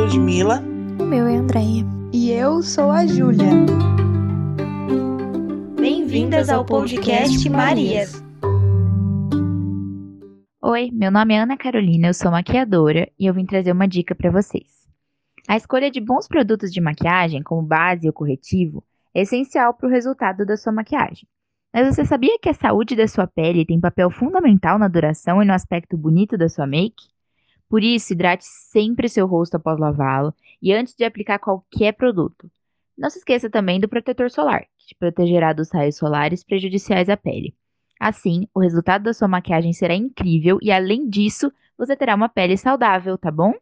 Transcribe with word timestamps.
Ludmilla. 0.00 0.62
O 0.98 1.04
meu 1.04 1.26
é 1.26 1.36
Andréia. 1.36 1.84
E 2.10 2.30
eu 2.30 2.62
sou 2.62 2.90
a 2.90 3.06
Júlia. 3.06 3.50
Bem-vindas 5.78 6.48
ao 6.48 6.64
podcast 6.64 7.46
Marias. 7.50 8.24
Oi, 10.62 10.90
meu 10.90 11.10
nome 11.10 11.34
é 11.34 11.40
Ana 11.40 11.54
Carolina, 11.54 12.06
eu 12.06 12.14
sou 12.14 12.30
maquiadora 12.30 13.10
e 13.18 13.26
eu 13.26 13.34
vim 13.34 13.44
trazer 13.44 13.72
uma 13.72 13.86
dica 13.86 14.14
para 14.14 14.30
vocês. 14.30 14.88
A 15.46 15.58
escolha 15.58 15.90
de 15.90 16.00
bons 16.00 16.26
produtos 16.26 16.72
de 16.72 16.80
maquiagem, 16.80 17.42
como 17.42 17.60
base 17.60 18.06
ou 18.06 18.12
corretivo, 18.14 18.82
é 19.14 19.20
essencial 19.20 19.74
para 19.74 19.86
o 19.86 19.92
resultado 19.92 20.46
da 20.46 20.56
sua 20.56 20.72
maquiagem. 20.72 21.28
Mas 21.74 21.94
você 21.94 22.06
sabia 22.06 22.38
que 22.38 22.48
a 22.48 22.54
saúde 22.54 22.96
da 22.96 23.06
sua 23.06 23.26
pele 23.26 23.66
tem 23.66 23.78
papel 23.78 24.10
fundamental 24.10 24.78
na 24.78 24.88
duração 24.88 25.42
e 25.42 25.44
no 25.44 25.52
aspecto 25.52 25.94
bonito 25.94 26.38
da 26.38 26.48
sua 26.48 26.66
make? 26.66 27.09
Por 27.70 27.84
isso, 27.84 28.12
hidrate 28.12 28.44
sempre 28.44 29.08
seu 29.08 29.28
rosto 29.28 29.54
após 29.54 29.78
lavá-lo 29.78 30.34
e 30.60 30.72
antes 30.72 30.92
de 30.92 31.04
aplicar 31.04 31.38
qualquer 31.38 31.92
produto. 31.92 32.50
Não 32.98 33.08
se 33.08 33.18
esqueça 33.18 33.48
também 33.48 33.78
do 33.78 33.88
protetor 33.88 34.28
solar, 34.28 34.66
que 34.76 34.88
te 34.88 34.94
protegerá 34.96 35.52
dos 35.52 35.70
raios 35.70 35.96
solares 35.96 36.42
prejudiciais 36.42 37.08
à 37.08 37.16
pele. 37.16 37.54
Assim, 37.98 38.48
o 38.52 38.58
resultado 38.58 39.04
da 39.04 39.14
sua 39.14 39.28
maquiagem 39.28 39.72
será 39.72 39.94
incrível 39.94 40.58
e, 40.60 40.72
além 40.72 41.08
disso, 41.08 41.52
você 41.78 41.96
terá 41.96 42.16
uma 42.16 42.28
pele 42.28 42.56
saudável, 42.56 43.16
tá 43.16 43.30
bom? 43.30 43.54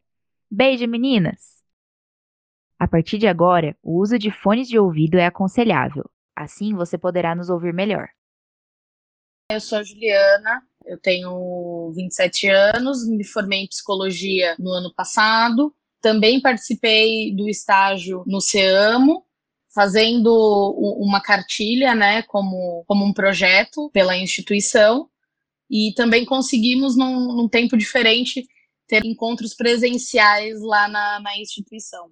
Beijo, 0.50 0.88
meninas! 0.88 1.62
A 2.78 2.88
partir 2.88 3.18
de 3.18 3.26
agora, 3.26 3.76
o 3.82 4.00
uso 4.00 4.18
de 4.18 4.30
fones 4.30 4.68
de 4.68 4.78
ouvido 4.78 5.18
é 5.18 5.26
aconselhável. 5.26 6.08
Assim, 6.34 6.72
você 6.72 6.96
poderá 6.96 7.34
nos 7.34 7.50
ouvir 7.50 7.74
melhor. 7.74 8.08
Eu 9.50 9.60
sou 9.60 9.78
a 9.78 9.82
Juliana, 9.82 10.62
eu 10.88 10.98
tenho 10.98 11.92
27 11.94 12.48
anos, 12.48 13.06
me 13.06 13.24
formei 13.24 13.60
em 13.60 13.68
psicologia 13.68 14.56
no 14.58 14.70
ano 14.70 14.92
passado. 14.94 15.74
Também 16.00 16.40
participei 16.40 17.34
do 17.34 17.48
estágio 17.48 18.22
no 18.26 18.40
CEAMO, 18.40 19.24
fazendo 19.74 20.32
uma 20.98 21.20
cartilha, 21.20 21.94
né, 21.94 22.22
como, 22.22 22.84
como 22.86 23.04
um 23.04 23.12
projeto 23.12 23.90
pela 23.92 24.16
instituição. 24.16 25.08
E 25.70 25.92
também 25.94 26.24
conseguimos, 26.24 26.96
num, 26.96 27.36
num 27.36 27.48
tempo 27.48 27.76
diferente, 27.76 28.46
ter 28.86 29.04
encontros 29.04 29.54
presenciais 29.54 30.62
lá 30.62 30.88
na, 30.88 31.20
na 31.20 31.38
instituição. 31.38 32.10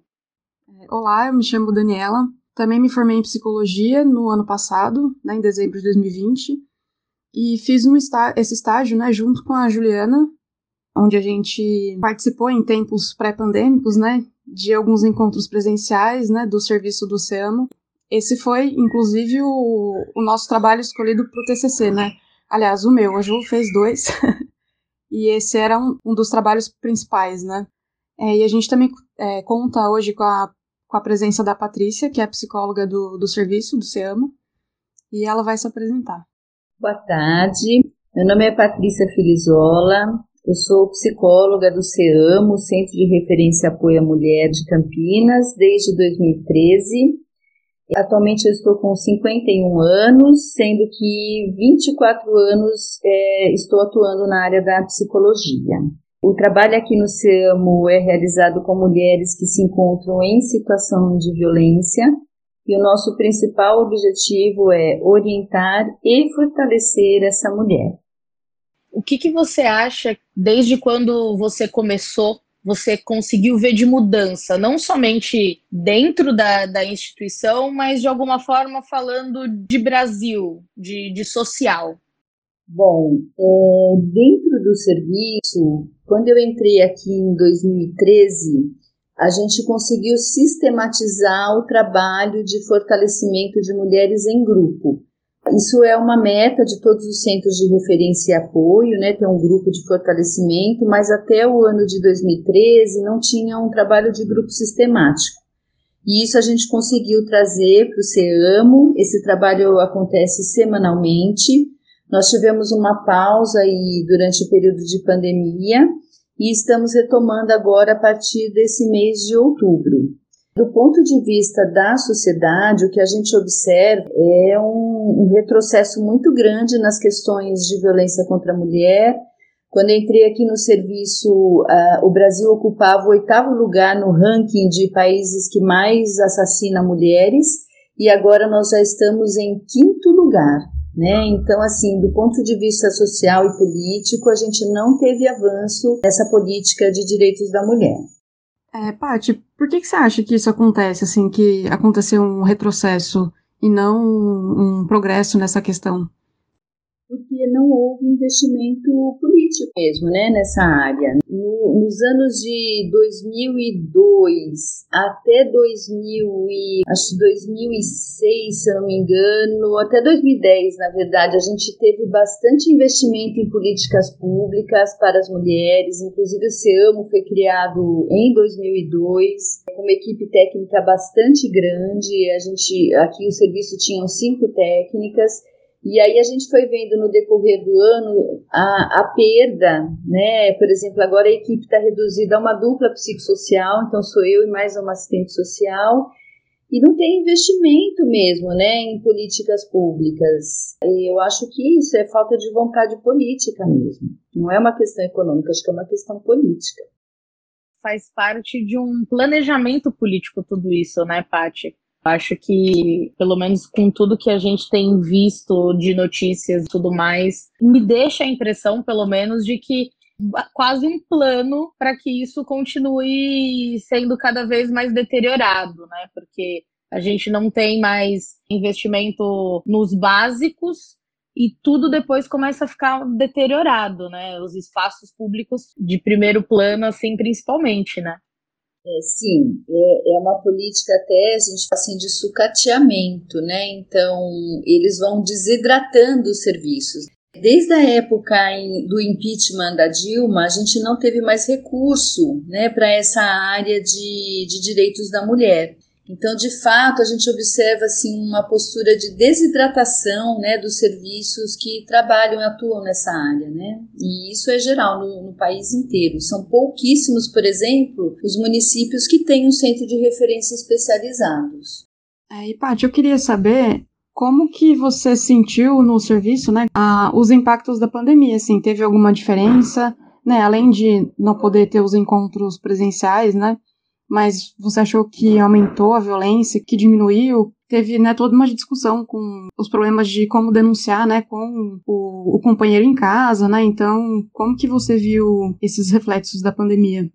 Olá, 0.91 1.27
eu 1.27 1.33
me 1.33 1.43
chamo 1.43 1.73
Daniela. 1.73 2.27
Também 2.53 2.79
me 2.79 2.89
formei 2.89 3.17
em 3.17 3.21
psicologia 3.21 4.05
no 4.05 4.29
ano 4.29 4.45
passado, 4.45 5.15
né, 5.23 5.35
em 5.35 5.41
dezembro 5.41 5.79
de 5.79 5.85
2020 5.85 6.66
e 7.39 7.55
fiz 7.59 7.85
um 7.85 7.95
está 7.95 8.33
esse 8.35 8.55
estágio, 8.55 8.97
né, 8.97 9.13
junto 9.13 9.43
com 9.43 9.53
a 9.53 9.69
Juliana, 9.69 10.27
onde 10.95 11.15
a 11.15 11.21
gente 11.21 11.95
participou 12.01 12.49
em 12.49 12.63
tempos 12.63 13.13
pré-pandêmicos, 13.13 13.95
né, 13.95 14.25
de 14.47 14.73
alguns 14.73 15.03
encontros 15.03 15.47
presenciais, 15.47 16.31
né, 16.31 16.47
do 16.47 16.59
serviço 16.59 17.05
do 17.05 17.13
Oceano. 17.13 17.69
Esse 18.09 18.37
foi, 18.37 18.69
inclusive, 18.69 19.39
o, 19.43 20.03
o 20.15 20.21
nosso 20.23 20.47
trabalho 20.49 20.81
escolhido 20.81 21.29
para 21.29 21.39
o 21.39 21.45
TCC, 21.45 21.91
né? 21.91 22.13
Aliás, 22.49 22.85
o 22.85 22.91
meu, 22.91 23.15
a 23.15 23.21
Ju 23.21 23.39
fez 23.43 23.71
dois. 23.71 24.05
e 25.11 25.29
esse 25.29 25.59
era 25.59 25.77
um, 25.77 25.99
um, 26.03 26.15
dos 26.15 26.29
trabalhos 26.29 26.69
principais, 26.69 27.43
né? 27.43 27.67
É, 28.19 28.37
e 28.37 28.43
a 28.43 28.47
gente 28.47 28.67
também 28.67 28.89
é, 29.19 29.43
conta 29.43 29.89
hoje 29.91 30.13
com 30.13 30.23
a, 30.23 30.49
com 30.87 30.97
a 30.97 31.01
presença 31.01 31.43
da 31.43 31.53
Patrícia, 31.53 32.09
que 32.09 32.21
é 32.21 32.25
psicóloga 32.25 32.87
do, 32.87 33.17
do 33.17 33.27
serviço, 33.27 33.77
do 33.77 33.83
SEAMO, 33.83 34.33
e 35.11 35.25
ela 35.25 35.43
vai 35.43 35.57
se 35.57 35.67
apresentar. 35.67 36.25
Boa 36.79 36.93
tarde, 36.93 37.89
meu 38.15 38.27
nome 38.27 38.45
é 38.45 38.51
Patrícia 38.55 39.07
Filizola, 39.15 40.13
eu 40.45 40.53
sou 40.53 40.91
psicóloga 40.91 41.71
do 41.73 41.81
CEAMO, 41.81 42.55
Centro 42.59 42.91
de 42.91 43.19
Referência 43.19 43.65
e 43.65 43.69
Apoio 43.71 43.99
à 43.99 44.03
Mulher 44.03 44.51
de 44.51 44.63
Campinas, 44.65 45.55
desde 45.57 45.95
2013. 45.97 47.15
Atualmente 47.95 48.45
eu 48.45 48.51
estou 48.51 48.77
com 48.77 48.93
51 48.93 49.79
anos, 49.79 50.53
sendo 50.53 50.87
que 50.95 51.51
24 51.57 52.29
anos 52.53 52.99
é, 53.03 53.51
estou 53.53 53.81
atuando 53.81 54.27
na 54.27 54.45
área 54.45 54.63
da 54.63 54.83
psicologia. 54.83 55.77
O 56.21 56.35
trabalho 56.35 56.77
aqui 56.77 56.95
no 56.95 57.07
CEAMO 57.07 57.89
é 57.89 57.97
realizado 57.97 58.61
com 58.61 58.75
mulheres 58.75 59.35
que 59.35 59.47
se 59.47 59.63
encontram 59.63 60.21
em 60.21 60.41
situação 60.41 61.17
de 61.17 61.33
violência 61.33 62.05
e 62.67 62.75
o 62.75 62.81
nosso 62.81 63.15
principal 63.15 63.81
objetivo 63.83 64.71
é 64.71 64.99
orientar 65.01 65.87
e 66.03 66.33
fortalecer 66.33 67.23
essa 67.23 67.49
mulher. 67.49 67.97
O 68.91 69.01
que, 69.01 69.17
que 69.17 69.31
você 69.31 69.61
acha, 69.61 70.17
desde 70.35 70.77
quando 70.77 71.37
você 71.37 71.67
começou, 71.67 72.39
você 72.63 72.97
conseguiu 72.97 73.57
ver 73.57 73.71
de 73.71 73.85
mudança, 73.85 74.57
não 74.57 74.77
somente 74.77 75.61
dentro 75.71 76.35
da, 76.35 76.65
da 76.65 76.83
instituição, 76.83 77.71
mas 77.71 78.01
de 78.01 78.07
alguma 78.07 78.39
forma 78.39 78.83
falando 78.83 79.47
de 79.47 79.77
Brasil, 79.77 80.61
de, 80.75 81.13
de 81.13 81.23
social? 81.23 81.97
Bom, 82.67 83.13
é, 83.39 84.01
dentro 84.01 84.61
do 84.61 84.75
serviço, 84.75 85.87
quando 86.05 86.27
eu 86.27 86.37
entrei 86.37 86.81
aqui 86.81 87.09
em 87.09 87.33
2013, 87.35 88.75
a 89.19 89.29
gente 89.29 89.65
conseguiu 89.65 90.15
sistematizar 90.17 91.57
o 91.57 91.65
trabalho 91.65 92.43
de 92.43 92.65
fortalecimento 92.67 93.59
de 93.61 93.73
mulheres 93.73 94.27
em 94.27 94.43
grupo. 94.43 95.01
Isso 95.55 95.83
é 95.83 95.95
uma 95.95 96.21
meta 96.21 96.63
de 96.63 96.79
todos 96.81 97.05
os 97.05 97.21
centros 97.21 97.55
de 97.55 97.67
referência 97.73 98.33
e 98.33 98.35
apoio, 98.35 98.99
né, 98.99 99.13
ter 99.13 99.25
um 99.25 99.37
grupo 99.37 99.71
de 99.71 99.83
fortalecimento, 99.87 100.85
mas 100.85 101.09
até 101.09 101.47
o 101.47 101.65
ano 101.65 101.85
de 101.85 102.01
2013 102.01 103.01
não 103.01 103.19
tinha 103.19 103.57
um 103.57 103.69
trabalho 103.69 104.11
de 104.11 104.25
grupo 104.25 104.49
sistemático. 104.49 105.41
E 106.05 106.23
isso 106.23 106.37
a 106.37 106.41
gente 106.41 106.67
conseguiu 106.69 107.25
trazer 107.25 107.89
para 107.89 107.99
o 107.99 108.03
CEAMO, 108.03 108.93
esse 108.97 109.21
trabalho 109.23 109.79
acontece 109.79 110.43
semanalmente. 110.43 111.67
Nós 112.09 112.29
tivemos 112.29 112.71
uma 112.71 113.03
pausa 113.03 113.59
aí 113.59 114.05
durante 114.07 114.43
o 114.43 114.49
período 114.49 114.77
de 114.77 115.03
pandemia, 115.03 115.85
e 116.39 116.51
estamos 116.51 116.93
retomando 116.93 117.51
agora 117.51 117.93
a 117.93 117.99
partir 117.99 118.51
desse 118.53 118.89
mês 118.89 119.19
de 119.19 119.35
outubro. 119.37 119.97
Do 120.55 120.71
ponto 120.71 121.03
de 121.03 121.21
vista 121.23 121.65
da 121.65 121.95
sociedade, 121.97 122.85
o 122.85 122.89
que 122.89 122.99
a 122.99 123.05
gente 123.05 123.35
observa 123.37 124.09
é 124.11 124.59
um, 124.59 125.25
um 125.25 125.31
retrocesso 125.31 126.03
muito 126.03 126.33
grande 126.33 126.79
nas 126.79 126.97
questões 126.97 127.59
de 127.61 127.79
violência 127.79 128.25
contra 128.25 128.53
a 128.53 128.57
mulher. 128.57 129.15
Quando 129.69 129.91
entrei 129.91 130.25
aqui 130.25 130.45
no 130.45 130.57
serviço, 130.57 131.29
uh, 131.29 132.05
o 132.05 132.09
Brasil 132.09 132.49
ocupava 132.49 133.05
o 133.05 133.11
oitavo 133.11 133.51
lugar 133.51 133.99
no 133.99 134.11
ranking 134.11 134.67
de 134.69 134.89
países 134.91 135.47
que 135.47 135.59
mais 135.59 136.17
assassinam 136.19 136.87
mulheres, 136.87 137.67
e 137.95 138.09
agora 138.09 138.47
nós 138.47 138.69
já 138.69 138.81
estamos 138.81 139.37
em 139.37 139.59
quinto 139.59 140.09
lugar. 140.09 140.76
Né? 140.97 141.27
Então, 141.27 141.61
assim, 141.61 142.01
do 142.01 142.11
ponto 142.11 142.41
de 142.41 142.57
vista 142.57 142.89
social 142.89 143.45
e 143.45 143.55
político, 143.55 144.31
a 144.31 144.35
gente 144.35 144.67
não 144.71 144.97
teve 144.97 145.27
avanço 145.27 145.99
nessa 146.03 146.27
política 146.27 146.91
de 146.91 147.05
direitos 147.05 147.51
da 147.51 147.63
mulher. 147.63 147.99
É, 148.73 148.91
Paty, 148.91 149.35
por 149.55 149.69
que, 149.69 149.79
que 149.79 149.87
você 149.87 149.95
acha 149.95 150.23
que 150.23 150.33
isso 150.33 150.49
acontece, 150.49 151.03
assim, 151.03 151.29
que 151.29 151.67
aconteceu 151.67 152.23
um 152.23 152.41
retrocesso 152.41 153.31
e 153.61 153.69
não 153.69 154.81
um 154.81 154.87
progresso 154.87 155.37
nessa 155.37 155.61
questão? 155.61 156.09
Porque 157.07 157.47
não 157.47 157.69
houve 157.69 158.05
investimento 158.05 159.17
político 159.21 159.71
mesmo, 159.77 160.09
né, 160.09 160.29
nessa 160.29 160.61
área. 160.61 161.17
No, 161.27 161.81
nos 161.81 162.01
anos 162.01 162.35
de 162.41 162.89
2002 162.91 164.85
até 164.91 165.49
2000 165.49 166.47
e, 166.49 166.81
acho 166.87 167.17
2006, 167.17 168.63
se 168.63 168.71
eu 168.71 168.81
não 168.81 168.87
me 168.87 168.97
engano, 168.99 169.77
até 169.77 170.01
2010, 170.01 170.77
na 170.77 170.89
verdade, 170.89 171.37
a 171.37 171.39
gente 171.39 171.77
teve 171.77 172.05
bastante 172.07 172.71
investimento 172.71 173.39
em 173.39 173.49
políticas 173.49 174.15
públicas 174.17 174.97
para 174.99 175.19
as 175.19 175.29
mulheres, 175.29 176.01
inclusive 176.01 176.45
o 176.45 176.51
CEAMO 176.51 177.09
foi 177.09 177.21
criado 177.23 178.07
em 178.11 178.33
2002, 178.33 179.63
com 179.75 179.81
uma 179.81 179.91
equipe 179.91 180.27
técnica 180.29 180.81
bastante 180.81 181.49
grande, 181.49 182.31
a 182.31 182.39
gente, 182.39 182.93
aqui 182.95 183.27
o 183.27 183.31
serviço 183.31 183.77
tinha 183.77 184.05
cinco 184.07 184.47
técnicas, 184.49 185.43
e 185.87 185.99
aí 186.01 186.19
a 186.19 186.23
gente 186.23 186.49
foi 186.49 186.65
vendo 186.67 186.97
no 186.97 187.09
decorrer 187.09 187.63
do 187.63 187.79
ano 187.79 188.43
a, 188.51 188.99
a 188.99 189.13
perda, 189.15 189.87
né? 190.05 190.51
Por 190.53 190.69
exemplo, 190.69 191.01
agora 191.01 191.27
a 191.27 191.31
equipe 191.31 191.63
está 191.63 191.79
reduzida 191.79 192.35
a 192.35 192.39
uma 192.39 192.53
dupla 192.53 192.89
psicossocial, 192.91 193.83
então 193.87 194.03
sou 194.03 194.25
eu 194.25 194.43
e 194.43 194.51
mais 194.51 194.75
uma 194.75 194.91
assistente 194.91 195.31
social, 195.31 196.11
e 196.69 196.81
não 196.81 196.95
tem 196.97 197.21
investimento 197.21 198.05
mesmo, 198.05 198.49
né, 198.49 198.81
em 198.81 199.01
políticas 199.01 199.63
públicas. 199.69 200.75
E 200.83 201.09
eu 201.09 201.19
acho 201.21 201.49
que 201.49 201.79
isso 201.79 201.95
é 201.97 202.05
falta 202.07 202.35
de 202.37 202.51
vontade 202.51 203.01
política 203.01 203.65
mesmo. 203.65 204.09
Não 204.35 204.51
é 204.51 204.59
uma 204.59 204.75
questão 204.75 205.05
econômica, 205.05 205.51
acho 205.51 205.63
que 205.63 205.69
é 205.69 205.73
uma 205.73 205.87
questão 205.87 206.19
política. 206.19 206.83
Faz 207.81 208.11
parte 208.13 208.63
de 208.65 208.77
um 208.77 209.05
planejamento 209.09 209.89
político 209.91 210.43
tudo 210.43 210.73
isso, 210.73 211.05
né, 211.05 211.23
Paty? 211.23 211.77
Acho 212.07 212.35
que, 212.35 213.13
pelo 213.17 213.35
menos 213.35 213.67
com 213.67 213.91
tudo 213.91 214.17
que 214.17 214.29
a 214.29 214.39
gente 214.39 214.69
tem 214.69 214.99
visto 215.01 215.73
de 215.73 215.93
notícias 215.93 216.65
e 216.65 216.67
tudo 216.67 216.91
mais, 216.91 217.49
me 217.61 217.79
deixa 217.79 218.23
a 218.23 218.27
impressão, 218.27 218.81
pelo 218.81 219.05
menos, 219.05 219.45
de 219.45 219.57
que 219.57 219.89
quase 220.53 220.87
um 220.87 220.99
plano 221.07 221.71
para 221.77 221.95
que 221.95 222.23
isso 222.23 222.43
continue 222.43 223.79
sendo 223.81 224.17
cada 224.17 224.45
vez 224.45 224.71
mais 224.71 224.93
deteriorado, 224.93 225.85
né? 225.87 226.07
Porque 226.13 226.63
a 226.91 226.99
gente 226.99 227.29
não 227.29 227.51
tem 227.51 227.79
mais 227.79 228.35
investimento 228.49 229.61
nos 229.65 229.93
básicos 229.93 230.97
e 231.35 231.55
tudo 231.61 231.89
depois 231.89 232.27
começa 232.27 232.65
a 232.65 232.67
ficar 232.67 233.05
deteriorado, 233.05 234.09
né? 234.09 234.39
Os 234.39 234.55
espaços 234.55 235.13
públicos 235.15 235.73
de 235.77 235.99
primeiro 235.99 236.41
plano, 236.41 236.85
assim, 236.85 237.15
principalmente, 237.15 238.01
né? 238.01 238.17
É, 238.89 239.01
sim, 239.01 239.65
é, 239.69 240.13
é, 240.13 240.19
uma 240.19 240.41
política 240.41 240.93
até, 240.95 241.35
a 241.35 241.39
gente 241.39 241.67
fala 241.67 241.81
assim, 241.81 241.97
de 241.97 242.09
sucateamento, 242.09 243.41
né? 243.41 243.67
Então, 243.71 244.31
eles 244.65 244.99
vão 244.99 245.21
desidratando 245.21 246.29
os 246.29 246.41
serviços. 246.41 247.05
Desde 247.41 247.73
a 247.73 247.83
época 247.83 248.35
do 248.87 248.99
impeachment 249.01 249.75
da 249.75 249.89
Dilma, 249.89 250.45
a 250.45 250.49
gente 250.49 250.79
não 250.79 250.97
teve 250.97 251.19
mais 251.19 251.45
recurso 251.47 252.41
né, 252.47 252.69
para 252.69 252.89
essa 252.89 253.21
área 253.21 253.81
de, 253.81 254.47
de 254.47 254.61
direitos 254.61 255.11
da 255.11 255.25
mulher. 255.25 255.75
Então, 256.09 256.35
de 256.35 256.49
fato, 256.61 257.01
a 257.01 257.05
gente 257.05 257.29
observa 257.29 257.85
assim 257.85 258.17
uma 258.27 258.43
postura 258.43 258.97
de 258.97 259.11
desidratação, 259.11 260.39
né, 260.39 260.57
dos 260.57 260.77
serviços 260.77 261.55
que 261.57 261.83
trabalham 261.85 262.39
e 262.39 262.43
atuam 262.43 262.81
nessa 262.81 263.11
área, 263.11 263.49
né? 263.49 263.81
E 263.99 264.31
isso 264.31 264.49
é 264.49 264.57
geral 264.57 264.99
no, 264.99 265.23
no 265.23 265.33
país 265.33 265.73
inteiro. 265.73 266.21
São 266.21 266.45
pouquíssimos, 266.45 267.27
por 267.27 267.43
exemplo, 267.43 268.15
os 268.23 268.37
municípios 268.37 269.05
que 269.05 269.25
têm 269.25 269.47
um 269.47 269.51
centro 269.51 269.85
de 269.85 269.97
referência 269.97 270.55
especializados. 270.55 271.85
É, 272.31 272.49
e 272.49 272.57
Paty, 272.57 272.85
eu 272.85 272.91
queria 272.91 273.17
saber 273.17 273.85
como 274.13 274.49
que 274.49 274.75
você 274.75 275.15
sentiu 275.15 275.81
no 275.83 275.99
serviço, 275.99 276.51
né, 276.51 276.65
a, 276.73 277.11
os 277.13 277.29
impactos 277.29 277.79
da 277.79 277.87
pandemia, 277.87 278.37
assim, 278.37 278.59
teve 278.59 278.83
alguma 278.83 279.13
diferença, 279.13 279.95
né, 280.25 280.41
além 280.41 280.69
de 280.69 281.07
não 281.19 281.37
poder 281.37 281.67
ter 281.67 281.81
os 281.81 281.93
encontros 281.93 282.57
presenciais, 282.57 283.35
né, 283.35 283.57
mas 284.09 284.53
você 284.59 284.79
achou 284.79 285.07
que 285.07 285.37
aumentou 285.37 285.93
a 285.93 285.99
violência, 285.99 286.63
que 286.65 286.77
diminuiu? 286.77 287.53
Teve 287.67 287.99
né, 287.99 288.13
toda 288.13 288.33
uma 288.33 288.47
discussão 288.47 289.05
com 289.05 289.47
os 289.57 289.69
problemas 289.69 290.07
de 290.07 290.25
como 290.27 290.53
denunciar 290.53 291.05
né, 291.05 291.21
com 291.21 291.79
o, 291.85 292.35
o 292.35 292.39
companheiro 292.39 292.85
em 292.85 292.95
casa, 292.95 293.49
né? 293.49 293.61
Então, 293.63 294.23
como 294.31 294.55
que 294.55 294.67
você 294.67 294.95
viu 294.95 295.25
esses 295.61 295.91
reflexos 295.91 296.41
da 296.41 296.51
pandemia? 296.51 297.11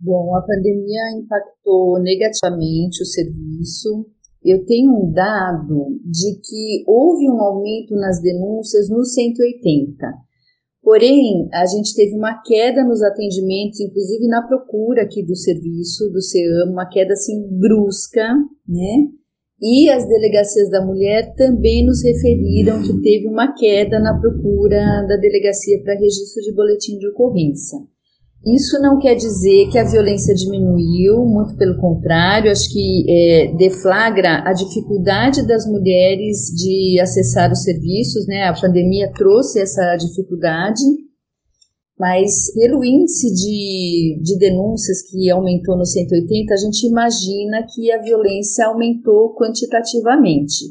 Bom, 0.00 0.34
a 0.36 0.42
pandemia 0.42 1.20
impactou 1.20 2.00
negativamente 2.00 3.02
o 3.02 3.06
serviço. 3.06 4.06
Eu 4.44 4.64
tenho 4.64 4.92
um 4.92 5.12
dado 5.12 5.98
de 6.04 6.40
que 6.40 6.84
houve 6.86 7.28
um 7.28 7.40
aumento 7.40 7.94
nas 7.94 8.20
denúncias 8.20 8.88
no 8.88 9.04
180. 9.04 10.27
Porém, 10.88 11.50
a 11.52 11.66
gente 11.66 11.94
teve 11.94 12.16
uma 12.16 12.40
queda 12.42 12.82
nos 12.82 13.02
atendimentos, 13.02 13.78
inclusive 13.78 14.26
na 14.26 14.40
procura 14.40 15.02
aqui 15.02 15.22
do 15.22 15.36
serviço 15.36 16.08
do 16.10 16.22
CEAM, 16.22 16.72
uma 16.72 16.88
queda 16.88 17.12
assim 17.12 17.46
brusca, 17.46 18.26
né? 18.66 19.06
E 19.60 19.90
as 19.90 20.08
delegacias 20.08 20.70
da 20.70 20.82
mulher 20.82 21.34
também 21.36 21.84
nos 21.84 22.02
referiram 22.02 22.82
que 22.82 23.02
teve 23.02 23.28
uma 23.28 23.52
queda 23.52 24.00
na 24.00 24.18
procura 24.18 25.04
da 25.06 25.18
delegacia 25.18 25.78
para 25.82 25.92
registro 25.92 26.42
de 26.42 26.54
boletim 26.54 26.96
de 26.96 27.06
ocorrência. 27.08 27.80
Isso 28.46 28.80
não 28.80 28.98
quer 29.00 29.16
dizer 29.16 29.68
que 29.70 29.78
a 29.78 29.84
violência 29.84 30.32
diminuiu, 30.32 31.24
muito 31.26 31.56
pelo 31.56 31.76
contrário, 31.80 32.50
acho 32.50 32.72
que 32.72 33.04
é, 33.08 33.52
deflagra 33.56 34.42
a 34.48 34.52
dificuldade 34.52 35.46
das 35.46 35.66
mulheres 35.66 36.46
de 36.56 37.00
acessar 37.00 37.50
os 37.50 37.64
serviços, 37.64 38.26
né? 38.26 38.44
A 38.44 38.54
pandemia 38.58 39.12
trouxe 39.12 39.60
essa 39.60 39.96
dificuldade, 39.96 40.80
mas 41.98 42.52
pelo 42.54 42.84
índice 42.84 43.34
de, 43.34 44.20
de 44.22 44.38
denúncias 44.38 45.02
que 45.10 45.28
aumentou 45.28 45.76
no 45.76 45.84
180, 45.84 46.54
a 46.54 46.56
gente 46.56 46.86
imagina 46.86 47.66
que 47.74 47.90
a 47.90 48.00
violência 48.00 48.66
aumentou 48.66 49.34
quantitativamente. 49.34 50.64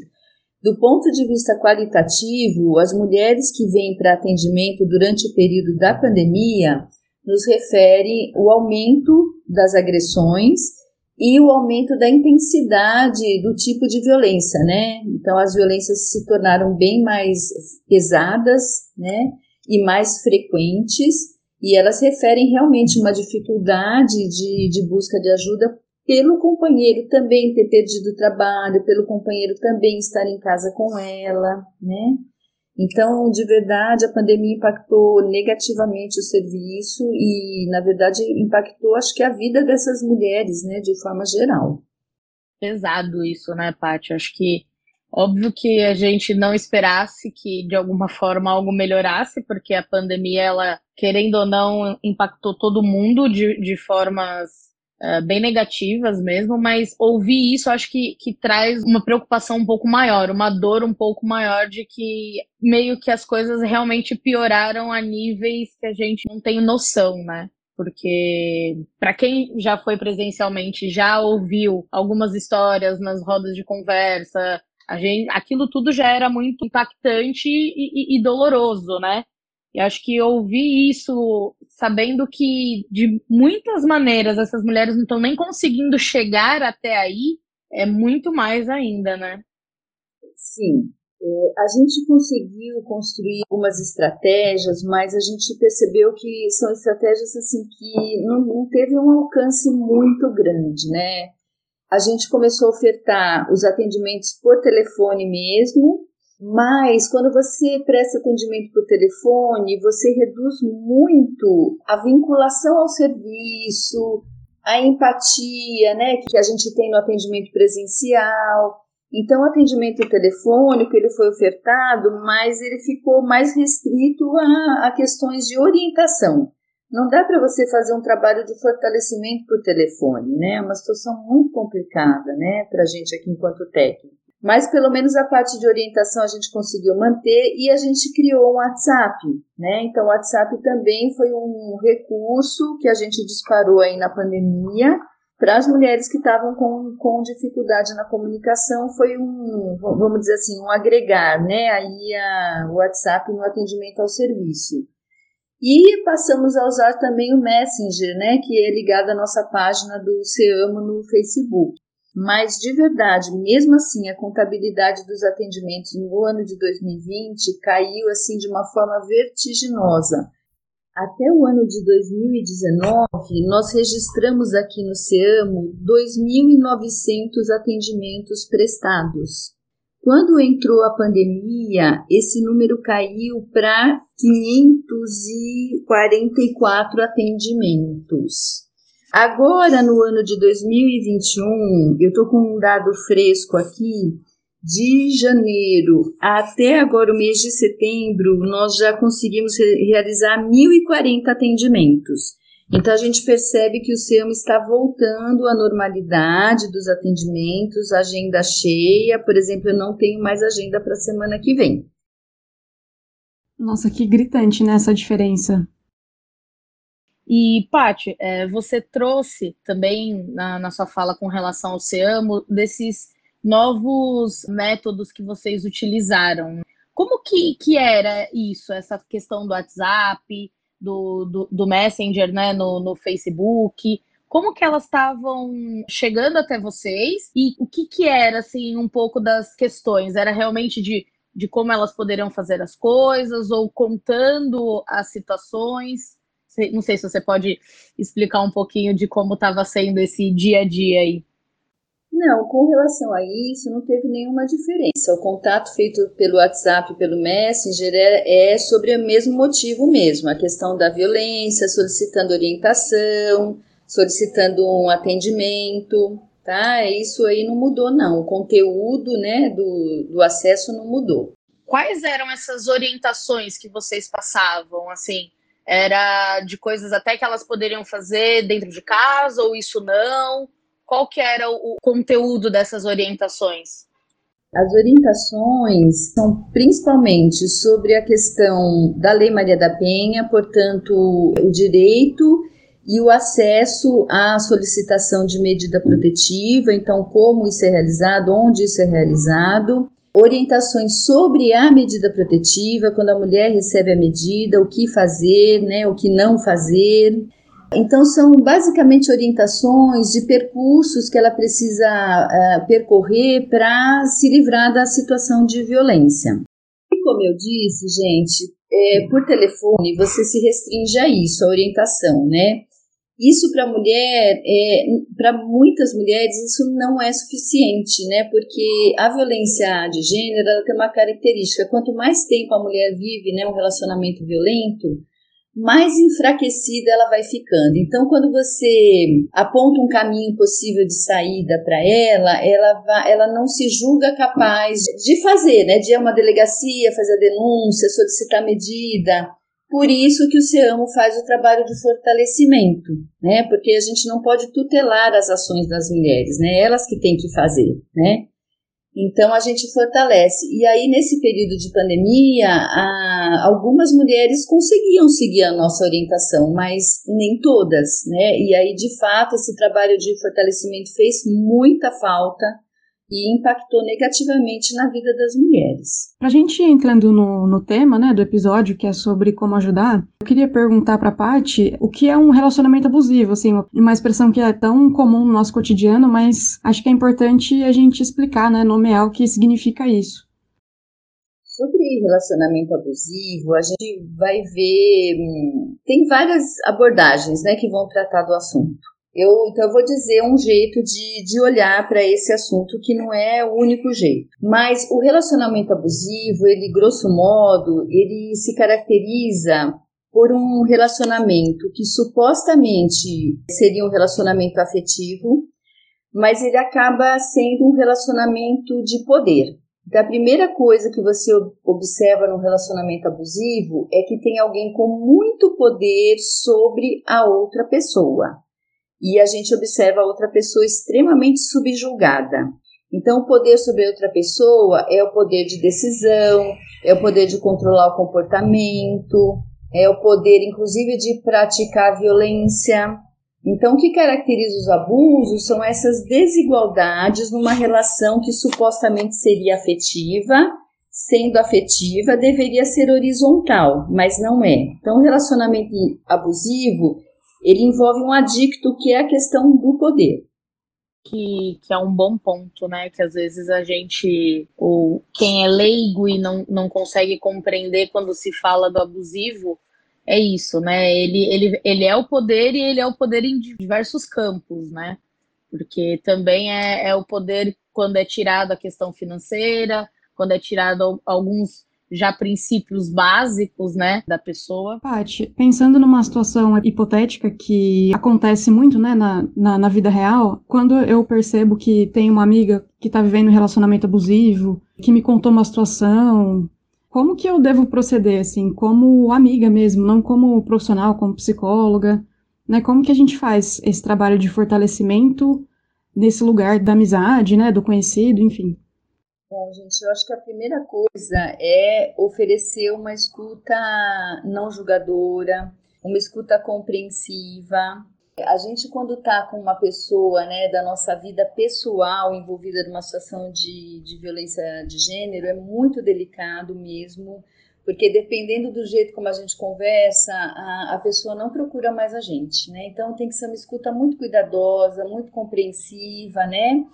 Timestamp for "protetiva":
295.78-296.72, 302.12-302.90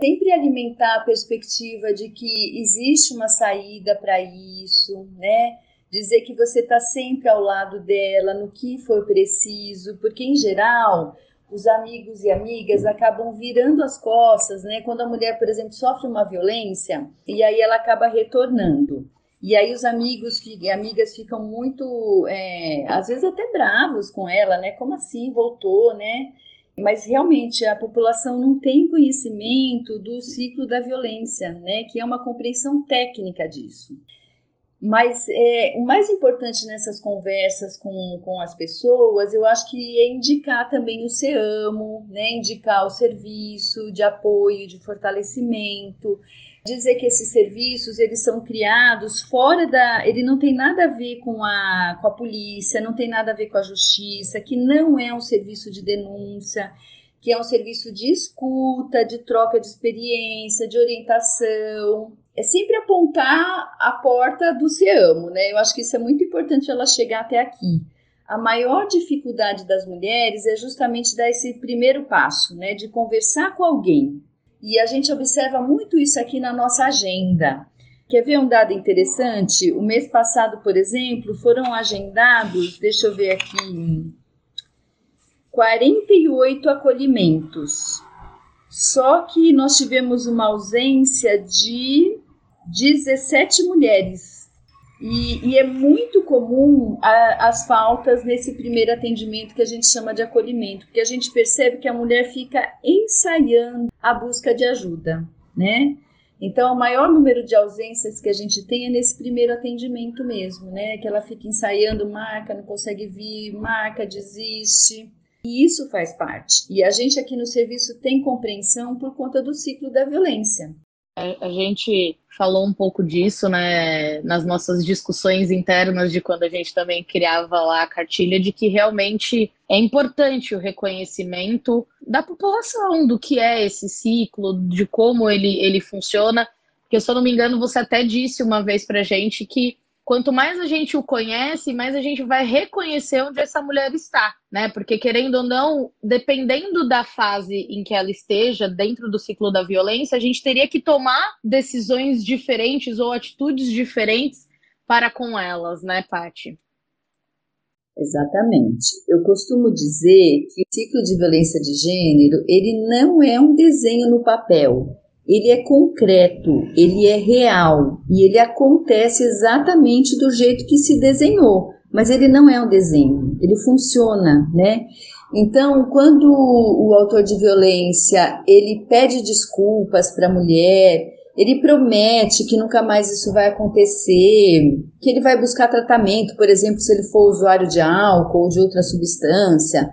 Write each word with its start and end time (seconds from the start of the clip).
Sempre 0.00 0.32
alimentar 0.32 0.96
a 0.96 1.04
perspectiva 1.04 1.92
de 1.92 2.08
que 2.08 2.60
existe 2.60 3.14
uma 3.14 3.28
saída 3.28 3.94
para 3.94 4.20
isso, 4.20 5.06
né? 5.16 5.58
Dizer 5.90 6.22
que 6.22 6.34
você 6.34 6.60
está 6.60 6.80
sempre 6.80 7.28
ao 7.28 7.40
lado 7.40 7.80
dela 7.80 8.34
no 8.34 8.50
que 8.50 8.78
for 8.78 9.04
preciso, 9.04 9.98
porque 9.98 10.24
em 10.24 10.36
geral 10.36 11.16
os 11.50 11.66
amigos 11.66 12.22
e 12.22 12.30
amigas 12.30 12.86
acabam 12.86 13.34
virando 13.34 13.82
as 13.82 13.98
costas, 13.98 14.62
né? 14.62 14.80
Quando 14.82 15.02
a 15.02 15.08
mulher, 15.08 15.38
por 15.38 15.48
exemplo, 15.48 15.72
sofre 15.72 16.08
uma 16.08 16.24
violência 16.24 17.06
e 17.26 17.42
aí 17.42 17.60
ela 17.60 17.76
acaba 17.76 18.06
retornando. 18.06 19.10
E 19.42 19.56
aí 19.56 19.72
os 19.72 19.84
amigos 19.84 20.40
e 20.44 20.70
amigas 20.70 21.16
ficam 21.16 21.42
muito, 21.42 22.26
é, 22.28 22.84
às 22.88 23.08
vezes 23.08 23.24
até 23.24 23.50
bravos 23.50 24.10
com 24.10 24.28
ela, 24.28 24.58
né? 24.58 24.72
Como 24.72 24.94
assim 24.94 25.32
voltou, 25.32 25.94
né? 25.94 26.32
Mas 26.80 27.04
realmente 27.04 27.64
a 27.64 27.76
população 27.76 28.40
não 28.40 28.58
tem 28.58 28.88
conhecimento 28.88 29.98
do 29.98 30.20
ciclo 30.20 30.66
da 30.66 30.80
violência, 30.80 31.52
né, 31.52 31.84
que 31.84 32.00
é 32.00 32.04
uma 32.04 32.22
compreensão 32.22 32.82
técnica 32.84 33.48
disso. 33.48 33.94
Mas 34.82 35.28
é, 35.28 35.74
o 35.76 35.84
mais 35.84 36.08
importante 36.08 36.64
nessas 36.66 36.98
conversas 36.98 37.76
com, 37.76 38.20
com 38.24 38.40
as 38.40 38.54
pessoas, 38.54 39.34
eu 39.34 39.44
acho 39.44 39.70
que 39.70 40.00
é 40.00 40.08
indicar 40.08 40.70
também 40.70 41.04
o 41.04 41.08
SEAMO, 41.08 42.06
né, 42.08 42.32
indicar 42.32 42.86
o 42.86 42.90
serviço 42.90 43.92
de 43.92 44.02
apoio, 44.02 44.66
de 44.66 44.78
fortalecimento, 44.82 46.18
dizer 46.64 46.96
que 46.96 47.06
esses 47.06 47.30
serviços 47.32 47.98
eles 47.98 48.22
são 48.22 48.42
criados 48.42 49.22
fora 49.22 49.66
da, 49.66 50.06
ele 50.06 50.22
não 50.22 50.38
tem 50.38 50.54
nada 50.54 50.84
a 50.84 50.88
ver 50.88 51.16
com 51.20 51.42
a, 51.42 51.98
com 52.00 52.06
a 52.08 52.10
polícia, 52.10 52.80
não 52.80 52.94
tem 52.94 53.08
nada 53.08 53.32
a 53.32 53.34
ver 53.34 53.46
com 53.46 53.58
a 53.58 53.62
justiça, 53.62 54.40
que 54.40 54.56
não 54.56 54.98
é 54.98 55.12
um 55.14 55.20
serviço 55.20 55.70
de 55.70 55.82
denúncia, 55.82 56.70
que 57.20 57.32
é 57.32 57.38
um 57.38 57.42
serviço 57.42 57.92
de 57.92 58.10
escuta, 58.10 59.04
de 59.04 59.18
troca 59.18 59.60
de 59.60 59.66
experiência, 59.66 60.68
de 60.68 60.78
orientação. 60.78 62.12
É 62.36 62.42
sempre 62.42 62.76
apontar 62.76 63.76
a 63.78 63.92
porta 64.02 64.52
do 64.54 64.68
se 64.68 64.88
amo, 64.88 65.30
né? 65.30 65.52
Eu 65.52 65.58
acho 65.58 65.74
que 65.74 65.82
isso 65.82 65.96
é 65.96 65.98
muito 65.98 66.24
importante 66.24 66.70
ela 66.70 66.86
chegar 66.86 67.20
até 67.20 67.40
aqui. 67.40 67.82
A 68.26 68.38
maior 68.38 68.86
dificuldade 68.86 69.66
das 69.66 69.86
mulheres 69.86 70.46
é 70.46 70.56
justamente 70.56 71.16
dar 71.16 71.28
esse 71.28 71.54
primeiro 71.54 72.04
passo, 72.04 72.56
né? 72.56 72.74
De 72.74 72.88
conversar 72.88 73.54
com 73.56 73.64
alguém, 73.64 74.22
e 74.62 74.78
a 74.78 74.86
gente 74.86 75.12
observa 75.12 75.60
muito 75.60 75.98
isso 75.98 76.20
aqui 76.20 76.38
na 76.38 76.52
nossa 76.52 76.84
agenda. 76.84 77.66
Quer 78.08 78.22
ver 78.22 78.38
um 78.38 78.48
dado 78.48 78.72
interessante? 78.72 79.70
O 79.72 79.80
mês 79.80 80.08
passado, 80.08 80.62
por 80.62 80.76
exemplo, 80.76 81.34
foram 81.34 81.72
agendados, 81.72 82.78
deixa 82.78 83.06
eu 83.06 83.14
ver 83.14 83.32
aqui, 83.32 84.12
48 85.50 86.68
acolhimentos. 86.68 88.02
Só 88.68 89.22
que 89.22 89.52
nós 89.52 89.76
tivemos 89.76 90.26
uma 90.26 90.46
ausência 90.46 91.38
de 91.42 92.18
17 92.66 93.64
mulheres 93.64 94.39
e, 95.00 95.48
e, 95.48 95.58
é 95.58 95.64
muito 95.64 96.22
comum 96.24 96.98
a, 97.00 97.48
as 97.48 97.66
faltas 97.66 98.22
nesse 98.24 98.54
primeiro 98.54 98.92
atendimento 98.92 99.54
que 99.54 99.62
a 99.62 99.66
gente 99.66 99.86
chama 99.86 100.12
de 100.12 100.22
acolhimento, 100.22 100.86
porque 100.86 101.00
a 101.00 101.04
gente 101.04 101.32
percebe 101.32 101.78
que 101.78 101.88
a 101.88 101.94
mulher 101.94 102.32
fica 102.32 102.72
ensaiando 102.84 103.88
a 104.02 104.12
busca 104.12 104.54
de 104.54 104.64
ajuda, 104.64 105.26
né? 105.56 105.96
Então, 106.40 106.72
o 106.72 106.78
maior 106.78 107.12
número 107.12 107.44
de 107.44 107.54
ausências 107.54 108.20
que 108.20 108.28
a 108.28 108.32
gente 108.32 108.66
tem 108.66 108.86
é 108.86 108.90
nesse 108.90 109.16
primeiro 109.16 109.52
atendimento 109.52 110.24
mesmo, 110.24 110.70
né? 110.70 110.96
Que 110.96 111.06
ela 111.06 111.20
fica 111.20 111.46
ensaiando, 111.46 112.08
marca, 112.08 112.54
não 112.54 112.62
consegue 112.62 113.06
vir, 113.06 113.52
marca, 113.52 114.06
desiste. 114.06 115.10
E 115.44 115.64
isso 115.64 115.88
faz 115.90 116.14
parte. 116.14 116.64
E 116.70 116.82
a 116.82 116.90
gente 116.90 117.18
aqui 117.18 117.36
no 117.36 117.46
serviço 117.46 117.98
tem 118.00 118.22
compreensão 118.22 118.96
por 118.96 119.14
conta 119.14 119.42
do 119.42 119.54
ciclo 119.54 119.90
da 119.90 120.04
violência. 120.04 120.74
A 121.40 121.48
gente 121.48 122.16
falou 122.36 122.66
um 122.66 122.72
pouco 122.72 123.02
disso, 123.02 123.48
né, 123.48 124.22
nas 124.22 124.46
nossas 124.46 124.84
discussões 124.84 125.50
internas 125.50 126.10
de 126.10 126.20
quando 126.20 126.44
a 126.44 126.48
gente 126.48 126.72
também 126.72 127.04
criava 127.04 127.60
lá 127.60 127.82
a 127.82 127.86
cartilha, 127.86 128.40
de 128.40 128.50
que 128.50 128.68
realmente 128.68 129.52
é 129.68 129.76
importante 129.76 130.54
o 130.54 130.58
reconhecimento 130.58 131.86
da 132.06 132.22
população, 132.22 133.06
do 133.06 133.18
que 133.18 133.38
é 133.38 133.64
esse 133.64 133.88
ciclo, 133.88 134.58
de 134.58 134.86
como 134.86 135.28
ele, 135.28 135.60
ele 135.60 135.80
funciona. 135.80 136.48
Porque, 136.82 136.98
se 136.98 137.10
eu 137.10 137.14
não 137.14 137.22
me 137.22 137.30
engano, 137.30 137.60
você 137.60 137.80
até 137.80 138.02
disse 138.02 138.42
uma 138.42 138.62
vez 138.62 138.86
pra 138.86 139.02
gente 139.02 139.44
que 139.44 139.76
quanto 140.04 140.32
mais 140.32 140.58
a 140.58 140.66
gente 140.66 140.96
o 140.96 141.02
conhece, 141.02 141.72
mais 141.72 141.94
a 141.94 142.00
gente 142.00 142.22
vai 142.22 142.44
reconhecer 142.44 143.22
onde 143.22 143.40
essa 143.40 143.62
mulher 143.62 143.94
está, 143.94 144.34
né? 144.50 144.68
Porque 144.68 144.98
querendo 144.98 145.36
ou 145.36 145.42
não, 145.42 145.92
dependendo 146.02 146.88
da 146.88 147.04
fase 147.04 147.54
em 147.54 147.84
que 147.84 147.94
ela 147.94 148.10
esteja 148.10 148.68
dentro 148.68 149.10
do 149.10 149.18
ciclo 149.18 149.50
da 149.50 149.62
violência, 149.62 150.16
a 150.16 150.20
gente 150.20 150.42
teria 150.42 150.66
que 150.68 150.80
tomar 150.80 151.36
decisões 151.42 152.24
diferentes 152.24 152.98
ou 152.98 153.12
atitudes 153.12 153.70
diferentes 153.70 154.48
para 154.86 155.10
com 155.10 155.38
elas, 155.38 155.82
né, 155.82 156.02
Pati? 156.10 156.58
Exatamente. 157.96 158.86
Eu 159.08 159.22
costumo 159.22 159.72
dizer 159.72 160.46
que 160.54 160.62
o 160.62 160.74
ciclo 160.74 161.02
de 161.02 161.16
violência 161.16 161.60
de 161.60 161.74
gênero, 161.74 162.44
ele 162.48 162.86
não 162.88 163.22
é 163.22 163.38
um 163.38 163.54
desenho 163.54 164.10
no 164.10 164.22
papel 164.22 164.99
ele 165.30 165.48
é 165.48 165.62
concreto, 165.62 166.50
ele 166.76 167.06
é 167.06 167.16
real 167.16 168.00
e 168.10 168.26
ele 168.26 168.36
acontece 168.36 169.22
exatamente 169.22 170.18
do 170.18 170.28
jeito 170.28 170.66
que 170.66 170.76
se 170.76 170.98
desenhou, 170.98 171.68
mas 171.92 172.10
ele 172.10 172.26
não 172.26 172.50
é 172.50 172.60
um 172.60 172.68
desenho, 172.68 173.38
ele 173.40 173.56
funciona, 173.58 174.50
né? 174.52 174.86
Então, 175.32 175.88
quando 175.88 176.24
o 176.24 176.92
autor 176.94 177.22
de 177.22 177.38
violência 177.38 178.42
ele 178.44 178.84
pede 178.88 179.22
desculpas 179.22 180.12
para 180.16 180.26
a 180.26 180.32
mulher, 180.32 181.06
ele 181.36 181.60
promete 181.60 182.44
que 182.44 182.56
nunca 182.56 182.82
mais 182.82 183.08
isso 183.08 183.32
vai 183.32 183.46
acontecer, 183.46 184.82
que 185.00 185.10
ele 185.10 185.20
vai 185.20 185.40
buscar 185.40 185.68
tratamento, 185.68 186.34
por 186.36 186.48
exemplo, 186.48 186.80
se 186.80 186.92
ele 186.92 187.04
for 187.04 187.30
usuário 187.30 187.68
de 187.68 187.80
álcool 187.80 188.42
ou 188.42 188.48
de 188.48 188.58
outra 188.58 188.82
substância, 188.82 189.88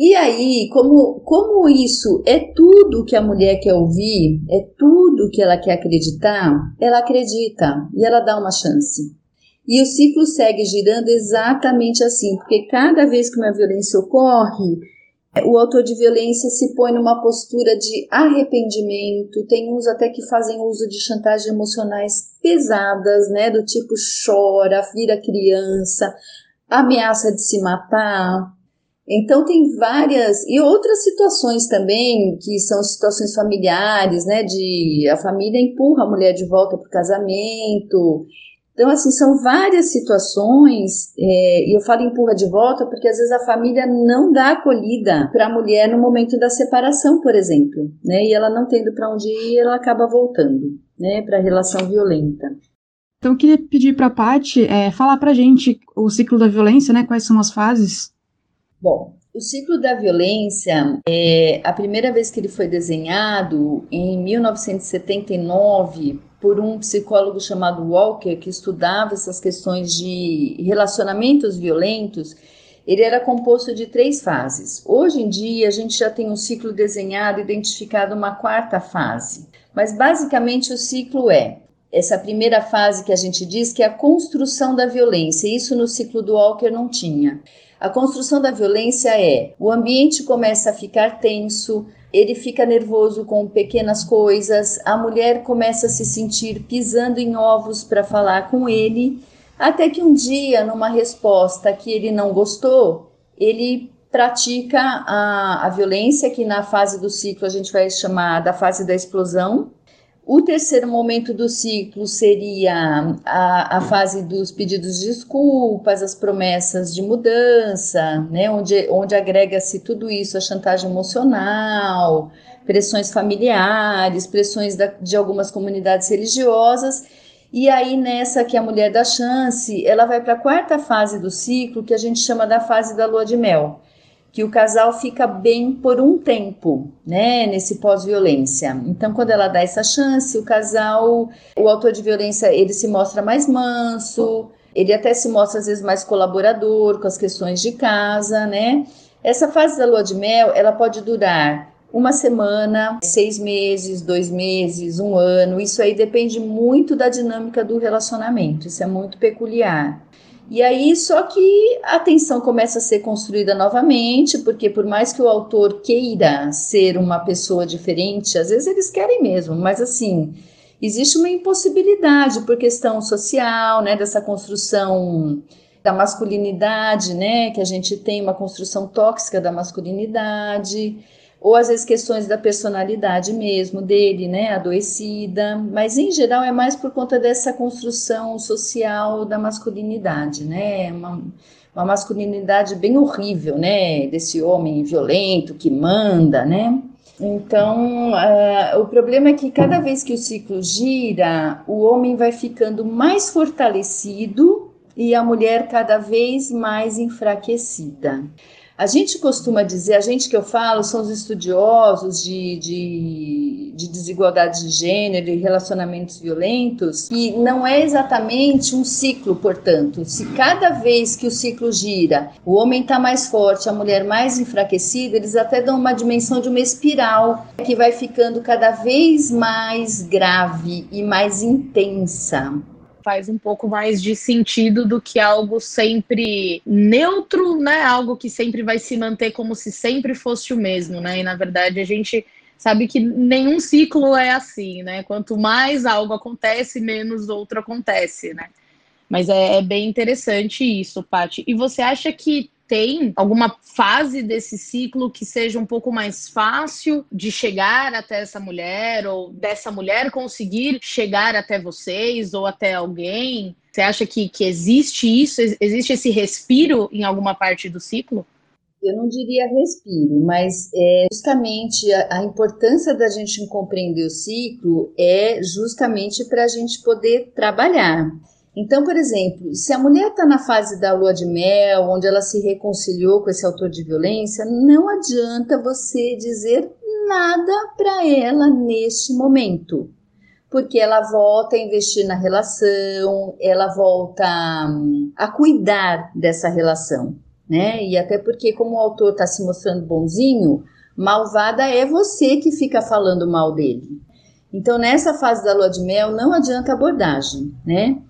e 0.00 0.14
aí, 0.14 0.68
como, 0.72 1.18
como 1.24 1.68
isso 1.68 2.22
é 2.24 2.38
tudo 2.54 3.04
que 3.04 3.16
a 3.16 3.20
mulher 3.20 3.56
quer 3.56 3.74
ouvir, 3.74 4.40
é 4.48 4.64
tudo 4.78 5.28
que 5.28 5.42
ela 5.42 5.58
quer 5.58 5.72
acreditar, 5.72 6.54
ela 6.80 6.98
acredita 7.00 7.84
e 7.92 8.06
ela 8.06 8.20
dá 8.20 8.38
uma 8.38 8.52
chance. 8.52 9.12
E 9.66 9.82
o 9.82 9.84
ciclo 9.84 10.24
segue 10.24 10.64
girando 10.64 11.08
exatamente 11.08 12.04
assim, 12.04 12.36
porque 12.36 12.68
cada 12.70 13.06
vez 13.06 13.28
que 13.28 13.40
uma 13.40 13.52
violência 13.52 13.98
ocorre, 13.98 14.78
o 15.44 15.58
autor 15.58 15.82
de 15.82 15.96
violência 15.96 16.48
se 16.48 16.76
põe 16.76 16.92
numa 16.92 17.20
postura 17.20 17.76
de 17.76 18.06
arrependimento, 18.08 19.44
tem 19.48 19.74
uns 19.74 19.88
até 19.88 20.10
que 20.10 20.24
fazem 20.28 20.60
uso 20.60 20.88
de 20.88 21.00
chantagens 21.00 21.52
emocionais 21.52 22.36
pesadas, 22.40 23.28
né, 23.30 23.50
do 23.50 23.64
tipo 23.64 23.94
chora, 24.24 24.80
vira 24.94 25.20
criança, 25.20 26.14
ameaça 26.70 27.32
de 27.32 27.42
se 27.42 27.60
matar, 27.60 28.56
então 29.08 29.44
tem 29.44 29.74
várias 29.76 30.46
e 30.46 30.60
outras 30.60 31.02
situações 31.02 31.66
também 31.66 32.36
que 32.42 32.58
são 32.58 32.82
situações 32.82 33.34
familiares, 33.34 34.26
né? 34.26 34.42
De 34.42 35.08
a 35.10 35.16
família 35.16 35.60
empurra 35.60 36.04
a 36.04 36.10
mulher 36.10 36.34
de 36.34 36.46
volta 36.46 36.76
para 36.76 36.86
o 36.86 36.90
casamento. 36.90 38.26
Então, 38.74 38.90
assim, 38.90 39.10
são 39.10 39.42
várias 39.42 39.90
situações, 39.90 41.12
é, 41.18 41.68
e 41.68 41.76
eu 41.76 41.80
falo 41.80 42.02
empurra 42.02 42.32
de 42.32 42.48
volta 42.48 42.86
porque 42.86 43.08
às 43.08 43.16
vezes 43.16 43.32
a 43.32 43.44
família 43.44 43.84
não 43.86 44.30
dá 44.30 44.52
acolhida 44.52 45.28
para 45.32 45.46
a 45.46 45.52
mulher 45.52 45.88
no 45.88 46.00
momento 46.00 46.38
da 46.38 46.48
separação, 46.48 47.20
por 47.20 47.34
exemplo, 47.34 47.90
né? 48.04 48.22
E 48.24 48.32
ela 48.32 48.48
não 48.50 48.68
tendo 48.68 48.94
para 48.94 49.12
onde 49.12 49.26
ir, 49.26 49.58
ela 49.58 49.74
acaba 49.74 50.06
voltando, 50.06 50.78
né, 50.96 51.22
para 51.22 51.38
a 51.38 51.42
relação 51.42 51.88
violenta. 51.88 52.46
Então, 53.18 53.32
eu 53.32 53.36
queria 53.36 53.58
pedir 53.58 53.96
para 53.96 54.06
a 54.06 54.10
Paty 54.10 54.64
é, 54.66 54.92
falar 54.92 55.16
para 55.16 55.34
gente 55.34 55.80
o 55.96 56.08
ciclo 56.08 56.38
da 56.38 56.46
violência, 56.46 56.94
né? 56.94 57.02
Quais 57.02 57.26
são 57.26 57.40
as 57.40 57.50
fases? 57.50 58.12
Bom, 58.80 59.14
o 59.34 59.40
ciclo 59.40 59.80
da 59.80 59.94
violência, 59.94 61.00
é, 61.08 61.60
a 61.64 61.72
primeira 61.72 62.12
vez 62.12 62.30
que 62.30 62.38
ele 62.38 62.48
foi 62.48 62.68
desenhado, 62.68 63.86
em 63.90 64.16
1979, 64.22 66.20
por 66.40 66.60
um 66.60 66.78
psicólogo 66.78 67.40
chamado 67.40 67.82
Walker, 67.82 68.36
que 68.36 68.48
estudava 68.48 69.14
essas 69.14 69.40
questões 69.40 69.92
de 69.94 70.56
relacionamentos 70.60 71.56
violentos, 71.56 72.36
ele 72.86 73.02
era 73.02 73.20
composto 73.20 73.74
de 73.74 73.86
três 73.86 74.22
fases. 74.22 74.82
Hoje 74.86 75.20
em 75.20 75.28
dia, 75.28 75.68
a 75.68 75.70
gente 75.70 75.98
já 75.98 76.08
tem 76.08 76.30
um 76.30 76.36
ciclo 76.36 76.72
desenhado, 76.72 77.40
identificado 77.40 78.14
uma 78.14 78.36
quarta 78.36 78.80
fase. 78.80 79.46
Mas 79.74 79.96
basicamente 79.96 80.72
o 80.72 80.78
ciclo 80.78 81.30
é 81.30 81.58
essa 81.92 82.18
primeira 82.18 82.62
fase 82.62 83.04
que 83.04 83.12
a 83.12 83.16
gente 83.16 83.44
diz 83.44 83.72
que 83.72 83.82
é 83.82 83.86
a 83.86 83.92
construção 83.92 84.74
da 84.74 84.86
violência. 84.86 85.54
Isso 85.54 85.76
no 85.76 85.86
ciclo 85.86 86.22
do 86.22 86.34
Walker 86.34 86.70
não 86.70 86.88
tinha. 86.88 87.42
A 87.80 87.88
construção 87.88 88.40
da 88.40 88.50
violência 88.50 89.10
é: 89.10 89.54
o 89.58 89.70
ambiente 89.70 90.22
começa 90.24 90.70
a 90.70 90.74
ficar 90.74 91.20
tenso, 91.20 91.86
ele 92.12 92.34
fica 92.34 92.66
nervoso 92.66 93.24
com 93.24 93.46
pequenas 93.46 94.02
coisas, 94.02 94.78
a 94.84 94.96
mulher 94.96 95.42
começa 95.42 95.86
a 95.86 95.90
se 95.90 96.04
sentir 96.04 96.60
pisando 96.64 97.20
em 97.20 97.36
ovos 97.36 97.84
para 97.84 98.02
falar 98.02 98.50
com 98.50 98.68
ele, 98.68 99.22
até 99.58 99.88
que 99.88 100.02
um 100.02 100.12
dia, 100.12 100.64
numa 100.64 100.88
resposta 100.88 101.72
que 101.72 101.92
ele 101.92 102.10
não 102.10 102.32
gostou, 102.32 103.12
ele 103.36 103.92
pratica 104.10 104.80
a, 104.80 105.66
a 105.66 105.68
violência, 105.68 106.30
que 106.30 106.44
na 106.44 106.62
fase 106.62 107.00
do 107.00 107.10
ciclo 107.10 107.46
a 107.46 107.50
gente 107.50 107.72
vai 107.72 107.90
chamar 107.90 108.40
da 108.40 108.52
fase 108.52 108.86
da 108.86 108.94
explosão, 108.94 109.70
o 110.28 110.42
terceiro 110.42 110.86
momento 110.86 111.32
do 111.32 111.48
ciclo 111.48 112.06
seria 112.06 113.16
a, 113.24 113.78
a 113.78 113.80
fase 113.80 114.22
dos 114.22 114.52
pedidos 114.52 115.00
de 115.00 115.06
desculpas, 115.06 116.02
as 116.02 116.14
promessas 116.14 116.94
de 116.94 117.00
mudança, 117.00 118.20
né, 118.30 118.50
onde, 118.50 118.86
onde 118.90 119.14
agrega-se 119.14 119.80
tudo 119.80 120.10
isso, 120.10 120.36
a 120.36 120.40
chantagem 120.42 120.90
emocional, 120.90 122.30
pressões 122.66 123.10
familiares, 123.10 124.26
pressões 124.26 124.76
da, 124.76 124.92
de 125.00 125.16
algumas 125.16 125.50
comunidades 125.50 126.10
religiosas. 126.10 127.06
E 127.50 127.70
aí, 127.70 127.96
nessa 127.96 128.44
que 128.44 128.58
a 128.58 128.62
mulher 128.62 128.92
dá 128.92 129.04
chance, 129.04 129.86
ela 129.86 130.04
vai 130.04 130.22
para 130.22 130.34
a 130.34 130.38
quarta 130.38 130.78
fase 130.78 131.18
do 131.18 131.30
ciclo, 131.30 131.82
que 131.82 131.94
a 131.94 131.98
gente 131.98 132.18
chama 132.18 132.46
da 132.46 132.60
fase 132.60 132.94
da 132.94 133.06
lua 133.06 133.24
de 133.24 133.34
mel 133.34 133.80
que 134.32 134.44
o 134.44 134.50
casal 134.50 134.92
fica 134.92 135.26
bem 135.26 135.72
por 135.72 136.00
um 136.00 136.18
tempo, 136.18 136.88
né, 137.06 137.46
nesse 137.46 137.76
pós-violência. 137.76 138.80
Então, 138.86 139.12
quando 139.12 139.30
ela 139.30 139.48
dá 139.48 139.62
essa 139.62 139.82
chance, 139.82 140.36
o 140.38 140.44
casal, 140.44 141.30
o 141.56 141.68
autor 141.68 141.92
de 141.92 142.02
violência, 142.02 142.52
ele 142.52 142.72
se 142.72 142.86
mostra 142.86 143.22
mais 143.22 143.48
manso, 143.48 144.50
ele 144.74 144.92
até 144.92 145.14
se 145.14 145.28
mostra 145.28 145.60
às 145.60 145.66
vezes 145.66 145.82
mais 145.82 146.04
colaborador 146.04 147.00
com 147.00 147.06
as 147.06 147.18
questões 147.18 147.60
de 147.60 147.72
casa, 147.72 148.46
né? 148.46 148.86
Essa 149.24 149.48
fase 149.48 149.76
da 149.78 149.86
lua 149.86 150.02
de 150.02 150.14
mel, 150.14 150.52
ela 150.54 150.72
pode 150.72 151.00
durar 151.00 151.74
uma 151.92 152.12
semana, 152.12 152.98
seis 153.02 153.38
meses, 153.38 154.02
dois 154.02 154.30
meses, 154.30 155.00
um 155.00 155.16
ano. 155.16 155.60
Isso 155.60 155.82
aí 155.82 155.94
depende 155.94 156.38
muito 156.38 156.94
da 156.94 157.08
dinâmica 157.08 157.64
do 157.64 157.78
relacionamento. 157.78 158.68
Isso 158.68 158.82
é 158.82 158.86
muito 158.86 159.18
peculiar. 159.18 160.00
E 160.50 160.62
aí, 160.62 160.96
só 160.96 161.24
que 161.24 161.78
a 161.82 161.98
tensão 161.98 162.40
começa 162.40 162.78
a 162.78 162.82
ser 162.82 163.00
construída 163.00 163.54
novamente, 163.54 164.38
porque 164.38 164.70
por 164.70 164.86
mais 164.86 165.12
que 165.12 165.20
o 165.20 165.28
autor 165.28 165.82
queira 165.82 166.50
ser 166.52 166.96
uma 166.96 167.18
pessoa 167.18 167.66
diferente, 167.66 168.38
às 168.38 168.48
vezes 168.48 168.66
eles 168.66 168.88
querem 168.90 169.22
mesmo, 169.22 169.54
mas 169.54 169.78
assim, 169.78 170.34
existe 170.80 171.18
uma 171.18 171.28
impossibilidade 171.28 172.40
por 172.42 172.56
questão 172.56 173.02
social, 173.02 173.82
né, 173.82 173.94
dessa 173.94 174.22
construção 174.22 175.42
da 175.82 175.92
masculinidade, 175.92 177.12
né, 177.12 177.50
que 177.50 177.60
a 177.60 177.64
gente 177.64 177.98
tem 177.98 178.22
uma 178.22 178.32
construção 178.32 178.86
tóxica 178.86 179.42
da 179.42 179.52
masculinidade 179.52 180.96
ou 181.40 181.54
às 181.54 181.68
vezes 181.68 181.84
questões 181.84 182.26
da 182.26 182.36
personalidade 182.36 183.32
mesmo 183.32 183.80
dele, 183.80 184.26
né, 184.26 184.52
adoecida, 184.52 185.56
mas 185.56 185.96
em 185.96 186.10
geral 186.10 186.42
é 186.42 186.50
mais 186.50 186.74
por 186.74 186.90
conta 186.90 187.18
dessa 187.18 187.52
construção 187.52 188.38
social 188.38 189.24
da 189.24 189.38
masculinidade, 189.38 190.44
né, 190.44 190.92
uma, 190.92 191.22
uma 191.74 191.84
masculinidade 191.84 192.74
bem 192.74 192.96
horrível, 192.96 193.56
né, 193.56 194.08
desse 194.08 194.42
homem 194.42 194.82
violento 194.82 195.54
que 195.54 195.70
manda, 195.70 196.44
né. 196.44 196.82
Então, 197.20 198.12
uh, 198.12 198.80
o 198.80 198.86
problema 198.86 199.30
é 199.30 199.32
que 199.32 199.50
cada 199.50 199.80
vez 199.80 200.04
que 200.04 200.12
o 200.12 200.18
ciclo 200.18 200.62
gira, 200.62 201.62
o 201.66 201.80
homem 201.82 202.14
vai 202.14 202.30
ficando 202.30 202.84
mais 202.84 203.30
fortalecido 203.30 204.70
e 204.96 205.14
a 205.16 205.22
mulher 205.22 205.68
cada 205.68 205.98
vez 205.98 206.50
mais 206.50 206.96
enfraquecida. 206.96 208.22
A 208.78 208.86
gente 208.86 209.18
costuma 209.18 209.64
dizer, 209.64 209.94
a 209.94 210.00
gente 210.00 210.28
que 210.28 210.36
eu 210.36 210.42
falo, 210.44 210.84
são 210.84 211.00
os 211.00 211.10
estudiosos 211.10 212.22
de, 212.22 212.56
de, 212.58 213.72
de 213.74 213.88
desigualdade 213.88 214.60
de 214.62 214.68
gênero 214.68 215.28
e 215.30 215.36
relacionamentos 215.36 216.20
violentos, 216.20 217.08
e 217.10 217.32
não 217.32 217.66
é 217.66 217.82
exatamente 217.82 218.76
um 218.76 218.84
ciclo, 218.84 219.34
portanto. 219.34 220.04
Se 220.04 220.26
cada 220.26 220.70
vez 220.70 221.16
que 221.16 221.26
o 221.26 221.30
ciclo 221.30 221.72
gira, 221.72 222.30
o 222.46 222.54
homem 222.54 222.82
está 222.82 223.00
mais 223.00 223.26
forte, 223.26 223.68
a 223.68 223.72
mulher 223.72 224.04
mais 224.04 224.38
enfraquecida, 224.38 225.16
eles 225.16 225.34
até 225.34 225.60
dão 225.60 225.76
uma 225.76 225.92
dimensão 225.92 226.40
de 226.40 226.48
uma 226.48 226.60
espiral 226.60 227.48
que 227.66 227.74
vai 227.74 227.90
ficando 227.90 228.42
cada 228.42 228.70
vez 228.70 229.28
mais 229.28 230.02
grave 230.02 230.86
e 230.92 231.02
mais 231.02 231.42
intensa 231.42 232.54
faz 233.08 233.26
um 233.26 233.38
pouco 233.38 233.66
mais 233.66 234.02
de 234.02 234.14
sentido 234.14 234.86
do 234.86 235.00
que 235.00 235.18
algo 235.18 235.58
sempre 235.60 236.60
neutro, 236.66 237.58
né? 237.58 237.82
Algo 237.82 238.18
que 238.18 238.28
sempre 238.28 238.62
vai 238.62 238.78
se 238.78 238.98
manter 238.98 239.30
como 239.30 239.54
se 239.54 239.72
sempre 239.72 240.14
fosse 240.14 240.52
o 240.52 240.56
mesmo, 240.58 241.00
né? 241.00 241.20
E 241.20 241.22
na 241.22 241.34
verdade 241.34 241.80
a 241.80 241.84
gente 241.84 242.26
sabe 242.58 242.86
que 242.86 243.00
nenhum 243.00 243.60
ciclo 243.60 244.14
é 244.14 244.32
assim, 244.32 244.82
né? 244.82 245.02
Quanto 245.04 245.38
mais 245.38 245.86
algo 245.86 246.12
acontece, 246.12 246.82
menos 246.82 247.30
outro 247.30 247.60
acontece, 247.60 248.34
né? 248.34 248.50
Mas 249.08 249.30
é, 249.30 249.56
é 249.56 249.62
bem 249.62 249.88
interessante 249.88 250.62
isso, 250.62 251.02
Paty. 251.02 251.42
E 251.46 251.54
você 251.54 251.80
acha 251.80 252.12
que 252.12 252.50
tem 252.68 253.12
alguma 253.16 253.56
fase 253.62 254.22
desse 254.22 254.58
ciclo 254.58 255.10
que 255.10 255.24
seja 255.24 255.58
um 255.58 255.64
pouco 255.64 255.90
mais 255.90 256.28
fácil 256.28 257.04
de 257.10 257.32
chegar 257.32 257.94
até 257.94 258.20
essa 258.20 258.38
mulher 258.38 259.06
ou 259.06 259.32
dessa 259.32 259.72
mulher 259.72 260.10
conseguir 260.10 260.78
chegar 260.82 261.34
até 261.34 261.58
vocês 261.58 262.34
ou 262.34 262.46
até 262.46 262.74
alguém? 262.74 263.56
Você 263.72 263.80
acha 263.80 264.06
que, 264.06 264.28
que 264.28 264.44
existe 264.44 265.06
isso? 265.06 265.40
Existe 265.60 265.94
esse 265.94 266.10
respiro 266.10 266.88
em 266.92 267.04
alguma 267.04 267.34
parte 267.34 267.68
do 267.70 267.80
ciclo? 267.80 268.26
Eu 268.82 268.96
não 268.96 269.08
diria 269.08 269.48
respiro, 269.48 270.20
mas 270.20 270.70
é 270.72 271.06
justamente 271.12 271.92
a, 271.92 272.18
a 272.18 272.24
importância 272.24 272.94
da 272.94 273.08
gente 273.08 273.44
compreender 273.48 274.04
o 274.04 274.10
ciclo 274.10 274.92
é 274.96 275.42
justamente 275.42 276.24
para 276.26 276.44
a 276.44 276.48
gente 276.48 276.80
poder 276.82 277.32
trabalhar. 277.34 278.08
Então, 278.60 278.82
por 278.82 278.96
exemplo, 278.96 279.54
se 279.54 279.72
a 279.72 279.78
mulher 279.78 280.08
está 280.08 280.26
na 280.26 280.40
fase 280.40 280.80
da 280.80 280.92
lua 280.92 281.14
de 281.14 281.24
mel, 281.24 281.82
onde 281.84 282.08
ela 282.08 282.20
se 282.20 282.40
reconciliou 282.40 283.22
com 283.22 283.30
esse 283.30 283.46
autor 283.46 283.70
de 283.70 283.84
violência, 283.84 284.44
não 284.44 284.88
adianta 284.88 285.62
você 285.62 286.16
dizer 286.16 286.68
nada 287.06 287.52
para 287.76 288.04
ela 288.04 288.48
neste 288.48 289.14
momento, 289.14 289.88
porque 290.50 290.76
ela 290.76 291.02
volta 291.02 291.54
a 291.54 291.58
investir 291.60 292.04
na 292.08 292.16
relação, 292.16 293.36
ela 293.40 293.72
volta 293.76 294.26
hum, 294.68 295.12
a 295.16 295.28
cuidar 295.28 296.10
dessa 296.12 296.48
relação, 296.48 297.14
né? 297.48 297.84
E 297.84 297.96
até 297.96 298.18
porque, 298.18 298.52
como 298.54 298.74
o 298.74 298.80
autor 298.80 299.12
está 299.12 299.24
se 299.24 299.44
mostrando 299.44 299.86
bonzinho, 299.86 300.64
malvada 300.96 301.62
é 301.62 301.86
você 301.86 302.38
que 302.38 302.50
fica 302.50 302.82
falando 302.82 303.30
mal 303.30 303.54
dele. 303.54 304.02
Então, 304.52 304.78
nessa 304.78 305.14
fase 305.14 305.44
da 305.44 305.54
lua 305.54 305.70
de 305.70 305.80
mel, 305.82 306.10
não 306.10 306.32
adianta 306.32 306.72
abordagem, 306.72 307.54
né? 307.64 308.02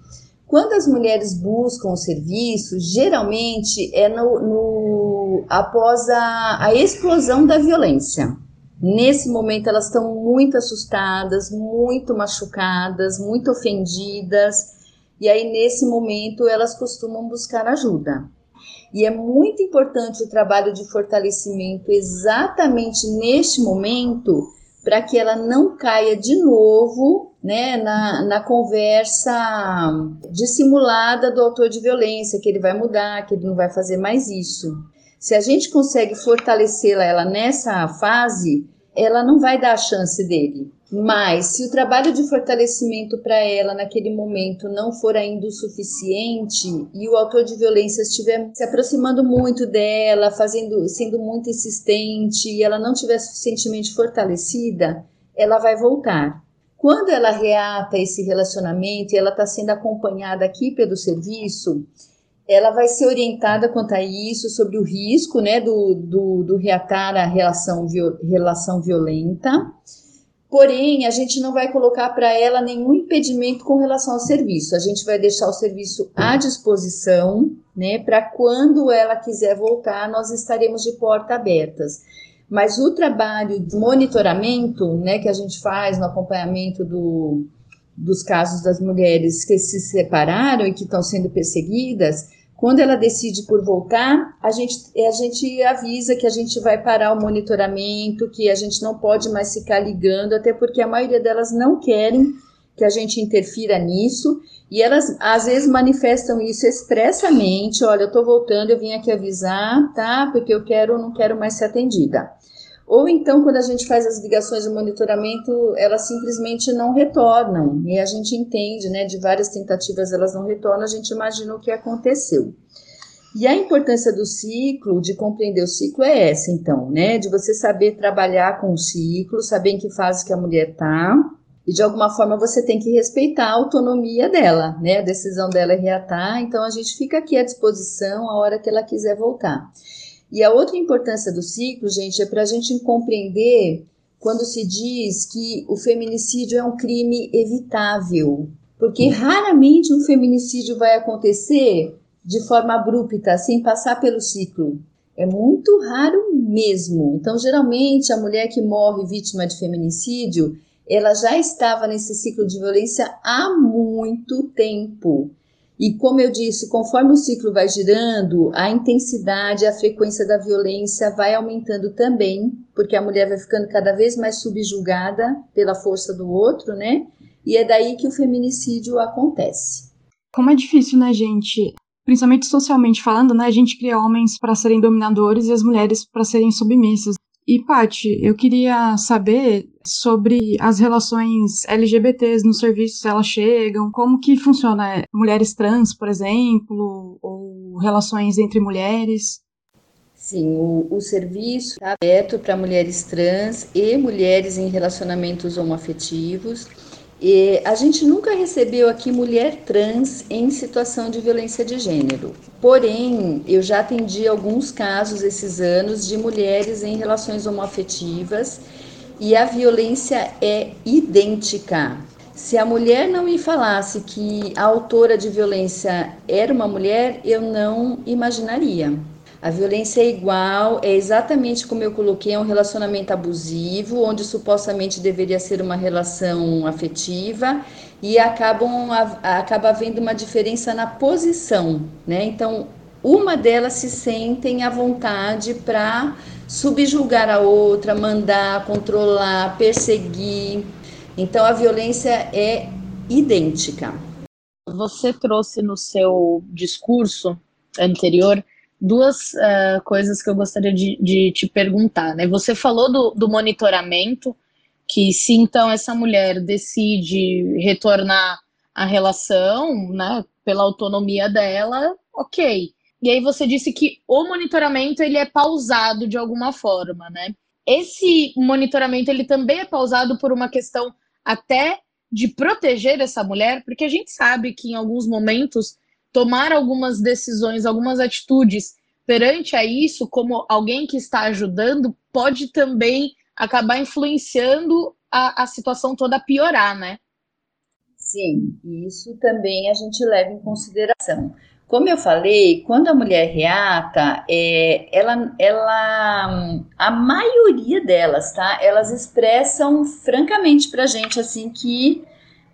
Quando 0.49 0.73
as 0.73 0.87
mulheres 0.87 1.39
buscam 1.39 1.91
o 1.91 1.97
serviço, 1.97 2.81
geralmente 2.81 3.95
é 3.95 4.09
no, 4.09 4.41
no 4.41 5.45
após 5.47 6.09
a, 6.09 6.65
a 6.65 6.75
explosão 6.75 7.47
da 7.47 7.59
violência. 7.59 8.35
Nesse 8.81 9.29
momento 9.29 9.69
elas 9.69 9.89
estão 9.89 10.15
muito 10.15 10.57
assustadas, 10.57 11.51
muito 11.51 12.17
machucadas, 12.17 13.19
muito 13.19 13.51
ofendidas, 13.51 14.55
e 15.21 15.29
aí 15.29 15.53
nesse 15.53 15.85
momento 15.85 16.49
elas 16.49 16.79
costumam 16.79 17.29
buscar 17.29 17.67
ajuda. 17.67 18.25
E 18.95 19.05
é 19.05 19.11
muito 19.11 19.63
importante 19.63 20.23
o 20.23 20.31
trabalho 20.31 20.73
de 20.73 20.91
fortalecimento 20.91 21.91
exatamente 21.91 23.07
neste 23.19 23.61
momento 23.61 24.51
para 24.89 25.03
que 25.03 25.19
ela 25.19 25.37
não 25.37 25.77
caia 25.77 26.17
de 26.17 26.35
novo 26.43 27.37
né, 27.45 27.77
na, 27.77 28.25
na 28.25 28.43
conversa 28.43 29.93
dissimulada 30.33 31.31
do 31.31 31.43
autor 31.43 31.69
de 31.69 31.79
violência, 31.79 32.41
que 32.41 32.49
ele 32.49 32.59
vai 32.59 32.73
mudar, 32.73 33.27
que 33.27 33.35
ele 33.35 33.45
não 33.45 33.55
vai 33.55 33.71
fazer 33.71 33.99
mais 33.99 34.31
isso. 34.31 34.75
Se 35.21 35.35
a 35.35 35.43
gente 35.43 35.69
consegue 35.69 36.15
fortalecê-la 36.15 37.05
ela 37.05 37.25
nessa 37.27 37.87
fase, 37.87 38.67
ela 38.99 39.23
não 39.23 39.39
vai 39.39 39.61
dar 39.61 39.75
a 39.75 39.77
chance 39.77 40.27
dele. 40.27 40.73
Mas 40.91 41.55
se 41.55 41.67
o 41.67 41.71
trabalho 41.71 42.13
de 42.13 42.29
fortalecimento 42.29 43.19
para 43.19 43.37
ela 43.37 43.75
naquele 43.75 44.13
momento 44.13 44.69
não 44.69 44.91
for 44.91 45.17
ainda 45.17 45.47
o 45.47 45.53
suficiente 45.53 46.67
e 46.95 47.09
o 47.09 47.15
autor 47.15 47.45
de 47.45 47.57
violência 47.57 48.03
estiver 48.03 48.51
se 48.55 48.65
aproximando 48.65 49.23
muito 49.23 49.67
dela, 49.67 50.31
fazendo, 50.31 50.89
sendo 50.89 51.19
muito 51.19 51.49
insistente 51.49 52.51
e 52.51 52.63
ela 52.63 52.79
não 52.79 52.93
estiver 52.93 53.19
suficientemente 53.19 53.95
fortalecida, 53.95 55.05
ela 55.37 55.59
vai 55.59 55.77
voltar. 55.77 56.43
Quando 56.77 57.11
ela 57.11 57.31
reata 57.31 57.99
esse 57.99 58.23
relacionamento 58.23 59.15
e 59.15 59.19
ela 59.19 59.31
está 59.31 59.47
sendo 59.47 59.71
acompanhada 59.71 60.45
aqui 60.45 60.71
pelo 60.71 60.97
serviço, 60.97 61.85
ela 62.49 62.71
vai 62.71 62.89
ser 62.89 63.07
orientada 63.07 63.69
quanto 63.69 63.93
a 63.93 64.03
isso, 64.03 64.49
sobre 64.49 64.79
o 64.79 64.83
risco 64.83 65.39
né, 65.41 65.61
do, 65.61 65.95
do, 65.95 66.43
do 66.45 66.57
reatar 66.57 67.15
a 67.15 67.27
relação, 67.27 67.87
relação 68.27 68.81
violenta. 68.81 69.51
Porém, 70.49 71.05
a 71.07 71.11
gente 71.11 71.41
não 71.41 71.53
vai 71.53 71.71
colocar 71.71 72.09
para 72.09 72.33
ela 72.33 72.63
nenhum 72.63 72.95
impedimento 72.95 73.63
com 73.67 73.77
relação 73.77 74.15
ao 74.15 74.21
serviço. 74.21 74.75
A 74.75 74.79
gente 74.79 75.05
vai 75.05 75.19
deixar 75.19 75.47
o 75.47 75.53
serviço 75.53 76.11
à 76.17 76.39
disposição, 76.39 77.51
né? 77.77 77.99
Para 77.99 78.23
quando 78.23 78.91
ela 78.91 79.17
quiser 79.17 79.55
voltar, 79.55 80.09
nós 80.11 80.31
estaremos 80.31 80.83
de 80.83 80.93
porta 80.93 81.35
abertas. 81.35 82.01
Mas 82.49 82.79
o 82.79 82.95
trabalho 82.95 83.61
de 83.61 83.77
monitoramento, 83.77 84.97
né, 84.97 85.19
que 85.19 85.29
a 85.29 85.35
gente 85.35 85.61
faz 85.61 85.99
no 85.99 86.07
acompanhamento 86.07 86.83
do, 86.83 87.45
dos 87.95 88.23
casos 88.23 88.63
das 88.63 88.81
mulheres 88.81 89.45
que 89.45 89.59
se 89.59 89.79
separaram 89.81 90.67
e 90.67 90.73
que 90.73 90.85
estão 90.85 91.03
sendo 91.03 91.29
perseguidas, 91.29 92.38
quando 92.59 92.81
ela 92.81 92.97
decide 92.97 93.45
por 93.45 93.65
voltar, 93.65 94.37
a 94.43 94.51
gente, 94.51 94.77
a 95.01 95.13
gente 95.13 95.63
avisa 95.63 96.17
que 96.17 96.27
a 96.27 96.31
gente 96.31 96.59
vai 96.59 96.83
parar 96.83 97.13
o 97.13 97.21
monitoramento, 97.21 98.29
que 98.31 98.51
a 98.51 98.55
gente 98.57 98.83
não 98.83 98.99
pode 98.99 99.29
mais 99.29 99.55
ficar 99.55 99.79
ligando, 99.79 100.33
até 100.33 100.53
porque 100.53 100.83
a 100.83 100.87
maioria 100.89 101.21
delas 101.21 101.53
não 101.53 101.79
querem 101.79 102.35
que 102.77 102.85
a 102.85 102.89
gente 102.89 103.21
interfira 103.21 103.79
nisso. 103.79 104.41
E 104.69 104.83
elas 104.83 105.17
às 105.21 105.47
vezes 105.47 105.69
manifestam 105.69 106.41
isso 106.41 106.67
expressamente: 106.67 107.85
olha, 107.85 108.03
eu 108.03 108.11
tô 108.11 108.25
voltando, 108.25 108.71
eu 108.71 108.79
vim 108.79 108.93
aqui 108.93 109.13
avisar, 109.13 109.93
tá? 109.95 110.29
Porque 110.33 110.53
eu 110.53 110.65
quero, 110.65 110.99
não 110.99 111.13
quero 111.13 111.39
mais 111.39 111.55
ser 111.55 111.67
atendida. 111.67 112.29
Ou 112.89 113.07
então, 113.07 113.45
quando 113.45 113.57
a 113.57 113.61
gente 113.61 113.87
faz 113.87 114.07
as 114.07 114.23
ligações 114.23 114.65
de 114.65 114.71
monitoramento, 114.71 115.75
elas 115.77 116.09
simplesmente 116.09 116.73
não 116.73 116.95
retornam. 116.95 117.83
E 117.85 117.99
a 117.99 118.07
gente 118.07 118.35
entende, 118.35 118.89
né, 118.89 119.05
de 119.05 119.19
várias 119.19 119.51
tentativas 119.51 120.11
elas 120.11 120.35
não 120.35 120.47
retornam, 120.47 120.85
a 120.85 120.87
gente 120.87 121.11
imagina 121.11 121.55
o 121.55 121.61
que 121.61 121.71
aconteceu. 121.71 122.55
E 123.37 123.47
a 123.47 123.55
importância 123.55 124.11
do 124.11 124.25
ciclo, 124.25 125.03
de 125.03 125.15
compreender 125.15 125.63
o 125.63 125.67
ciclo, 125.67 126.03
é 126.03 126.31
essa, 126.31 126.51
então, 126.51 126.91
né? 126.91 127.19
De 127.19 127.29
você 127.29 127.53
saber 127.53 127.97
trabalhar 127.97 128.59
com 128.59 128.73
o 128.73 128.79
ciclo, 128.79 129.43
saber 129.43 129.73
em 129.73 129.79
que 129.79 129.95
fase 129.95 130.25
que 130.25 130.33
a 130.33 130.37
mulher 130.37 130.71
está, 130.71 131.15
e 131.67 131.73
de 131.75 131.83
alguma 131.83 132.09
forma 132.09 132.39
você 132.39 132.65
tem 132.65 132.79
que 132.79 132.91
respeitar 132.91 133.49
a 133.49 133.53
autonomia 133.53 134.31
dela, 134.31 134.79
né? 134.81 135.01
A 135.01 135.03
decisão 135.03 135.51
dela 135.51 135.75
é 135.75 135.77
reatar, 135.77 136.41
então 136.41 136.65
a 136.65 136.71
gente 136.71 136.97
fica 136.97 137.19
aqui 137.19 137.37
à 137.37 137.45
disposição 137.45 138.31
a 138.31 138.39
hora 138.39 138.59
que 138.59 138.71
ela 138.71 138.83
quiser 138.83 139.15
voltar. 139.15 139.71
E 140.31 140.43
a 140.43 140.53
outra 140.53 140.77
importância 140.77 141.33
do 141.33 141.43
ciclo, 141.43 141.89
gente, 141.89 142.21
é 142.21 142.27
para 142.27 142.43
a 142.43 142.45
gente 142.45 142.79
compreender 142.81 143.87
quando 144.19 144.45
se 144.45 144.67
diz 144.67 145.25
que 145.25 145.65
o 145.69 145.77
feminicídio 145.77 146.59
é 146.59 146.65
um 146.65 146.77
crime 146.77 147.31
evitável. 147.33 148.49
Porque 148.79 149.09
raramente 149.09 149.93
um 149.93 150.01
feminicídio 150.01 150.77
vai 150.77 150.97
acontecer 150.97 151.97
de 152.25 152.47
forma 152.47 152.75
abrupta, 152.75 153.39
sem 153.39 153.63
passar 153.63 154.01
pelo 154.01 154.21
ciclo. 154.21 154.79
É 155.17 155.27
muito 155.27 155.81
raro 155.81 156.33
mesmo. 156.35 157.17
Então, 157.19 157.39
geralmente, 157.39 158.13
a 158.13 158.17
mulher 158.17 158.49
que 158.49 158.63
morre 158.63 159.07
vítima 159.07 159.47
de 159.47 159.59
feminicídio, 159.59 160.57
ela 160.89 161.13
já 161.15 161.37
estava 161.37 161.87
nesse 161.87 162.15
ciclo 162.15 162.47
de 162.47 162.59
violência 162.59 163.13
há 163.25 163.51
muito 163.59 164.45
tempo. 164.55 165.31
E 165.79 165.95
como 165.95 166.21
eu 166.21 166.31
disse, 166.33 166.69
conforme 166.69 167.13
o 167.13 167.17
ciclo 167.17 167.53
vai 167.53 167.69
girando, 167.69 168.51
a 168.53 168.69
intensidade, 168.69 169.65
a 169.65 169.73
frequência 169.73 170.27
da 170.27 170.37
violência 170.37 171.15
vai 171.15 171.35
aumentando 171.35 171.95
também, 171.95 172.53
porque 172.75 172.97
a 172.97 173.03
mulher 173.03 173.29
vai 173.29 173.39
ficando 173.39 173.69
cada 173.69 173.95
vez 173.95 174.17
mais 174.17 174.43
subjugada 174.43 175.37
pela 175.55 175.77
força 175.77 176.13
do 176.13 176.29
outro, 176.29 176.75
né? 176.75 177.07
E 177.47 177.57
é 177.57 177.65
daí 177.65 177.97
que 177.97 178.09
o 178.09 178.11
feminicídio 178.11 178.99
acontece. 178.99 179.93
Como 180.35 180.51
é 180.51 180.55
difícil, 180.57 180.99
né, 180.99 181.13
gente? 181.13 181.75
Principalmente 182.05 182.47
socialmente 182.47 183.03
falando, 183.03 183.33
né? 183.33 183.47
A 183.47 183.51
gente 183.51 183.79
cria 183.79 183.99
homens 183.99 184.37
para 184.39 184.57
serem 184.57 184.81
dominadores 184.81 185.47
e 185.47 185.53
as 185.53 185.63
mulheres 185.63 186.05
para 186.05 186.25
serem 186.25 186.51
submissas. 186.51 187.15
E, 187.49 187.65
Paty, 187.65 188.21
eu 188.23 188.35
queria 188.35 188.95
saber 188.99 189.71
sobre 189.83 190.59
as 190.61 190.79
relações 190.79 191.65
LGBTs 191.67 192.47
nos 192.47 192.59
serviços, 192.59 193.03
elas 193.07 193.27
chegam, 193.27 193.91
como 193.91 194.21
que 194.21 194.37
funciona 194.37 195.03
mulheres 195.15 195.55
trans, 195.55 195.95
por 195.95 196.09
exemplo, 196.09 197.19
ou 197.23 197.79
relações 197.79 198.37
entre 198.37 198.61
mulheres. 198.61 199.41
Sim, 200.15 200.59
o, 200.59 200.89
o 200.91 201.01
serviço 201.01 201.77
está 201.77 201.95
aberto 201.99 202.39
para 202.39 202.55
mulheres 202.55 203.05
trans 203.05 203.71
e 203.75 203.97
mulheres 203.97 204.59
em 204.59 204.69
relacionamentos 204.69 205.57
homoafetivos. 205.57 206.67
E 207.21 207.61
a 207.65 207.75
gente 207.75 208.05
nunca 208.05 208.33
recebeu 208.33 208.89
aqui 208.89 209.11
mulher 209.11 209.63
trans 209.67 210.25
em 210.31 210.51
situação 210.51 211.11
de 211.11 211.21
violência 211.21 211.65
de 211.65 211.77
gênero. 211.79 212.33
Porém, 212.61 213.43
eu 213.49 213.61
já 213.61 213.81
atendi 213.81 214.29
alguns 214.29 214.71
casos 214.71 215.23
esses 215.23 215.61
anos 215.61 216.07
de 216.07 216.17
mulheres 216.17 216.85
em 216.85 216.97
relações 216.97 217.45
homoafetivas 217.45 218.61
e 219.19 219.35
a 219.35 219.45
violência 219.47 220.31
é 220.41 220.71
idêntica. 220.87 221.97
Se 222.37 222.57
a 222.57 222.65
mulher 222.65 223.09
não 223.09 223.25
me 223.25 223.37
falasse 223.37 224.03
que 224.03 224.53
a 224.57 224.63
autora 224.63 225.19
de 225.19 225.29
violência 225.29 226.13
era 226.29 226.55
uma 226.55 226.69
mulher, 226.69 227.21
eu 227.25 227.41
não 227.41 227.99
imaginaria. 228.07 228.97
A 229.41 229.51
violência 229.51 230.01
é 230.01 230.09
igual, 230.09 230.81
é 230.83 230.93
exatamente 230.93 231.65
como 231.65 231.81
eu 231.81 231.93
coloquei, 231.93 232.33
é 232.35 232.39
um 232.39 232.45
relacionamento 232.45 233.13
abusivo, 233.13 234.03
onde 234.03 234.25
supostamente 234.25 234.99
deveria 234.99 235.39
ser 235.39 235.63
uma 235.63 235.77
relação 235.77 236.67
afetiva 236.67 237.65
e 238.03 238.19
acabam 238.19 238.91
acaba 239.23 239.69
havendo 239.69 240.01
uma 240.01 240.13
diferença 240.13 240.75
na 240.75 240.89
posição, 240.89 241.83
né? 242.05 242.25
Então, 242.25 242.67
uma 243.03 243.37
delas 243.37 243.75
se 243.75 243.89
sentem 243.89 244.65
à 244.65 244.71
vontade 244.71 245.55
para 245.55 246.17
subjugar 246.49 247.31
a 247.31 247.39
outra, 247.39 247.95
mandar, 247.95 248.67
controlar, 248.67 249.57
perseguir. 249.57 250.65
Então, 251.17 251.45
a 251.45 251.53
violência 251.53 252.11
é 252.33 252.69
idêntica. 253.09 253.95
Você 254.69 255.13
trouxe 255.13 255.63
no 255.63 255.77
seu 255.77 256.43
discurso 256.49 257.39
anterior 257.79 258.43
duas 258.81 259.33
uh, 259.35 259.83
coisas 259.85 260.23
que 260.23 260.31
eu 260.31 260.35
gostaria 260.35 260.73
de, 260.73 260.99
de, 261.01 261.33
te 261.33 261.49
perguntar. 261.49 262.15
Né? 262.15 262.27
Você 262.27 262.55
falou 262.55 262.91
do, 262.91 263.11
do 263.11 263.29
monitoramento, 263.29 264.37
que 264.87 265.13
se 265.13 265.35
então 265.35 265.71
essa 265.71 265.95
mulher 265.95 266.41
decide 266.41 267.59
retornar 267.59 268.41
à 268.75 268.85
relação, 268.85 269.91
né, 269.91 270.25
pela 270.45 270.63
autonomia 270.63 271.29
dela, 271.29 271.95
ok. 272.15 272.73
E 273.03 273.11
aí 273.11 273.21
você 273.21 273.47
disse 273.47 273.73
que 273.73 273.99
o 274.07 274.25
monitoramento 274.25 275.03
ele 275.03 275.19
é 275.19 275.27
pausado 275.27 276.07
de 276.07 276.17
alguma 276.17 276.53
forma, 276.53 277.09
né? 277.11 277.35
Esse 277.67 278.33
monitoramento 278.37 279.11
ele 279.11 279.25
também 279.25 279.61
é 279.61 279.65
pausado 279.65 280.19
por 280.19 280.33
uma 280.33 280.49
questão 280.49 280.93
até 281.25 281.81
de 282.11 282.29
proteger 282.29 282.99
essa 283.01 283.23
mulher, 283.23 283.63
porque 283.65 283.85
a 283.85 283.89
gente 283.89 284.11
sabe 284.11 284.55
que 284.55 284.71
em 284.71 284.75
alguns 284.75 285.07
momentos 285.07 285.77
tomar 286.13 286.53
algumas 286.53 287.01
decisões, 287.01 287.67
algumas 287.67 288.01
atitudes 288.01 288.75
perante 289.07 289.57
a 289.57 289.65
isso, 289.65 290.09
como 290.09 290.45
alguém 290.49 290.87
que 290.87 290.97
está 290.97 291.21
ajudando, 291.23 291.97
pode 292.13 292.53
também 292.53 293.13
acabar 293.35 293.79
influenciando 293.79 294.95
a, 295.11 295.43
a 295.43 295.47
situação 295.47 295.97
toda 295.97 296.21
piorar, 296.21 296.79
né? 296.79 296.99
Sim, 297.97 298.59
isso 298.65 299.17
também 299.19 299.71
a 299.71 299.75
gente 299.75 300.05
leva 300.05 300.31
em 300.31 300.41
consideração. 300.41 301.35
Como 301.67 301.89
eu 301.89 301.99
falei, 301.99 302.63
quando 302.63 302.89
a 302.89 302.95
mulher 302.95 303.27
reata, 303.27 304.25
é, 304.29 304.89
ela, 304.91 305.35
ela, 305.39 306.63
a 306.79 306.91
maioria 306.91 307.85
delas, 307.85 308.33
tá? 308.33 308.59
Elas 308.63 308.91
expressam 308.91 309.85
francamente 309.85 310.71
pra 310.71 310.87
gente 310.87 311.21
assim 311.21 311.51
que 311.51 312.03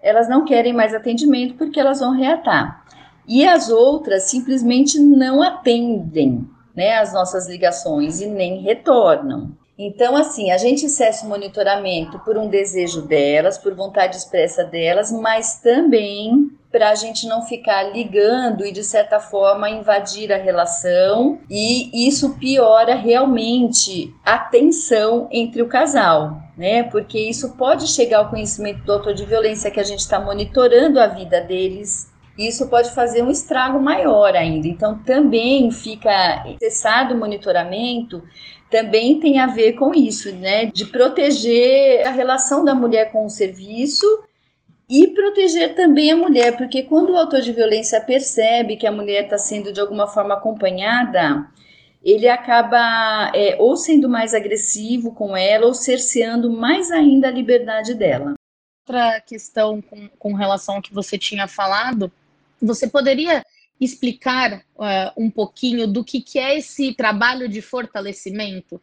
elas 0.03 0.29
não 0.29 0.45
querem 0.45 0.73
mais 0.73 0.93
atendimento 0.93 1.55
porque 1.55 1.79
elas 1.79 2.01
vão 2.01 2.11
reatar. 2.11 2.85
E 3.27 3.47
as 3.47 3.69
outras 3.71 4.25
simplesmente 4.25 4.99
não 4.99 5.43
atendem 5.43 6.49
né, 6.75 6.99
as 6.99 7.13
nossas 7.13 7.49
ligações 7.49 8.21
e 8.21 8.27
nem 8.27 8.61
retornam. 8.61 9.53
Então, 9.77 10.17
assim, 10.17 10.53
a 10.53 10.59
gente 10.59 10.89
cessa 10.89 11.27
o 11.27 11.29
monitoramento 11.29 12.19
por 12.21 12.37
um 12.37 12.49
desejo 12.49 13.03
delas, 13.03 13.59
por 13.59 13.75
vontade 13.75 14.17
expressa 14.17 14.63
delas, 14.63 15.11
mas 15.11 15.61
também 15.61 16.51
para 16.71 16.91
a 16.91 16.95
gente 16.95 17.27
não 17.27 17.43
ficar 17.43 17.85
ligando 17.85 18.65
e, 18.65 18.73
de 18.73 18.83
certa 18.83 19.21
forma, 19.21 19.71
invadir 19.71 20.33
a 20.33 20.37
relação, 20.37 21.39
e 21.49 22.09
isso 22.09 22.37
piora 22.37 22.97
realmente 22.97 24.13
a 24.25 24.39
tensão 24.39 25.29
entre 25.31 25.63
o 25.63 25.69
casal, 25.69 26.37
né? 26.57 26.83
Porque 26.85 27.19
isso 27.19 27.57
pode 27.57 27.87
chegar 27.87 28.19
ao 28.19 28.31
conhecimento 28.31 28.83
do 28.85 28.93
autor 28.93 29.15
de 29.15 29.25
violência 29.25 29.71
que 29.71 29.79
a 29.79 29.85
gente 29.85 30.01
está 30.01 30.19
monitorando 30.19 30.99
a 30.99 31.07
vida 31.07 31.41
deles, 31.41 32.13
isso 32.37 32.69
pode 32.69 32.91
fazer 32.93 33.23
um 33.23 33.31
estrago 33.31 33.81
maior 33.81 34.35
ainda. 34.35 34.67
Então, 34.67 34.99
também 34.99 35.71
fica 35.71 36.45
cessado 36.59 37.15
o 37.15 37.19
monitoramento, 37.19 38.23
também 38.71 39.21
tem 39.21 39.39
a 39.39 39.47
ver 39.47 39.75
com 39.75 39.95
isso, 39.95 40.35
né? 40.35 40.67
De 40.67 40.87
proteger 40.87 42.07
a 42.07 42.11
relação 42.11 42.65
da 42.65 42.75
mulher 42.75 43.13
com 43.13 43.25
o 43.25 43.31
serviço 43.31 44.07
e 44.89 45.09
proteger 45.09 45.75
também 45.75 46.11
a 46.11 46.17
mulher, 46.17 46.57
porque 46.57 46.83
quando 46.83 47.11
o 47.11 47.17
autor 47.17 47.41
de 47.41 47.53
violência 47.53 48.01
percebe 48.01 48.77
que 48.77 48.87
a 48.87 48.93
mulher 48.93 49.25
está 49.25 49.39
sendo 49.39 49.73
de 49.73 49.81
alguma 49.81 50.07
forma 50.07 50.35
acompanhada, 50.35 51.49
ele 52.03 52.29
acaba 52.29 53.33
é, 53.35 53.57
ou 53.59 53.77
sendo 53.77 54.09
mais 54.09 54.35
agressivo 54.35 55.15
com 55.15 55.37
ela 55.37 55.67
ou 55.67 55.75
cerceando 55.75 56.51
mais 56.51 56.91
ainda 56.91 57.29
a 57.29 57.31
liberdade 57.31 57.95
dela. 57.95 58.35
Outra 58.87 59.21
questão 59.23 59.81
com, 59.81 60.09
com 60.19 60.35
relação 60.35 60.77
ao 60.77 60.83
que 60.83 60.93
você 60.93 61.17
tinha 61.17 61.49
falado, 61.49 62.13
você 62.65 62.87
poderia 62.87 63.45
explicar 63.81 64.65
uh, 64.77 65.13
um 65.17 65.31
pouquinho 65.31 65.87
do 65.87 66.05
que, 66.05 66.21
que 66.21 66.39
é 66.39 66.59
esse 66.59 66.95
trabalho 66.95 67.49
de 67.49 67.61
fortalecimento? 67.61 68.81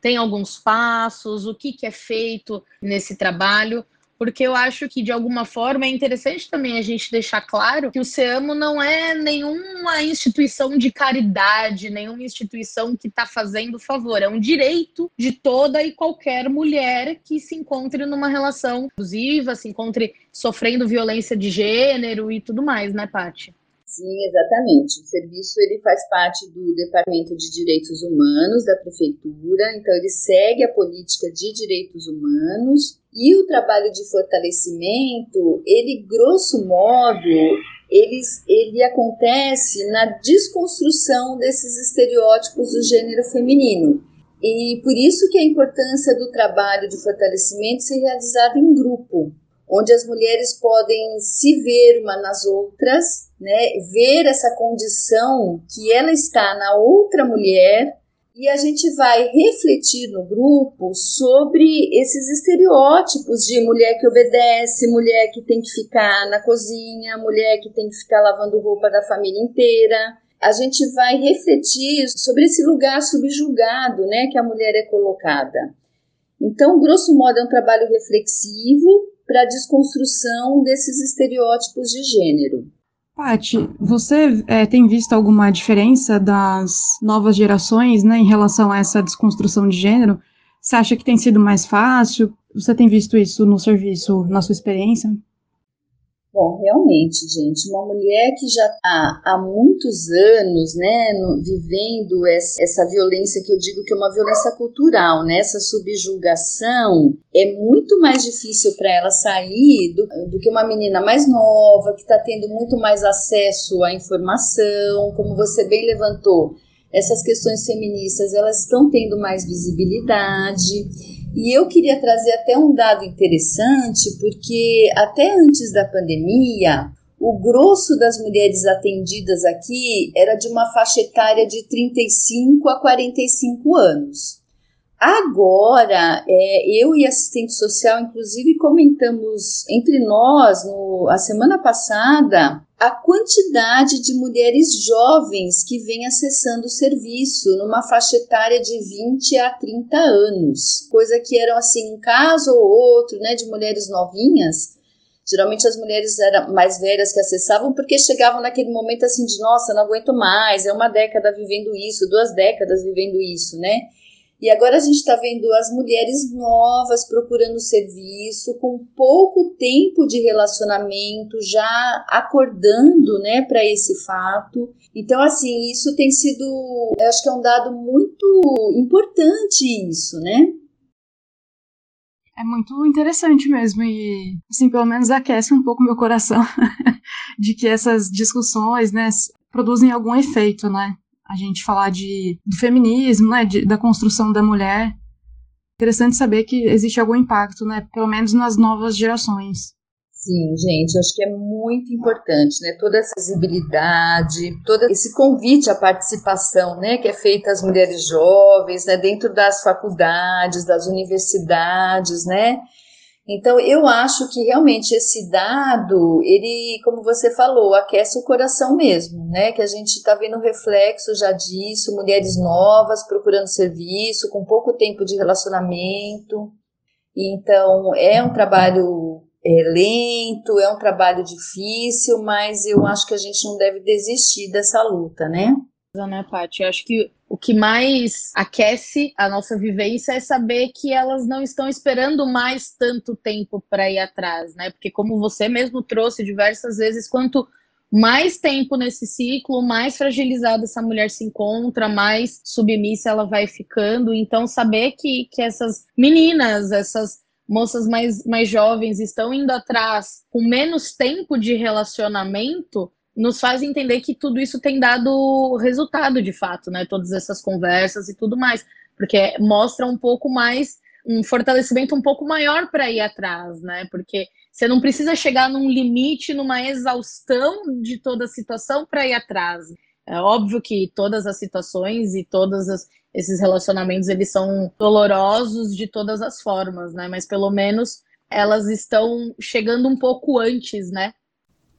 Tem 0.00 0.16
alguns 0.16 0.58
passos, 0.58 1.46
o 1.46 1.54
que, 1.54 1.72
que 1.72 1.86
é 1.86 1.90
feito 1.90 2.62
nesse 2.80 3.16
trabalho? 3.16 3.84
Porque 4.18 4.44
eu 4.44 4.54
acho 4.54 4.88
que 4.88 5.02
de 5.02 5.12
alguma 5.12 5.44
forma 5.44 5.84
é 5.84 5.88
interessante 5.88 6.50
também 6.50 6.78
a 6.78 6.82
gente 6.82 7.10
deixar 7.10 7.40
claro 7.40 7.90
que 7.90 8.00
o 8.00 8.04
SEAMO 8.04 8.54
não 8.54 8.82
é 8.82 9.14
nenhuma 9.14 10.02
instituição 10.02 10.76
de 10.76 10.90
caridade, 10.90 11.90
nenhuma 11.90 12.22
instituição 12.22 12.96
que 12.96 13.08
está 13.08 13.26
fazendo 13.26 13.78
favor, 13.78 14.22
é 14.22 14.28
um 14.28 14.40
direito 14.40 15.10
de 15.18 15.32
toda 15.32 15.82
e 15.82 15.92
qualquer 15.92 16.48
mulher 16.48 17.20
que 17.24 17.40
se 17.40 17.54
encontre 17.54 18.06
numa 18.06 18.28
relação 18.28 18.88
abusiva, 18.96 19.54
se 19.54 19.68
encontre 19.68 20.14
sofrendo 20.32 20.88
violência 20.88 21.36
de 21.36 21.50
gênero 21.50 22.30
e 22.30 22.40
tudo 22.40 22.62
mais, 22.62 22.92
né, 22.92 23.06
Paty? 23.06 23.54
Sim, 23.94 24.26
exatamente. 24.26 25.02
O 25.02 25.06
serviço 25.06 25.60
ele 25.60 25.80
faz 25.80 26.08
parte 26.08 26.50
do 26.50 26.74
Departamento 26.74 27.36
de 27.36 27.48
Direitos 27.52 28.02
Humanos 28.02 28.64
da 28.64 28.74
Prefeitura, 28.74 29.76
então 29.76 29.94
ele 29.94 30.08
segue 30.08 30.64
a 30.64 30.72
política 30.72 31.30
de 31.30 31.52
direitos 31.52 32.08
humanos 32.08 32.98
e 33.14 33.36
o 33.36 33.46
trabalho 33.46 33.92
de 33.92 34.04
fortalecimento, 34.10 35.62
ele 35.64 36.04
grosso 36.08 36.66
modo, 36.66 37.20
ele, 37.88 38.20
ele 38.48 38.82
acontece 38.82 39.86
na 39.92 40.06
desconstrução 40.18 41.38
desses 41.38 41.76
estereótipos 41.88 42.72
do 42.72 42.82
gênero 42.82 43.22
feminino. 43.30 44.02
E 44.42 44.80
por 44.82 44.92
isso 44.92 45.30
que 45.30 45.38
a 45.38 45.44
importância 45.44 46.18
do 46.18 46.32
trabalho 46.32 46.88
de 46.88 47.00
fortalecimento 47.00 47.84
ser 47.84 48.00
realizado 48.00 48.58
em 48.58 48.74
grupo, 48.74 49.32
onde 49.74 49.92
as 49.92 50.06
mulheres 50.06 50.58
podem 50.60 51.18
se 51.18 51.60
ver 51.62 52.00
uma 52.00 52.16
nas 52.20 52.46
outras, 52.46 53.28
né, 53.40 53.70
ver 53.90 54.26
essa 54.26 54.54
condição 54.56 55.60
que 55.74 55.92
ela 55.92 56.12
está 56.12 56.56
na 56.56 56.76
outra 56.76 57.24
mulher 57.24 57.98
e 58.36 58.48
a 58.48 58.56
gente 58.56 58.92
vai 58.94 59.28
refletir 59.28 60.10
no 60.10 60.24
grupo 60.24 60.94
sobre 60.94 61.64
esses 62.00 62.28
estereótipos 62.28 63.44
de 63.44 63.60
mulher 63.64 63.98
que 63.98 64.06
obedece, 64.08 64.90
mulher 64.90 65.30
que 65.32 65.42
tem 65.42 65.60
que 65.60 65.70
ficar 65.70 66.28
na 66.30 66.40
cozinha, 66.40 67.18
mulher 67.18 67.58
que 67.60 67.70
tem 67.72 67.88
que 67.88 67.96
ficar 67.96 68.20
lavando 68.22 68.60
roupa 68.60 68.90
da 68.90 69.02
família 69.02 69.40
inteira. 69.40 69.96
A 70.40 70.52
gente 70.52 70.84
vai 70.94 71.16
refletir 71.16 72.08
sobre 72.08 72.44
esse 72.44 72.64
lugar 72.64 73.00
subjugado, 73.02 74.04
né, 74.06 74.28
que 74.30 74.38
a 74.38 74.42
mulher 74.42 74.72
é 74.74 74.86
colocada. 74.90 75.74
Então, 76.40 76.80
grosso 76.80 77.16
modo, 77.16 77.38
é 77.38 77.44
um 77.44 77.48
trabalho 77.48 77.88
reflexivo 77.88 79.13
para 79.26 79.42
a 79.42 79.46
desconstrução 79.46 80.62
desses 80.62 81.00
estereótipos 81.00 81.90
de 81.90 82.02
gênero. 82.02 82.70
Paty, 83.16 83.70
você 83.78 84.44
é, 84.48 84.66
tem 84.66 84.88
visto 84.88 85.12
alguma 85.12 85.50
diferença 85.50 86.18
das 86.18 86.98
novas 87.00 87.36
gerações 87.36 88.02
né, 88.02 88.18
em 88.18 88.26
relação 88.26 88.72
a 88.72 88.78
essa 88.78 89.02
desconstrução 89.02 89.68
de 89.68 89.76
gênero? 89.76 90.20
Você 90.60 90.76
acha 90.76 90.96
que 90.96 91.04
tem 91.04 91.16
sido 91.16 91.38
mais 91.38 91.64
fácil? 91.64 92.36
Você 92.52 92.74
tem 92.74 92.88
visto 92.88 93.16
isso 93.16 93.46
no 93.46 93.58
serviço, 93.58 94.24
na 94.24 94.42
sua 94.42 94.52
experiência? 94.52 95.14
Bom, 96.34 96.58
realmente, 96.60 97.28
gente, 97.28 97.70
uma 97.70 97.86
mulher 97.86 98.34
que 98.36 98.48
já 98.48 98.66
está 98.66 99.22
há 99.24 99.38
muitos 99.38 100.10
anos, 100.10 100.74
né, 100.74 101.12
no, 101.20 101.40
vivendo 101.40 102.26
essa, 102.26 102.60
essa, 102.60 102.90
violência 102.90 103.40
que 103.40 103.52
eu 103.52 103.56
digo 103.56 103.84
que 103.84 103.92
é 103.92 103.96
uma 103.96 104.12
violência 104.12 104.50
cultural, 104.50 105.24
né, 105.24 105.38
essa 105.38 105.60
subjugação, 105.60 107.16
é 107.32 107.54
muito 107.54 108.00
mais 108.00 108.24
difícil 108.24 108.74
para 108.76 108.90
ela 108.96 109.10
sair 109.10 109.94
do, 109.94 110.08
do, 110.28 110.40
que 110.40 110.50
uma 110.50 110.66
menina 110.66 111.00
mais 111.00 111.28
nova, 111.28 111.94
que 111.94 112.02
está 112.02 112.18
tendo 112.18 112.48
muito 112.48 112.76
mais 112.78 113.04
acesso 113.04 113.84
à 113.84 113.94
informação, 113.94 115.14
como 115.16 115.36
você 115.36 115.68
bem 115.68 115.86
levantou. 115.86 116.56
Essas 116.92 117.22
questões 117.22 117.64
feministas, 117.64 118.34
elas 118.34 118.62
estão 118.62 118.90
tendo 118.90 119.16
mais 119.20 119.44
visibilidade 119.44 121.23
e 121.34 121.56
eu 121.56 121.66
queria 121.66 122.00
trazer 122.00 122.32
até 122.32 122.56
um 122.56 122.74
dado 122.74 123.04
interessante, 123.04 124.16
porque 124.20 124.90
até 124.96 125.36
antes 125.36 125.72
da 125.72 125.84
pandemia, 125.84 126.90
o 127.18 127.38
grosso 127.38 127.98
das 127.98 128.20
mulheres 128.20 128.64
atendidas 128.64 129.44
aqui 129.44 130.12
era 130.16 130.34
de 130.34 130.48
uma 130.48 130.72
faixa 130.72 131.00
etária 131.00 131.46
de 131.46 131.64
35 131.64 132.68
a 132.68 132.80
45 132.80 133.76
anos. 133.76 134.43
Agora, 135.04 136.24
é, 136.26 136.82
eu 136.82 136.94
e 136.96 137.06
assistente 137.06 137.52
social, 137.52 138.00
inclusive, 138.00 138.56
comentamos 138.56 139.68
entre 139.68 139.98
nós, 139.98 140.64
no, 140.64 141.10
a 141.10 141.18
semana 141.18 141.58
passada, 141.58 142.62
a 142.78 142.90
quantidade 142.90 144.00
de 144.00 144.14
mulheres 144.14 144.82
jovens 144.82 145.62
que 145.62 145.78
vêm 145.80 146.06
acessando 146.06 146.64
o 146.64 146.70
serviço 146.70 147.54
numa 147.58 147.82
faixa 147.82 148.16
etária 148.16 148.62
de 148.62 148.82
20 148.82 149.36
a 149.40 149.50
30 149.50 149.94
anos, 149.94 150.88
coisa 150.90 151.20
que 151.20 151.38
eram 151.38 151.58
assim 151.58 151.94
um 151.94 152.00
caso 152.00 152.50
ou 152.54 152.66
outro, 152.66 153.18
né, 153.18 153.34
de 153.34 153.44
mulheres 153.44 153.90
novinhas. 153.90 154.78
Geralmente 155.28 155.68
as 155.68 155.76
mulheres 155.76 156.18
eram 156.18 156.54
mais 156.54 156.80
velhas 156.80 157.12
que 157.12 157.20
acessavam 157.20 157.74
porque 157.74 157.98
chegavam 157.98 158.40
naquele 158.40 158.70
momento 158.72 159.04
assim 159.04 159.26
de 159.26 159.38
nossa, 159.38 159.74
não 159.74 159.82
aguento 159.82 160.14
mais, 160.14 160.64
é 160.64 160.72
uma 160.72 160.88
década 160.88 161.30
vivendo 161.30 161.76
isso, 161.76 162.08
duas 162.08 162.34
décadas 162.34 162.82
vivendo 162.82 163.20
isso, 163.20 163.58
né? 163.58 163.82
E 164.40 164.50
agora 164.50 164.76
a 164.76 164.80
gente 164.80 164.96
está 164.96 165.16
vendo 165.16 165.50
as 165.54 165.70
mulheres 165.72 166.30
novas 166.32 167.06
procurando 167.08 167.58
serviço, 167.60 168.58
com 168.58 168.84
pouco 168.96 169.54
tempo 169.58 170.06
de 170.06 170.20
relacionamento, 170.20 171.40
já 171.40 172.04
acordando 172.08 173.18
né, 173.20 173.42
para 173.42 173.64
esse 173.64 174.04
fato. 174.04 174.74
Então, 174.94 175.22
assim, 175.22 175.70
isso 175.70 175.94
tem 175.96 176.10
sido, 176.10 176.44
eu 176.98 177.08
acho 177.08 177.22
que 177.22 177.28
é 177.28 177.32
um 177.32 177.40
dado 177.40 177.72
muito 177.72 178.74
importante 178.76 179.88
isso, 179.88 180.20
né? 180.20 180.52
É 182.36 182.42
muito 182.42 182.84
interessante 182.84 183.48
mesmo 183.48 183.82
e, 183.84 184.36
assim, 184.50 184.68
pelo 184.68 184.84
menos 184.84 185.08
aquece 185.08 185.54
um 185.54 185.62
pouco 185.62 185.84
meu 185.84 185.96
coração 185.96 186.42
de 187.38 187.54
que 187.54 187.68
essas 187.68 188.10
discussões, 188.10 188.90
né, 188.90 189.08
produzem 189.52 189.92
algum 189.92 190.16
efeito, 190.16 190.68
né? 190.68 190.96
A 191.34 191.36
gente 191.36 191.64
falar 191.64 191.90
de, 191.90 192.38
do 192.46 192.56
feminismo, 192.56 193.28
né, 193.28 193.44
de, 193.44 193.66
da 193.66 193.76
construção 193.76 194.32
da 194.32 194.42
mulher. 194.42 194.92
Interessante 195.76 196.16
saber 196.16 196.44
que 196.44 196.64
existe 196.64 197.00
algum 197.00 197.16
impacto, 197.16 197.64
né, 197.64 197.86
pelo 197.92 198.06
menos 198.06 198.32
nas 198.32 198.56
novas 198.56 198.96
gerações. 198.96 199.74
Sim, 200.24 200.56
gente, 200.56 200.98
acho 200.98 201.14
que 201.14 201.22
é 201.22 201.28
muito 201.28 201.92
importante, 201.92 202.58
né? 202.62 202.74
Toda 202.80 202.96
essa 202.96 203.12
visibilidade, 203.14 204.58
todo 204.64 204.84
esse 204.84 205.12
convite 205.12 205.68
à 205.68 205.74
participação, 205.74 206.80
né? 206.80 206.96
Que 206.96 207.08
é 207.08 207.12
feita 207.12 207.50
às 207.50 207.62
mulheres 207.62 208.08
jovens, 208.08 208.86
né? 208.86 208.96
Dentro 208.96 209.34
das 209.34 209.62
faculdades, 209.62 210.64
das 210.64 210.86
universidades, 210.86 212.24
né? 212.24 212.56
Então, 213.26 213.58
eu 213.58 213.86
acho 213.86 214.28
que 214.28 214.42
realmente 214.42 214.92
esse 214.92 215.30
dado, 215.30 216.20
ele, 216.22 216.78
como 216.84 217.02
você 217.02 217.34
falou, 217.34 217.74
aquece 217.74 218.18
o 218.18 218.22
coração 218.22 218.76
mesmo, 218.76 219.26
né? 219.30 219.50
Que 219.52 219.62
a 219.62 219.66
gente 219.66 219.96
está 219.96 220.14
vendo 220.14 220.38
reflexo 220.40 221.14
já 221.14 221.32
disso, 221.32 221.94
mulheres 221.96 222.38
novas 222.38 223.06
procurando 223.06 223.46
serviço, 223.46 224.28
com 224.30 224.44
pouco 224.44 224.74
tempo 224.74 225.06
de 225.06 225.16
relacionamento. 225.16 226.52
Então, 227.16 227.94
é 227.94 228.22
um 228.22 228.32
trabalho 228.32 229.22
é, 229.42 229.62
lento, 229.72 230.58
é 230.58 230.70
um 230.70 230.78
trabalho 230.78 231.24
difícil, 231.24 232.22
mas 232.22 232.66
eu 232.66 232.84
acho 232.86 233.06
que 233.06 233.14
a 233.14 233.18
gente 233.18 233.42
não 233.48 233.56
deve 233.56 233.80
desistir 233.80 234.50
dessa 234.50 234.82
luta, 234.82 235.28
né? 235.30 235.54
Né, 235.94 236.24
Paty? 236.28 236.62
Eu 236.62 236.68
acho 236.68 236.84
que 236.84 237.12
o 237.28 237.36
que 237.36 237.54
mais 237.54 238.32
aquece 238.34 239.14
a 239.16 239.28
nossa 239.28 239.56
vivência 239.56 240.12
é 240.12 240.20
saber 240.20 240.72
que 240.74 240.92
elas 240.92 241.26
não 241.26 241.40
estão 241.40 241.68
esperando 241.68 242.26
mais 242.26 242.74
tanto 242.76 243.14
tempo 243.14 243.64
para 243.70 243.88
ir 243.90 243.98
atrás, 243.98 244.54
né? 244.56 244.70
Porque 244.70 244.90
como 244.90 245.18
você 245.18 245.48
mesmo 245.48 245.82
trouxe 245.82 246.24
diversas 246.24 246.78
vezes, 246.78 247.08
quanto 247.08 247.46
mais 247.92 248.38
tempo 248.38 248.76
nesse 248.76 249.06
ciclo, 249.06 249.62
mais 249.62 249.96
fragilizada 249.96 250.64
essa 250.64 250.82
mulher 250.82 251.10
se 251.10 251.24
encontra, 251.24 251.88
mais 251.88 252.40
submissa 252.44 253.10
ela 253.10 253.24
vai 253.24 253.46
ficando. 253.46 254.12
Então, 254.12 254.48
saber 254.48 254.92
que, 254.98 255.28
que 255.30 255.40
essas 255.40 255.86
meninas, 255.96 256.72
essas 256.72 257.22
moças 257.48 257.86
mais, 257.86 258.24
mais 258.26 258.48
jovens 258.48 258.98
estão 258.98 259.32
indo 259.32 259.50
atrás 259.52 260.24
com 260.28 260.42
menos 260.42 260.92
tempo 260.96 261.38
de 261.38 261.54
relacionamento, 261.54 262.90
nos 263.16 263.40
faz 263.40 263.62
entender 263.62 264.00
que 264.00 264.14
tudo 264.14 264.40
isso 264.40 264.60
tem 264.60 264.80
dado 264.80 265.56
resultado 265.56 266.22
de 266.22 266.32
fato, 266.32 266.70
né? 266.70 266.84
Todas 266.86 267.12
essas 267.12 267.40
conversas 267.40 268.08
e 268.08 268.14
tudo 268.14 268.36
mais, 268.36 268.64
porque 268.96 269.36
mostra 269.38 269.86
um 269.86 269.96
pouco 269.96 270.28
mais 270.28 270.78
um 271.06 271.22
fortalecimento 271.22 271.94
um 271.94 272.00
pouco 272.00 272.24
maior 272.24 272.70
para 272.70 272.90
ir 272.90 273.00
atrás, 273.00 273.60
né? 273.60 273.86
Porque 273.90 274.26
você 274.50 274.66
não 274.66 274.80
precisa 274.80 275.14
chegar 275.14 275.50
num 275.50 275.68
limite, 275.68 276.32
numa 276.32 276.62
exaustão 276.62 277.80
de 277.82 277.98
toda 277.98 278.24
a 278.24 278.28
situação 278.28 278.86
para 278.86 279.06
ir 279.06 279.12
atrás. 279.12 279.66
É 280.06 280.20
óbvio 280.20 280.62
que 280.62 280.90
todas 280.94 281.26
as 281.26 281.38
situações 281.38 282.14
e 282.14 282.24
todos 282.24 282.66
esses 283.12 283.40
relacionamentos 283.40 284.08
eles 284.08 284.30
são 284.32 284.72
dolorosos 284.78 285.76
de 285.76 285.86
todas 285.86 286.22
as 286.22 286.40
formas, 286.40 286.94
né? 286.94 287.08
Mas 287.08 287.26
pelo 287.26 287.50
menos 287.50 288.02
elas 288.30 288.66
estão 288.68 289.34
chegando 289.40 289.88
um 289.88 289.96
pouco 289.96 290.38
antes, 290.38 290.90
né? 290.90 291.12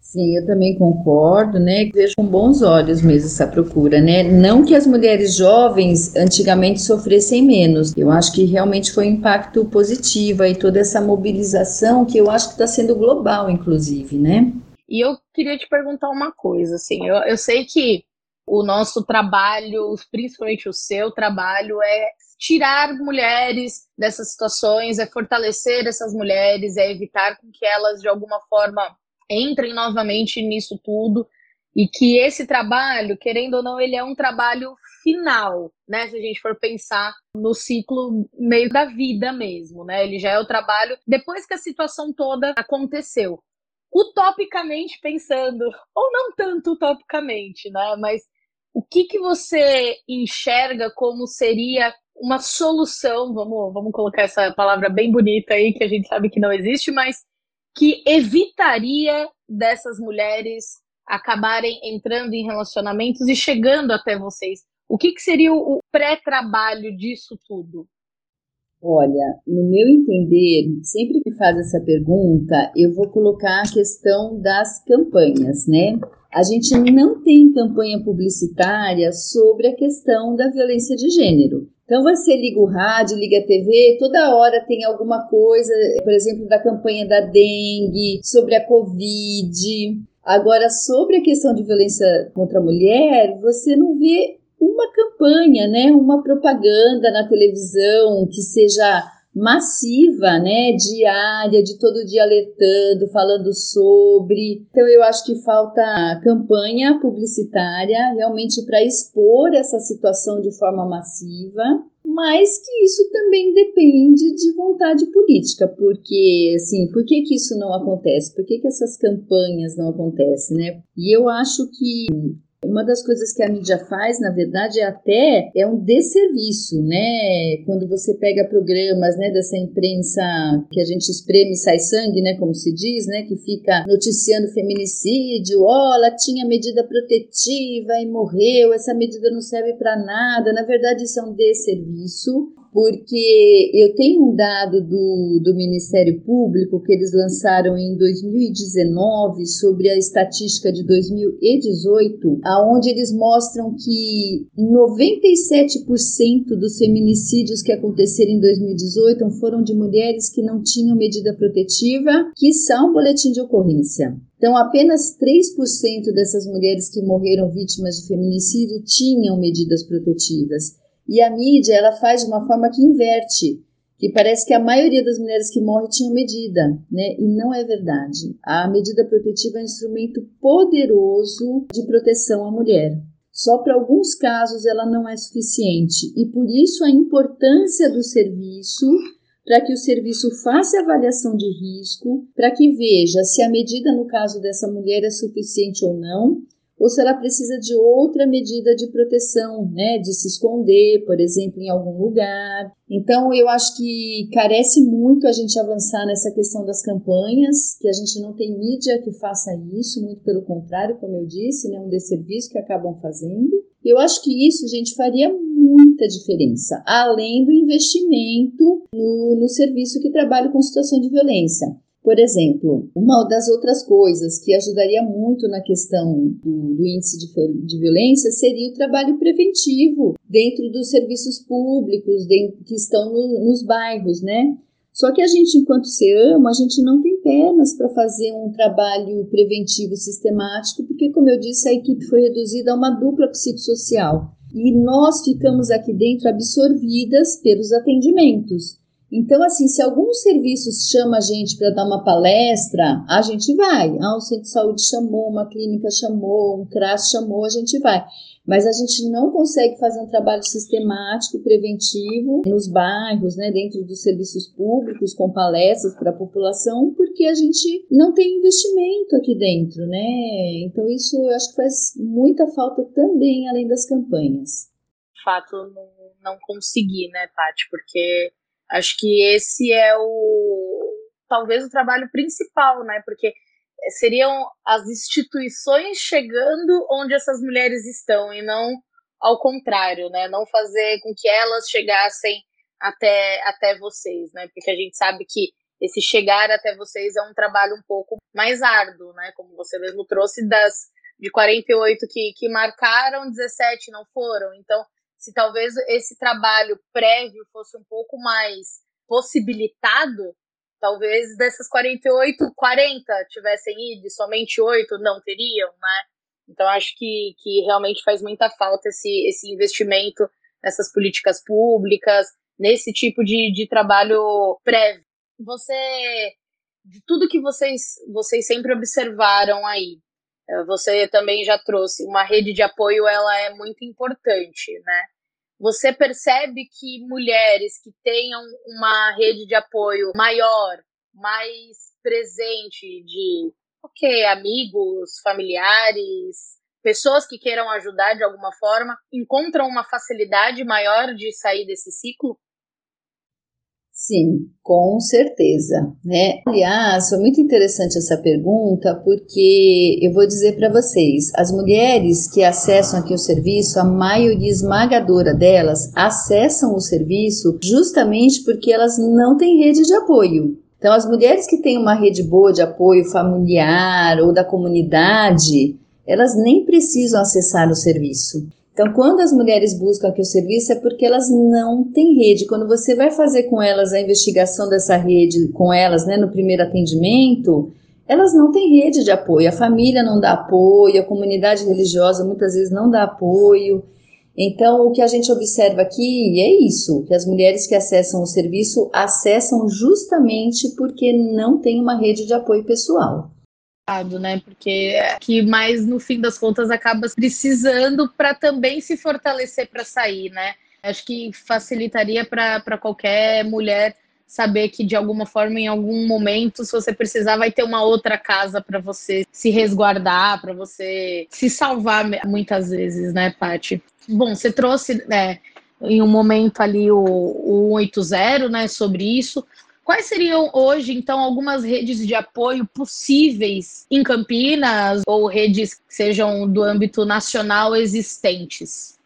Sim, 0.06 0.38
eu 0.38 0.46
também 0.46 0.78
concordo, 0.78 1.60
né? 1.60 1.90
Vejo 1.92 2.14
com 2.16 2.26
bons 2.26 2.62
olhos 2.62 3.02
mesmo 3.02 3.26
essa 3.26 3.48
procura, 3.48 4.00
né? 4.00 4.22
Não 4.22 4.64
que 4.64 4.76
as 4.76 4.86
mulheres 4.86 5.36
jovens 5.36 6.16
antigamente 6.16 6.80
sofressem 6.80 7.42
menos. 7.42 7.92
Eu 7.98 8.12
acho 8.12 8.32
que 8.32 8.46
realmente 8.46 8.94
foi 8.94 9.08
um 9.08 9.14
impacto 9.14 9.66
positivo 9.66 10.44
aí 10.44 10.56
toda 10.56 10.80
essa 10.80 11.02
mobilização 11.02 12.06
que 12.06 12.20
eu 12.20 12.30
acho 12.30 12.50
que 12.50 12.54
está 12.54 12.68
sendo 12.68 12.96
global, 12.96 13.50
inclusive, 13.50 14.18
né? 14.18 14.54
E 14.88 15.04
eu 15.04 15.18
queria 15.34 15.58
te 15.58 15.68
perguntar 15.68 16.10
uma 16.12 16.32
coisa, 16.32 16.76
assim, 16.76 17.08
eu, 17.08 17.16
eu 17.16 17.36
sei 17.36 17.66
que 17.66 18.06
o 18.46 18.64
nosso 18.64 19.04
trabalho, 19.04 19.96
principalmente 20.12 20.70
o 20.70 20.74
seu 20.74 21.10
trabalho, 21.10 21.82
é 21.82 22.10
tirar 22.38 22.94
mulheres 22.94 23.88
dessas 23.98 24.32
situações, 24.32 25.00
é 25.00 25.08
fortalecer 25.08 25.88
essas 25.88 26.14
mulheres, 26.14 26.78
é 26.78 26.92
evitar 26.92 27.36
que 27.52 27.66
elas 27.66 28.02
de 28.02 28.08
alguma 28.08 28.40
forma 28.48 28.96
entrem 29.30 29.74
novamente 29.74 30.42
nisso 30.42 30.80
tudo 30.84 31.28
e 31.76 31.88
que 31.88 32.18
esse 32.18 32.48
trabalho, 32.48 33.18
querendo 33.18 33.56
ou 33.56 33.64
não, 33.64 33.80
ele 33.80 33.96
é 33.96 34.04
um 34.04 34.16
trabalho 34.16 34.76
final, 35.04 35.72
né? 35.88 36.08
Se 36.08 36.16
a 36.16 36.22
gente 36.22 36.40
for 36.40 36.58
pensar 36.58 37.14
no 37.36 37.54
ciclo 37.54 38.28
meio 38.34 38.70
da 38.70 38.86
vida 38.86 39.34
mesmo, 39.34 39.84
né? 39.84 40.06
Ele 40.06 40.18
já 40.18 40.32
é 40.32 40.40
o 40.40 40.48
trabalho 40.48 40.98
depois 41.06 41.46
que 41.46 41.54
a 41.54 41.58
situação 41.58 42.14
toda 42.14 42.54
aconteceu. 42.58 43.44
Utopicamente 43.94 45.00
pensando, 45.02 45.66
ou 45.94 46.12
não 46.12 46.34
tanto 46.34 46.72
utopicamente, 46.72 47.70
né? 47.70 47.96
Mas 48.00 48.22
o 48.74 48.82
que 48.82 49.04
que 49.04 49.20
você 49.20 49.98
enxerga 50.08 50.90
como 50.96 51.28
seria 51.28 51.94
uma 52.16 52.40
solução, 52.40 53.34
vamos, 53.34 53.74
vamos 53.74 53.92
colocar 53.92 54.24
essa 54.24 54.54
palavra 54.54 54.90
bem 54.90 55.12
bonita 55.12 55.54
aí, 55.54 55.74
que 55.74 55.84
a 55.84 55.88
gente 55.88 56.08
sabe 56.08 56.30
que 56.30 56.40
não 56.40 56.52
existe, 56.52 56.90
mas 56.92 57.24
que 57.76 58.02
evitaria 58.08 59.28
dessas 59.48 60.00
mulheres 60.00 60.80
acabarem 61.08 61.80
entrando 61.84 62.34
em 62.34 62.46
relacionamentos 62.46 63.28
e 63.28 63.36
chegando 63.36 63.92
até 63.92 64.18
vocês? 64.18 64.62
O 64.88 64.98
que, 64.98 65.12
que 65.12 65.22
seria 65.22 65.54
o 65.54 65.80
pré-trabalho 65.92 66.96
disso 66.96 67.38
tudo? 67.48 67.88
Olha, 68.82 69.40
no 69.48 69.68
meu 69.70 69.88
entender, 69.88 70.70
sempre 70.84 71.20
que 71.22 71.34
faz 71.36 71.58
essa 71.58 71.82
pergunta, 71.84 72.72
eu 72.76 72.94
vou 72.94 73.10
colocar 73.10 73.62
a 73.62 73.74
questão 73.74 74.40
das 74.40 74.84
campanhas, 74.84 75.66
né? 75.68 75.98
A 76.32 76.44
gente 76.44 76.76
não 76.92 77.24
tem 77.24 77.52
campanha 77.52 78.04
publicitária 78.04 79.12
sobre 79.12 79.68
a 79.68 79.76
questão 79.76 80.36
da 80.36 80.52
violência 80.52 80.96
de 80.96 81.10
gênero. 81.10 81.68
Então 81.86 82.02
você 82.02 82.36
liga 82.36 82.60
o 82.60 82.66
rádio, 82.66 83.16
liga 83.16 83.38
a 83.38 83.46
TV, 83.46 83.98
toda 84.00 84.36
hora 84.36 84.66
tem 84.66 84.84
alguma 84.84 85.28
coisa, 85.28 85.72
por 86.04 86.12
exemplo, 86.12 86.48
da 86.48 86.60
campanha 86.60 87.08
da 87.08 87.22
dengue, 87.22 88.20
sobre 88.24 88.56
a 88.56 88.66
Covid. 88.66 90.02
Agora, 90.24 90.68
sobre 90.72 91.18
a 91.18 91.24
questão 91.24 91.54
de 91.54 91.62
violência 91.62 92.32
contra 92.34 92.58
a 92.58 92.64
mulher, 92.64 93.38
você 93.40 93.76
não 93.76 94.00
vê 94.00 94.40
uma 94.60 94.92
campanha, 94.92 95.68
né, 95.68 95.92
uma 95.92 96.24
propaganda 96.24 97.12
na 97.12 97.28
televisão 97.30 98.28
que 98.32 98.42
seja 98.42 99.04
massiva, 99.36 100.40
né, 100.40 100.72
diária, 100.72 101.62
de 101.62 101.78
todo 101.78 102.06
dia 102.06 102.24
alertando, 102.24 103.10
falando 103.12 103.54
sobre. 103.54 104.66
Então 104.72 104.88
eu 104.88 105.04
acho 105.04 105.26
que 105.26 105.42
falta 105.44 105.82
campanha 106.24 106.98
publicitária 107.02 108.14
realmente 108.16 108.66
para 108.66 108.84
expor 108.84 109.54
essa 109.54 109.80
situação 109.80 110.40
de 110.40 110.58
forma 110.58 110.88
massiva, 110.88 111.64
mas 112.06 112.60
que 112.60 112.86
isso 112.86 113.10
também 113.12 113.54
depende 113.54 114.36
de 114.36 114.54
vontade 114.54 115.06
política, 115.08 115.68
porque 115.68 116.54
assim, 116.56 116.90
por 116.94 117.04
que 117.04 117.24
que 117.24 117.36
isso 117.36 117.58
não 117.58 117.74
acontece? 117.74 118.34
Por 118.34 118.46
que 118.46 118.60
que 118.60 118.68
essas 118.68 118.96
campanhas 118.96 119.76
não 119.76 119.90
acontecem, 119.90 120.56
né? 120.56 120.82
E 120.96 121.16
eu 121.16 121.28
acho 121.28 121.70
que 121.78 122.06
uma 122.66 122.84
das 122.84 123.04
coisas 123.06 123.34
que 123.34 123.44
a 123.44 123.50
mídia 123.50 123.78
faz, 123.86 124.20
na 124.20 124.32
verdade, 124.32 124.80
é 124.80 124.84
até 124.84 125.52
é 125.56 125.68
um 125.68 125.78
desserviço, 125.78 126.82
né? 126.84 127.64
Quando 127.66 127.88
você 127.88 128.14
pega 128.16 128.48
programas, 128.48 129.18
né, 129.18 129.32
dessa 129.32 129.58
imprensa 129.58 130.22
que 130.72 130.82
a 130.82 130.86
gente 130.86 131.10
espreme 131.10 131.52
e 131.52 131.56
sai 131.56 131.80
sangue, 131.80 132.22
né, 132.22 132.36
como 132.38 132.54
se 132.54 132.74
diz, 132.74 133.08
né, 133.08 133.24
que 133.24 133.36
fica 133.38 133.86
noticiando 133.88 134.52
feminicídio, 134.54 135.62
ó, 135.62 135.92
oh, 135.92 135.96
ela 135.96 136.16
tinha 136.16 136.46
medida 136.46 136.84
protetiva 136.84 137.94
e 138.02 138.10
morreu, 138.10 138.74
essa 138.74 138.94
medida 138.94 139.30
não 139.32 139.42
serve 139.42 139.74
para 139.74 139.96
nada. 139.98 140.52
Na 140.54 140.64
verdade, 140.64 141.04
isso 141.04 141.20
é 141.20 141.24
um 141.24 141.34
desserviço 141.34 142.54
porque 142.76 143.72
eu 143.74 143.96
tenho 143.96 144.22
um 144.22 144.36
dado 144.36 144.82
do, 144.82 145.40
do 145.42 145.56
Ministério 145.56 146.20
Público 146.20 146.82
que 146.82 146.92
eles 146.92 147.14
lançaram 147.14 147.78
em 147.78 147.96
2019 147.96 149.46
sobre 149.46 149.90
a 149.90 149.98
estatística 149.98 150.74
de 150.74 150.84
2018, 150.84 152.42
aonde 152.44 152.90
eles 152.90 153.14
mostram 153.14 153.74
que 153.74 154.46
97% 154.60 156.48
dos 156.60 156.78
feminicídios 156.78 157.62
que 157.62 157.72
aconteceram 157.72 158.34
em 158.34 158.42
2018 158.42 159.32
foram 159.40 159.64
de 159.64 159.74
mulheres 159.74 160.30
que 160.30 160.42
não 160.42 160.62
tinham 160.62 160.98
medida 160.98 161.34
protetiva, 161.34 162.30
que 162.36 162.52
são 162.52 162.92
boletim 162.92 163.32
de 163.32 163.40
ocorrência. 163.40 164.18
Então, 164.38 164.58
apenas 164.58 165.18
3% 165.18 166.14
dessas 166.14 166.46
mulheres 166.46 166.90
que 166.90 167.02
morreram 167.02 167.50
vítimas 167.50 168.02
de 168.02 168.08
feminicídio 168.08 168.84
tinham 168.84 169.40
medidas 169.40 169.82
protetivas. 169.84 170.76
E 171.08 171.22
a 171.22 171.30
mídia, 171.30 171.76
ela 171.76 171.94
faz 171.94 172.22
de 172.22 172.28
uma 172.28 172.46
forma 172.46 172.70
que 172.70 172.82
inverte, 172.82 173.64
que 173.98 174.12
parece 174.12 174.46
que 174.46 174.54
a 174.54 174.60
maioria 174.60 175.04
das 175.04 175.18
mulheres 175.20 175.50
que 175.50 175.62
morrem 175.62 175.90
tinham 175.90 176.14
medida, 176.14 176.68
né? 176.92 177.16
E 177.18 177.28
não 177.36 177.54
é 177.54 177.64
verdade. 177.64 178.36
A 178.44 178.70
medida 178.70 179.06
protetiva 179.06 179.60
é 179.60 179.62
um 179.62 179.66
instrumento 179.66 180.22
poderoso 180.42 181.66
de 181.72 181.86
proteção 181.86 182.46
à 182.46 182.52
mulher. 182.52 183.00
Só 183.32 183.58
para 183.60 183.76
alguns 183.76 184.16
casos 184.16 184.66
ela 184.66 184.86
não 184.86 185.08
é 185.08 185.16
suficiente 185.18 186.12
e 186.16 186.26
por 186.28 186.50
isso 186.50 186.86
a 186.86 186.90
importância 186.90 187.92
do 187.92 188.02
serviço 188.02 188.88
para 189.46 189.62
que 189.62 189.74
o 189.74 189.78
serviço 189.78 190.32
faça 190.42 190.80
avaliação 190.80 191.36
de 191.36 191.46
risco, 191.46 192.26
para 192.34 192.52
que 192.52 192.72
veja 192.76 193.24
se 193.24 193.44
a 193.44 193.50
medida 193.50 193.94
no 193.94 194.08
caso 194.08 194.42
dessa 194.42 194.72
mulher 194.72 195.04
é 195.04 195.12
suficiente 195.12 195.86
ou 195.86 195.94
não 195.94 196.42
ou 196.80 196.90
se 196.90 197.02
ela 197.02 197.14
precisa 197.14 197.58
de 197.58 197.74
outra 197.76 198.28
medida 198.28 198.76
de 198.76 198.88
proteção, 198.88 199.70
né, 199.72 199.98
de 200.00 200.14
se 200.14 200.28
esconder, 200.28 201.06
por 201.06 201.20
exemplo, 201.20 201.62
em 201.62 201.70
algum 201.70 201.98
lugar. 201.98 202.72
Então, 202.90 203.34
eu 203.34 203.48
acho 203.50 203.76
que 203.78 204.30
carece 204.34 204.84
muito 204.84 205.26
a 205.28 205.32
gente 205.32 205.58
avançar 205.58 206.06
nessa 206.06 206.32
questão 206.32 206.66
das 206.66 206.82
campanhas, 206.82 207.78
que 207.80 207.88
a 207.88 207.94
gente 207.94 208.20
não 208.20 208.34
tem 208.34 208.58
mídia 208.58 209.02
que 209.02 209.14
faça 209.14 209.52
isso, 209.74 210.04
muito 210.04 210.22
pelo 210.22 210.44
contrário, 210.44 210.98
como 211.00 211.16
eu 211.16 211.26
disse, 211.26 211.70
né, 211.70 211.80
um 211.80 211.90
desserviço 211.90 212.50
que 212.50 212.58
acabam 212.58 213.00
fazendo. 213.02 213.64
Eu 213.84 213.98
acho 214.00 214.22
que 214.24 214.48
isso, 214.48 214.68
gente, 214.68 214.96
faria 214.96 215.32
muita 215.32 216.08
diferença, 216.08 216.84
além 216.86 217.46
do 217.46 217.52
investimento 217.52 218.84
no, 218.94 219.38
no 219.40 219.48
serviço 219.48 220.02
que 220.02 220.12
trabalha 220.12 220.52
com 220.52 220.62
situação 220.62 221.00
de 221.00 221.10
violência. 221.10 221.68
Por 222.06 222.20
exemplo, 222.20 222.88
uma 222.96 223.24
das 223.24 223.50
outras 223.50 223.84
coisas 223.84 224.38
que 224.38 224.54
ajudaria 224.54 225.02
muito 225.02 225.48
na 225.48 225.60
questão 225.60 226.28
do, 226.44 226.76
do 226.76 226.86
índice 226.86 227.18
de, 227.18 227.34
de, 227.66 227.80
violência 227.80 228.30
seria 228.30 228.70
o 228.70 228.74
trabalho 228.76 229.18
preventivo 229.18 230.14
dentro 230.30 230.72
dos 230.72 230.92
serviços 230.92 231.40
públicos 231.40 232.28
dentro, 232.28 232.64
que 232.64 232.76
estão 232.76 233.12
no, 233.12 233.46
nos 233.46 233.64
bairros, 233.64 234.22
né? 234.22 234.56
Só 234.94 235.12
que 235.12 235.22
a 235.22 235.26
gente, 235.26 235.58
enquanto 235.58 235.88
se 235.88 236.14
ama, 236.14 236.52
a 236.52 236.54
gente 236.54 236.80
não 236.84 237.02
tem 237.02 237.20
pernas 237.22 237.74
para 237.74 237.90
fazer 237.90 238.32
um 238.34 238.52
trabalho 238.52 239.26
preventivo 239.26 239.96
sistemático, 239.96 240.84
porque, 240.84 241.10
como 241.10 241.28
eu 241.28 241.40
disse, 241.40 241.68
a 241.68 241.74
equipe 241.74 242.06
foi 242.06 242.22
reduzida 242.22 242.72
a 242.72 242.76
uma 242.76 242.92
dupla 242.92 243.28
psicossocial. 243.30 244.32
E 244.54 244.72
nós 244.72 245.24
ficamos 245.24 245.72
aqui 245.72 245.92
dentro 245.92 246.30
absorvidas 246.30 247.42
pelos 247.42 247.74
atendimentos. 247.74 248.80
Então, 249.18 249.42
assim, 249.44 249.66
se 249.70 249.82
algum 249.82 250.12
serviço 250.12 250.70
chama 250.92 251.18
a 251.18 251.22
gente 251.22 251.58
para 251.58 251.70
dar 251.70 251.86
uma 251.86 252.04
palestra, 252.04 253.02
a 253.08 253.22
gente 253.22 253.56
vai. 253.56 253.98
Ah, 254.02 254.18
o 254.18 254.20
centro 254.20 254.44
de 254.44 254.50
saúde 254.50 254.86
chamou, 254.86 255.30
uma 255.30 255.48
clínica 255.48 255.90
chamou, 255.90 256.62
um 256.62 256.66
CRAS 256.66 257.10
chamou, 257.10 257.46
a 257.46 257.50
gente 257.50 257.80
vai. 257.80 258.06
Mas 258.46 258.68
a 258.68 258.74
gente 258.74 259.10
não 259.10 259.32
consegue 259.32 259.80
fazer 259.80 260.02
um 260.02 260.08
trabalho 260.08 260.44
sistemático, 260.44 261.40
preventivo 261.40 262.42
nos 262.46 262.68
bairros, 262.68 263.38
né, 263.38 263.52
dentro 263.52 263.86
dos 263.86 264.02
serviços 264.02 264.50
públicos, 264.50 265.14
com 265.14 265.32
palestras 265.32 265.96
para 265.96 266.10
a 266.10 266.18
população, 266.18 266.94
porque 266.94 267.26
a 267.26 267.34
gente 267.34 267.88
não 267.90 268.14
tem 268.14 268.38
investimento 268.38 269.16
aqui 269.16 269.34
dentro, 269.34 269.88
né? 269.88 270.66
Então, 270.66 270.90
isso 270.90 271.18
eu 271.18 271.30
acho 271.30 271.52
que 271.52 271.56
faz 271.56 271.94
muita 271.96 272.46
falta 272.48 272.84
também, 272.94 273.48
além 273.48 273.66
das 273.66 273.88
campanhas. 273.88 274.70
De 275.16 275.24
fato, 275.24 275.56
não, 275.74 275.88
não 276.22 276.38
consegui, 276.46 277.08
né, 277.14 277.28
Tati? 277.34 277.66
Porque 277.72 278.34
Acho 278.76 278.96
que 278.98 279.24
esse 279.34 279.72
é 279.72 279.96
o 279.98 280.94
talvez 281.30 281.64
o 281.64 281.70
trabalho 281.70 282.10
principal, 282.12 282.84
né? 282.84 283.02
Porque 283.06 283.34
seriam 283.98 284.50
as 284.66 284.86
instituições 284.88 285.98
chegando 285.98 286.86
onde 286.92 287.14
essas 287.14 287.40
mulheres 287.42 287.86
estão 287.86 288.34
e 288.34 288.42
não 288.42 288.76
ao 289.22 289.40
contrário, 289.40 290.10
né? 290.10 290.28
Não 290.28 290.46
fazer 290.48 291.00
com 291.02 291.14
que 291.16 291.28
elas 291.28 291.70
chegassem 291.70 292.42
até 292.80 293.42
até 293.48 293.78
vocês, 293.80 294.32
né? 294.34 294.48
Porque 294.54 294.70
a 294.70 294.76
gente 294.76 294.98
sabe 294.98 295.26
que 295.28 295.52
esse 295.82 296.02
chegar 296.02 296.52
até 296.52 296.76
vocês 296.76 297.16
é 297.16 297.22
um 297.22 297.34
trabalho 297.34 297.76
um 297.76 297.84
pouco 297.88 298.18
mais 298.34 298.62
árduo, 298.62 299.14
né? 299.14 299.32
Como 299.38 299.56
você 299.56 299.80
mesmo 299.80 300.06
trouxe 300.06 300.48
das 300.48 300.74
de 301.18 301.32
48 301.32 302.06
que, 302.10 302.34
que 302.36 302.50
marcaram, 302.50 303.32
17 303.32 303.90
não 303.90 304.06
foram. 304.14 304.54
Então, 304.56 304.86
se 305.26 305.34
talvez 305.34 305.76
esse 305.88 306.16
trabalho 306.20 306.80
prévio 306.94 307.44
fosse 307.52 307.76
um 307.76 307.84
pouco 307.90 308.16
mais 308.20 308.80
possibilitado, 309.08 310.36
talvez 310.80 311.36
dessas 311.36 311.68
48, 311.68 312.54
40 312.56 313.26
tivessem 313.30 313.76
ido 313.94 314.08
somente 314.12 314.62
8 314.62 315.00
não 315.00 315.20
teriam, 315.22 315.70
né? 315.70 316.04
Então 316.48 316.68
acho 316.68 316.96
que, 316.96 317.34
que 317.40 317.62
realmente 317.62 318.04
faz 318.04 318.22
muita 318.22 318.52
falta 318.52 318.90
esse, 318.90 319.28
esse 319.28 319.52
investimento 319.52 320.30
nessas 320.64 320.92
políticas 320.92 321.44
públicas, 321.44 322.28
nesse 322.58 322.94
tipo 322.94 323.24
de, 323.24 323.52
de 323.52 323.68
trabalho 323.68 324.60
prévio. 324.64 325.04
Você, 325.40 326.36
de 326.84 327.02
tudo 327.06 327.28
que 327.28 327.42
vocês, 327.42 327.96
vocês 328.14 328.46
sempre 328.46 328.74
observaram 328.74 329.66
aí, 329.66 329.98
eh, 330.48 330.64
você 330.66 331.08
também 331.08 331.44
já 331.44 331.58
trouxe, 331.58 332.06
uma 332.06 332.24
rede 332.24 332.54
de 332.54 332.62
apoio 332.62 333.08
ela 333.08 333.42
é 333.42 333.50
muito 333.56 333.84
importante, 333.84 334.72
né? 334.86 335.15
Você 335.66 335.92
percebe 335.92 336.70
que 336.80 337.04
mulheres 337.08 337.82
que 337.82 337.90
tenham 338.04 338.40
uma 338.68 339.16
rede 339.16 339.48
de 339.48 339.56
apoio 339.56 340.12
maior, 340.16 340.78
mais 341.12 341.76
presente 342.04 343.04
de, 343.04 343.52
ok, 343.84 344.26
amigos, 344.26 345.20
familiares, 345.24 346.60
pessoas 346.84 347.26
que 347.26 347.40
queiram 347.40 347.68
ajudar 347.72 348.14
de 348.14 348.24
alguma 348.24 348.52
forma, 348.60 348.96
encontram 349.12 349.68
uma 349.68 349.84
facilidade 349.84 350.64
maior 350.64 351.16
de 351.16 351.32
sair 351.34 351.66
desse 351.66 351.92
ciclo? 351.92 352.40
Sim, 353.98 354.50
com 354.62 355.00
certeza, 355.00 355.90
né? 356.04 356.42
Aliás, 356.46 357.08
foi 357.08 357.18
muito 357.18 357.40
interessante 357.40 357.98
essa 357.98 358.18
pergunta 358.18 358.94
porque 359.06 359.98
eu 360.02 360.12
vou 360.12 360.28
dizer 360.28 360.58
para 360.58 360.70
vocês, 360.70 361.32
as 361.34 361.50
mulheres 361.50 362.30
que 362.30 362.44
acessam 362.44 363.00
aqui 363.00 363.14
o 363.14 363.18
serviço, 363.18 363.80
a 363.80 363.86
maioria 363.86 364.52
esmagadora 364.52 365.34
delas 365.34 365.94
acessam 365.96 366.76
o 366.76 366.82
serviço 366.82 367.58
justamente 367.64 368.44
porque 368.44 368.70
elas 368.70 368.98
não 368.98 369.38
têm 369.38 369.64
rede 369.64 369.82
de 369.84 369.94
apoio. 369.94 370.58
Então, 370.78 370.92
as 370.94 371.06
mulheres 371.06 371.48
que 371.48 371.62
têm 371.62 371.78
uma 371.78 371.94
rede 371.94 372.22
boa 372.22 372.52
de 372.52 372.62
apoio 372.62 373.06
familiar 373.06 374.20
ou 374.20 374.34
da 374.34 374.44
comunidade, 374.44 375.80
elas 376.06 376.36
nem 376.36 376.66
precisam 376.66 377.22
acessar 377.22 377.72
o 377.72 377.76
serviço. 377.76 378.46
Então, 378.76 378.92
quando 378.92 379.22
as 379.22 379.32
mulheres 379.32 379.74
buscam 379.74 380.10
aqui 380.10 380.20
o 380.20 380.26
serviço 380.26 380.74
é 380.74 380.76
porque 380.76 381.06
elas 381.06 381.30
não 381.30 381.86
têm 381.94 382.18
rede. 382.18 382.46
Quando 382.46 382.68
você 382.68 382.94
vai 382.94 383.10
fazer 383.10 383.44
com 383.44 383.62
elas 383.62 383.94
a 383.94 384.02
investigação 384.02 384.68
dessa 384.68 384.98
rede, 384.98 385.48
com 385.54 385.72
elas, 385.72 386.06
né, 386.06 386.18
no 386.18 386.30
primeiro 386.30 386.62
atendimento, 386.62 387.72
elas 388.06 388.34
não 388.34 388.52
têm 388.52 388.82
rede 388.82 389.02
de 389.02 389.12
apoio. 389.12 389.48
A 389.48 389.54
família 389.54 390.04
não 390.04 390.20
dá 390.20 390.34
apoio, 390.34 391.00
a 391.00 391.06
comunidade 391.06 391.64
religiosa 391.64 392.26
muitas 392.26 392.54
vezes 392.54 392.70
não 392.70 392.92
dá 392.92 393.04
apoio. 393.04 393.82
Então, 394.38 394.86
o 394.86 394.92
que 394.92 395.02
a 395.02 395.08
gente 395.08 395.32
observa 395.32 395.82
aqui 395.82 396.38
é 396.42 396.66
isso, 396.66 397.06
que 397.08 397.14
as 397.14 397.26
mulheres 397.26 397.66
que 397.66 397.76
acessam 397.76 398.22
o 398.22 398.26
serviço 398.26 398.90
acessam 398.92 399.70
justamente 399.70 400.76
porque 400.76 401.14
não 401.14 401.60
tem 401.60 401.80
uma 401.80 401.98
rede 401.98 402.26
de 402.26 402.34
apoio 402.34 402.66
pessoal 402.66 403.30
né? 404.20 404.42
Porque 404.44 404.96
é 404.96 405.18
que 405.20 405.44
mais 405.44 405.86
no 405.86 406.00
fim 406.00 406.20
das 406.20 406.40
contas 406.40 406.72
acaba 406.72 407.08
precisando 407.10 408.10
para 408.18 408.34
também 408.34 408.82
se 408.82 408.98
fortalecer 408.98 409.70
para 409.70 409.84
sair, 409.86 410.32
né? 410.32 410.56
Acho 410.82 411.06
que 411.06 411.32
facilitaria 411.34 412.26
para 412.26 412.78
qualquer 412.80 413.44
mulher 413.46 413.96
saber 414.28 414.70
que 414.70 414.84
de 414.84 414.96
alguma 414.96 415.26
forma, 415.26 415.60
em 415.60 415.68
algum 415.68 416.08
momento, 416.08 416.66
se 416.66 416.72
você 416.72 416.92
precisar, 416.92 417.38
vai 417.38 417.52
ter 417.52 417.64
uma 417.64 417.84
outra 417.84 418.18
casa 418.18 418.60
para 418.60 418.80
você 418.80 419.24
se 419.32 419.52
resguardar, 419.52 420.42
para 420.42 420.54
você 420.54 421.28
se 421.30 421.48
salvar 421.48 422.06
muitas 422.26 422.72
vezes, 422.72 423.14
né, 423.14 423.36
Paty? 423.40 423.84
Bom, 424.10 424.36
você 424.36 424.52
trouxe 424.52 425.06
né, 425.08 425.40
em 425.80 426.02
um 426.02 426.08
momento 426.08 426.60
ali 426.62 426.92
o, 426.92 426.98
o 426.98 427.78
180, 427.80 428.50
né, 428.50 428.68
sobre 428.68 429.04
isso. 429.04 429.46
Quais 429.86 430.08
seriam 430.08 430.50
hoje, 430.52 430.98
então, 430.98 431.20
algumas 431.20 431.64
redes 431.64 432.00
de 432.00 432.16
apoio 432.16 432.66
possíveis 432.66 433.86
em 433.92 434.02
Campinas 434.02 435.04
ou 435.06 435.28
redes 435.28 435.76
que 435.76 435.94
sejam 435.94 436.52
do 436.52 436.64
âmbito 436.64 437.06
nacional 437.06 437.76
existentes? 437.76 438.98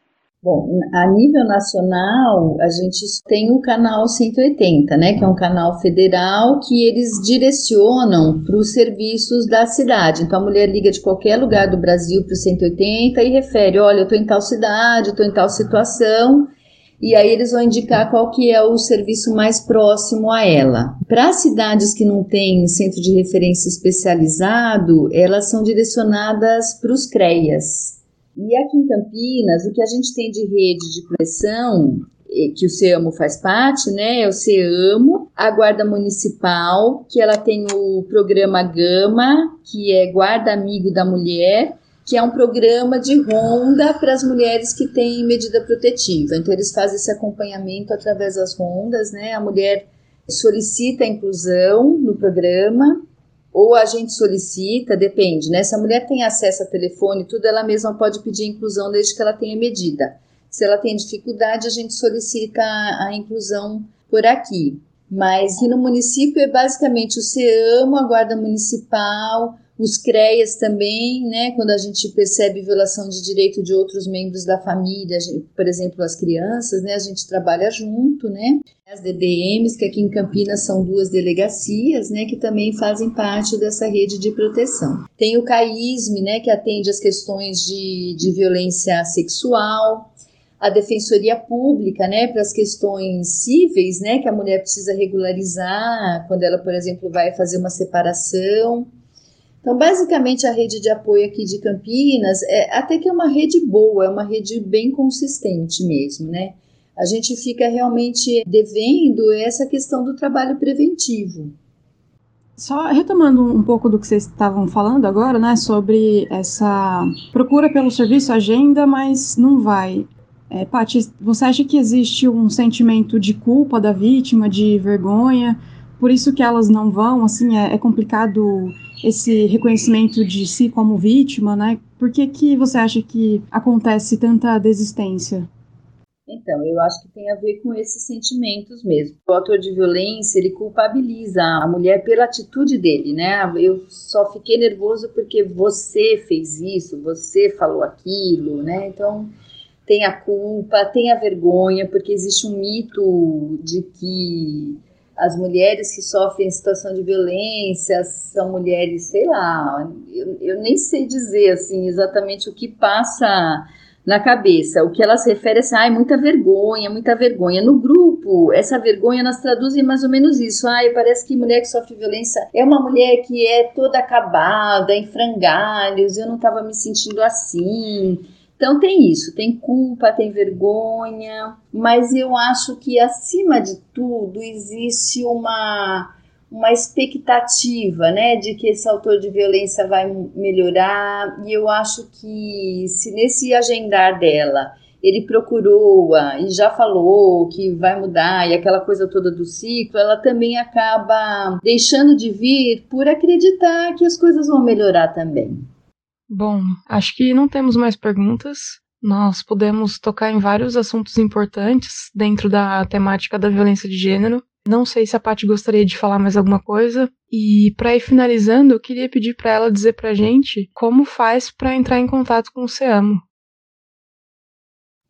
Bom, 0.42 0.70
a 0.94 1.12
nível 1.12 1.44
nacional, 1.44 2.56
a 2.62 2.70
gente 2.70 3.06
tem 3.28 3.52
o 3.52 3.60
canal 3.60 4.08
180, 4.08 4.96
né, 4.96 5.18
que 5.18 5.24
é 5.26 5.28
um 5.28 5.36
canal 5.36 5.82
federal 5.82 6.62
que 6.62 6.88
eles 6.88 7.22
direcionam 7.28 8.42
para 8.42 8.56
os 8.56 8.72
serviços 8.72 9.46
da 9.48 9.66
cidade. 9.66 10.24
Então, 10.24 10.40
a 10.40 10.44
mulher 10.44 10.70
liga 10.70 10.92
de 10.92 11.02
qualquer 11.02 11.36
lugar 11.36 11.70
do 11.70 11.76
Brasil 11.76 12.24
para 12.24 12.32
o 12.32 12.38
180 12.38 13.22
e 13.22 13.30
refere: 13.32 13.80
olha, 13.80 13.98
eu 13.98 14.04
estou 14.04 14.18
em 14.18 14.26
tal 14.26 14.40
cidade, 14.40 15.10
estou 15.10 15.26
em 15.26 15.34
tal 15.34 15.50
situação 15.50 16.48
e 17.02 17.16
aí 17.16 17.30
eles 17.30 17.52
vão 17.52 17.62
indicar 17.62 18.10
qual 18.12 18.30
que 18.32 18.52
é 18.52 18.62
o 18.62 18.78
serviço 18.78 19.34
mais 19.34 19.60
próximo 19.60 20.30
a 20.32 20.46
ela. 20.46 20.98
Para 21.08 21.32
cidades 21.32 21.94
que 21.94 22.04
não 22.04 22.24
têm 22.24 22.68
centro 22.68 23.02
de 23.02 23.14
referência 23.14 23.70
especializado, 23.70 25.10
elas 25.14 25.50
são 25.50 25.64
direcionadas 25.64 26.74
para 26.82 26.94
os 26.94 27.06
CREAS. 27.08 28.00
E 28.38 28.56
aqui 28.58 28.78
em 28.78 28.88
Campinas, 28.88 29.66
o 29.66 29.74
que 29.74 29.82
a 29.82 29.86
gente 29.86 30.14
tem 30.14 30.30
de 30.32 30.42
rede 30.42 30.94
de 30.94 31.08
proteção, 31.08 32.00
que 32.56 32.66
o 32.66 32.70
CEAMO 32.70 33.12
faz 33.12 33.38
parte, 33.38 33.90
né, 33.92 34.22
é 34.22 34.28
o 34.28 34.32
CEAMO, 34.32 35.30
a 35.36 35.50
Guarda 35.52 35.84
Municipal, 35.84 37.06
que 37.10 37.22
ela 37.22 37.38
tem 37.38 37.66
o 37.74 38.04
programa 38.08 38.62
Gama, 38.64 39.58
que 39.64 39.94
é 39.94 40.12
Guarda 40.12 40.54
Amigo 40.54 40.92
da 40.92 41.04
Mulher, 41.04 41.78
que 42.10 42.18
é 42.18 42.24
um 42.24 42.32
programa 42.32 43.00
de 43.00 43.22
ronda 43.22 43.94
para 43.94 44.16
as 44.16 44.24
mulheres 44.24 44.74
que 44.74 44.88
têm 44.88 45.24
medida 45.24 45.62
protetiva. 45.62 46.36
Então, 46.36 46.52
eles 46.52 46.72
fazem 46.72 46.96
esse 46.96 47.12
acompanhamento 47.12 47.94
através 47.94 48.34
das 48.34 48.58
rondas, 48.58 49.12
né? 49.12 49.34
A 49.34 49.40
mulher 49.40 49.86
solicita 50.28 51.04
a 51.04 51.08
inclusão 51.08 52.00
no 52.00 52.16
programa, 52.16 53.04
ou 53.54 53.76
a 53.76 53.86
gente 53.86 54.12
solicita, 54.14 54.98
depende, 54.98 55.52
né? 55.52 55.62
Se 55.62 55.76
a 55.76 55.78
mulher 55.78 56.08
tem 56.08 56.24
acesso 56.24 56.64
a 56.64 56.66
telefone, 56.66 57.26
tudo, 57.26 57.46
ela 57.46 57.64
mesma 57.64 57.94
pode 57.94 58.20
pedir 58.22 58.46
inclusão 58.48 58.92
desde 58.92 59.16
que 59.16 59.22
ela 59.22 59.34
tenha 59.34 59.56
medida. 59.56 60.16
Se 60.50 60.66
ela 60.66 60.78
tem 60.78 60.96
dificuldade, 60.96 61.68
a 61.68 61.70
gente 61.70 61.94
solicita 61.94 62.60
a, 62.62 63.12
inclusão 63.14 63.86
por 64.10 64.26
aqui. 64.26 64.82
Mas 65.12 65.58
aqui 65.58 65.68
no 65.68 65.78
município 65.78 66.42
é 66.42 66.48
basicamente 66.48 67.20
o 67.20 67.22
CEAMO, 67.22 67.98
a 67.98 68.08
Guarda 68.08 68.36
Municipal, 68.36 69.60
os 69.80 69.98
CREAS 69.98 70.56
também, 70.56 71.26
né, 71.30 71.52
quando 71.52 71.70
a 71.70 71.78
gente 71.78 72.10
percebe 72.10 72.62
violação 72.62 73.08
de 73.08 73.24
direito 73.24 73.64
de 73.64 73.74
outros 73.74 74.06
membros 74.06 74.44
da 74.44 74.60
família, 74.60 75.18
por 75.56 75.66
exemplo, 75.66 76.04
as 76.04 76.18
crianças, 76.18 76.84
né, 76.84 76.96
a 76.96 77.00
gente 77.00 77.26
trabalha 77.26 77.72
junto, 77.72 78.30
né, 78.30 78.60
as 78.92 79.00
DDMs, 79.00 79.78
que 79.78 79.86
aqui 79.86 80.02
em 80.02 80.10
Campinas 80.10 80.66
são 80.66 80.84
duas 80.84 81.10
delegacias, 81.10 82.10
né, 82.10 82.26
que 82.26 82.36
também 82.36 82.76
fazem 82.76 83.10
parte 83.12 83.58
dessa 83.58 83.88
rede 83.88 84.20
de 84.20 84.32
proteção. 84.32 85.06
Tem 85.18 85.38
o 85.38 85.44
CAISME, 85.44 86.22
né, 86.22 86.42
que 86.42 86.52
atende 86.52 86.90
as 86.90 87.00
questões 87.00 87.66
de, 87.66 88.18
de 88.18 88.34
violência 88.34 89.06
sexual, 89.06 90.14
a 90.60 90.70
defensoria 90.70 91.38
pública, 91.38 92.06
né, 92.06 92.28
para 92.28 92.42
as 92.42 92.52
questões 92.52 93.30
cíveis, 93.44 94.02
né, 94.02 94.20
que 94.20 94.28
a 94.28 94.34
mulher 94.34 94.60
precisa 94.60 94.94
regularizar 94.94 96.28
quando 96.28 96.44
ela, 96.44 96.58
por 96.58 96.74
exemplo, 96.74 97.10
vai 97.10 97.34
fazer 97.34 97.58
uma 97.58 97.70
separação. 97.70 98.86
Então, 99.62 99.78
basicamente, 99.78 100.48
a 100.48 100.52
rede 100.52 100.80
de 100.80 100.90
apoio 100.90 101.26
aqui 101.26 101.44
de 101.44 101.60
Campinas 101.60 102.42
é 102.44 102.78
até 102.78 102.98
que 102.98 103.10
é 103.10 103.12
uma 103.12 103.28
rede 103.28 103.60
boa, 103.66 104.06
é 104.06 104.10
uma 104.10 104.24
rede 104.24 104.60
bem 104.60 104.92
consistente 104.92 105.84
mesmo, 105.86 106.30
né? 106.30 106.54
A 106.98 107.06
gente 107.06 107.36
fica 107.36 107.68
realmente 107.70 108.44
devendo 108.46 109.32
essa 109.34 109.66
questão 109.66 110.04
do 110.04 110.16
trabalho 110.16 110.58
preventivo. 110.58 111.52
Só 112.58 112.88
retomando 112.88 113.42
um 113.42 113.64
pouco 113.64 113.90
do 113.90 113.98
que 113.98 114.06
vocês 114.06 114.26
estavam 114.26 114.68
falando 114.68 115.06
agora, 115.06 115.40
né, 115.40 115.56
sobre 115.56 116.28
essa 116.30 117.06
procura 117.32 117.72
pelo 117.72 117.90
serviço, 117.90 118.34
agenda, 118.34 118.86
mas 118.86 119.38
não 119.38 119.62
vai. 119.62 120.06
É, 120.50 120.66
Paty, 120.66 121.10
você 121.22 121.46
acha 121.46 121.64
que 121.64 121.78
existe 121.78 122.28
um 122.28 122.50
sentimento 122.50 123.18
de 123.18 123.34
culpa 123.34 123.80
da 123.80 123.94
vítima, 123.94 124.50
de 124.50 124.78
vergonha, 124.78 125.58
por 126.00 126.10
isso 126.10 126.34
que 126.34 126.42
elas 126.42 126.70
não 126.70 126.90
vão? 126.90 127.26
Assim, 127.26 127.58
é, 127.58 127.74
é 127.74 127.78
complicado 127.78 128.74
esse 129.04 129.46
reconhecimento 129.46 130.26
de 130.26 130.48
si 130.48 130.70
como 130.70 130.98
vítima, 130.98 131.56
né? 131.56 131.80
Por 131.98 132.12
que, 132.12 132.28
que 132.28 132.56
você 132.56 132.78
acha 132.78 133.02
que 133.02 133.42
acontece 133.52 134.18
tanta 134.18 134.58
desistência? 134.58 135.48
Então, 136.28 136.64
eu 136.64 136.80
acho 136.80 137.02
que 137.02 137.10
tem 137.10 137.30
a 137.32 137.36
ver 137.36 137.60
com 137.64 137.74
esses 137.74 138.04
sentimentos 138.04 138.84
mesmo. 138.84 139.18
O 139.28 139.34
autor 139.34 139.58
de 139.58 139.74
violência, 139.74 140.38
ele 140.38 140.52
culpabiliza 140.52 141.42
a 141.42 141.68
mulher 141.68 142.04
pela 142.04 142.26
atitude 142.26 142.78
dele, 142.78 143.14
né? 143.14 143.52
Eu 143.58 143.86
só 143.90 144.32
fiquei 144.32 144.58
nervoso 144.58 145.10
porque 145.10 145.44
você 145.44 146.24
fez 146.28 146.62
isso, 146.62 147.02
você 147.02 147.50
falou 147.58 147.82
aquilo, 147.82 148.62
né? 148.62 148.88
Então, 148.88 149.28
tem 149.88 150.06
a 150.06 150.14
culpa, 150.14 150.86
tem 150.86 151.12
a 151.12 151.20
vergonha, 151.20 151.88
porque 151.88 152.14
existe 152.14 152.46
um 152.46 152.60
mito 152.60 153.60
de 153.64 153.82
que 153.82 154.78
as 155.20 155.36
mulheres 155.38 155.96
que 155.96 156.02
sofrem 156.02 156.50
situação 156.50 156.94
de 156.94 157.04
violência 157.04 158.04
são 158.04 158.52
mulheres, 158.52 159.04
sei 159.06 159.26
lá, 159.26 159.90
eu, 160.12 160.38
eu 160.42 160.62
nem 160.62 160.78
sei 160.78 161.06
dizer 161.06 161.52
assim 161.52 161.88
exatamente 161.88 162.50
o 162.50 162.54
que 162.54 162.68
passa 162.68 163.68
na 164.06 164.20
cabeça. 164.20 164.84
O 164.84 164.92
que 164.92 165.04
ela 165.04 165.18
se 165.18 165.30
refere 165.30 165.58
é 165.58 165.60
assim, 165.60 165.76
ai, 165.76 165.90
muita 165.92 166.18
vergonha, 166.18 166.90
muita 166.90 167.16
vergonha. 167.16 167.62
No 167.62 167.80
grupo, 167.80 168.52
essa 168.54 168.80
vergonha 168.80 169.24
nós 169.24 169.40
traduzem 169.40 169.84
mais 169.84 170.04
ou 170.04 170.10
menos 170.10 170.40
isso. 170.40 170.68
Ai, 170.68 170.90
parece 170.90 171.28
que 171.28 171.36
mulher 171.36 171.60
que 171.62 171.68
sofre 171.68 171.96
violência 171.96 172.42
é 172.54 172.64
uma 172.64 172.82
mulher 172.82 173.18
que 173.18 173.46
é 173.46 173.66
toda 173.66 174.00
acabada, 174.00 174.94
em 174.94 175.06
frangalhos, 175.06 176.18
eu 176.18 176.28
não 176.28 176.38
estava 176.38 176.64
me 176.64 176.74
sentindo 176.74 177.22
assim. 177.22 178.20
Então 178.60 178.78
tem 178.78 179.10
isso, 179.10 179.34
tem 179.34 179.56
culpa, 179.56 180.12
tem 180.12 180.34
vergonha, 180.34 181.56
mas 181.72 182.14
eu 182.14 182.36
acho 182.36 182.76
que 182.76 183.00
acima 183.00 183.62
de 183.62 183.78
tudo 183.94 184.44
existe 184.44 185.24
uma 185.24 186.14
uma 186.52 186.72
expectativa, 186.74 188.10
né, 188.12 188.36
de 188.36 188.56
que 188.56 188.68
esse 188.68 188.90
autor 188.90 189.20
de 189.20 189.30
violência 189.30 189.88
vai 189.88 190.12
melhorar, 190.36 191.42
e 191.46 191.54
eu 191.54 191.70
acho 191.70 192.10
que 192.10 192.86
se 192.88 193.12
nesse 193.14 193.54
agendar 193.54 194.20
dela 194.20 194.74
ele 195.02 195.26
procurou-a 195.28 196.40
e 196.42 196.50
já 196.50 196.70
falou 196.72 197.48
que 197.48 197.72
vai 197.76 197.98
mudar 197.98 198.50
e 198.50 198.56
aquela 198.56 198.82
coisa 198.82 199.08
toda 199.08 199.32
do 199.32 199.46
ciclo, 199.46 199.98
ela 199.98 200.18
também 200.18 200.58
acaba 200.58 201.60
deixando 201.64 202.18
de 202.18 202.30
vir 202.30 202.86
por 202.90 203.08
acreditar 203.08 203.96
que 203.96 204.04
as 204.04 204.18
coisas 204.18 204.48
vão 204.48 204.62
melhorar 204.62 205.10
também. 205.10 205.58
Bom, 206.30 206.62
acho 206.88 207.16
que 207.16 207.34
não 207.34 207.50
temos 207.50 207.76
mais 207.76 207.96
perguntas. 207.96 208.60
Nós 209.02 209.42
podemos 209.42 209.98
tocar 209.98 210.32
em 210.32 210.38
vários 210.38 210.78
assuntos 210.78 211.18
importantes 211.18 212.12
dentro 212.14 212.48
da 212.48 212.86
temática 212.86 213.40
da 213.40 213.50
violência 213.50 213.90
de 213.90 213.98
gênero. 213.98 214.44
Não 214.68 214.86
sei 214.86 215.08
se 215.08 215.16
a 215.16 215.20
Paty 215.20 215.48
gostaria 215.48 215.84
de 215.84 215.98
falar 215.98 216.20
mais 216.20 216.38
alguma 216.38 216.62
coisa. 216.62 217.10
E 217.32 217.74
para 217.76 217.96
ir 217.96 218.00
finalizando, 218.00 218.76
eu 218.76 218.80
queria 218.80 219.10
pedir 219.10 219.36
para 219.36 219.52
ela 219.52 219.72
dizer 219.72 219.94
pra 219.94 220.14
gente 220.14 220.70
como 220.76 221.04
faz 221.04 221.50
para 221.50 221.76
entrar 221.76 222.00
em 222.00 222.06
contato 222.06 222.52
com 222.54 222.64
o 222.64 222.68
SEAMO. 222.68 223.20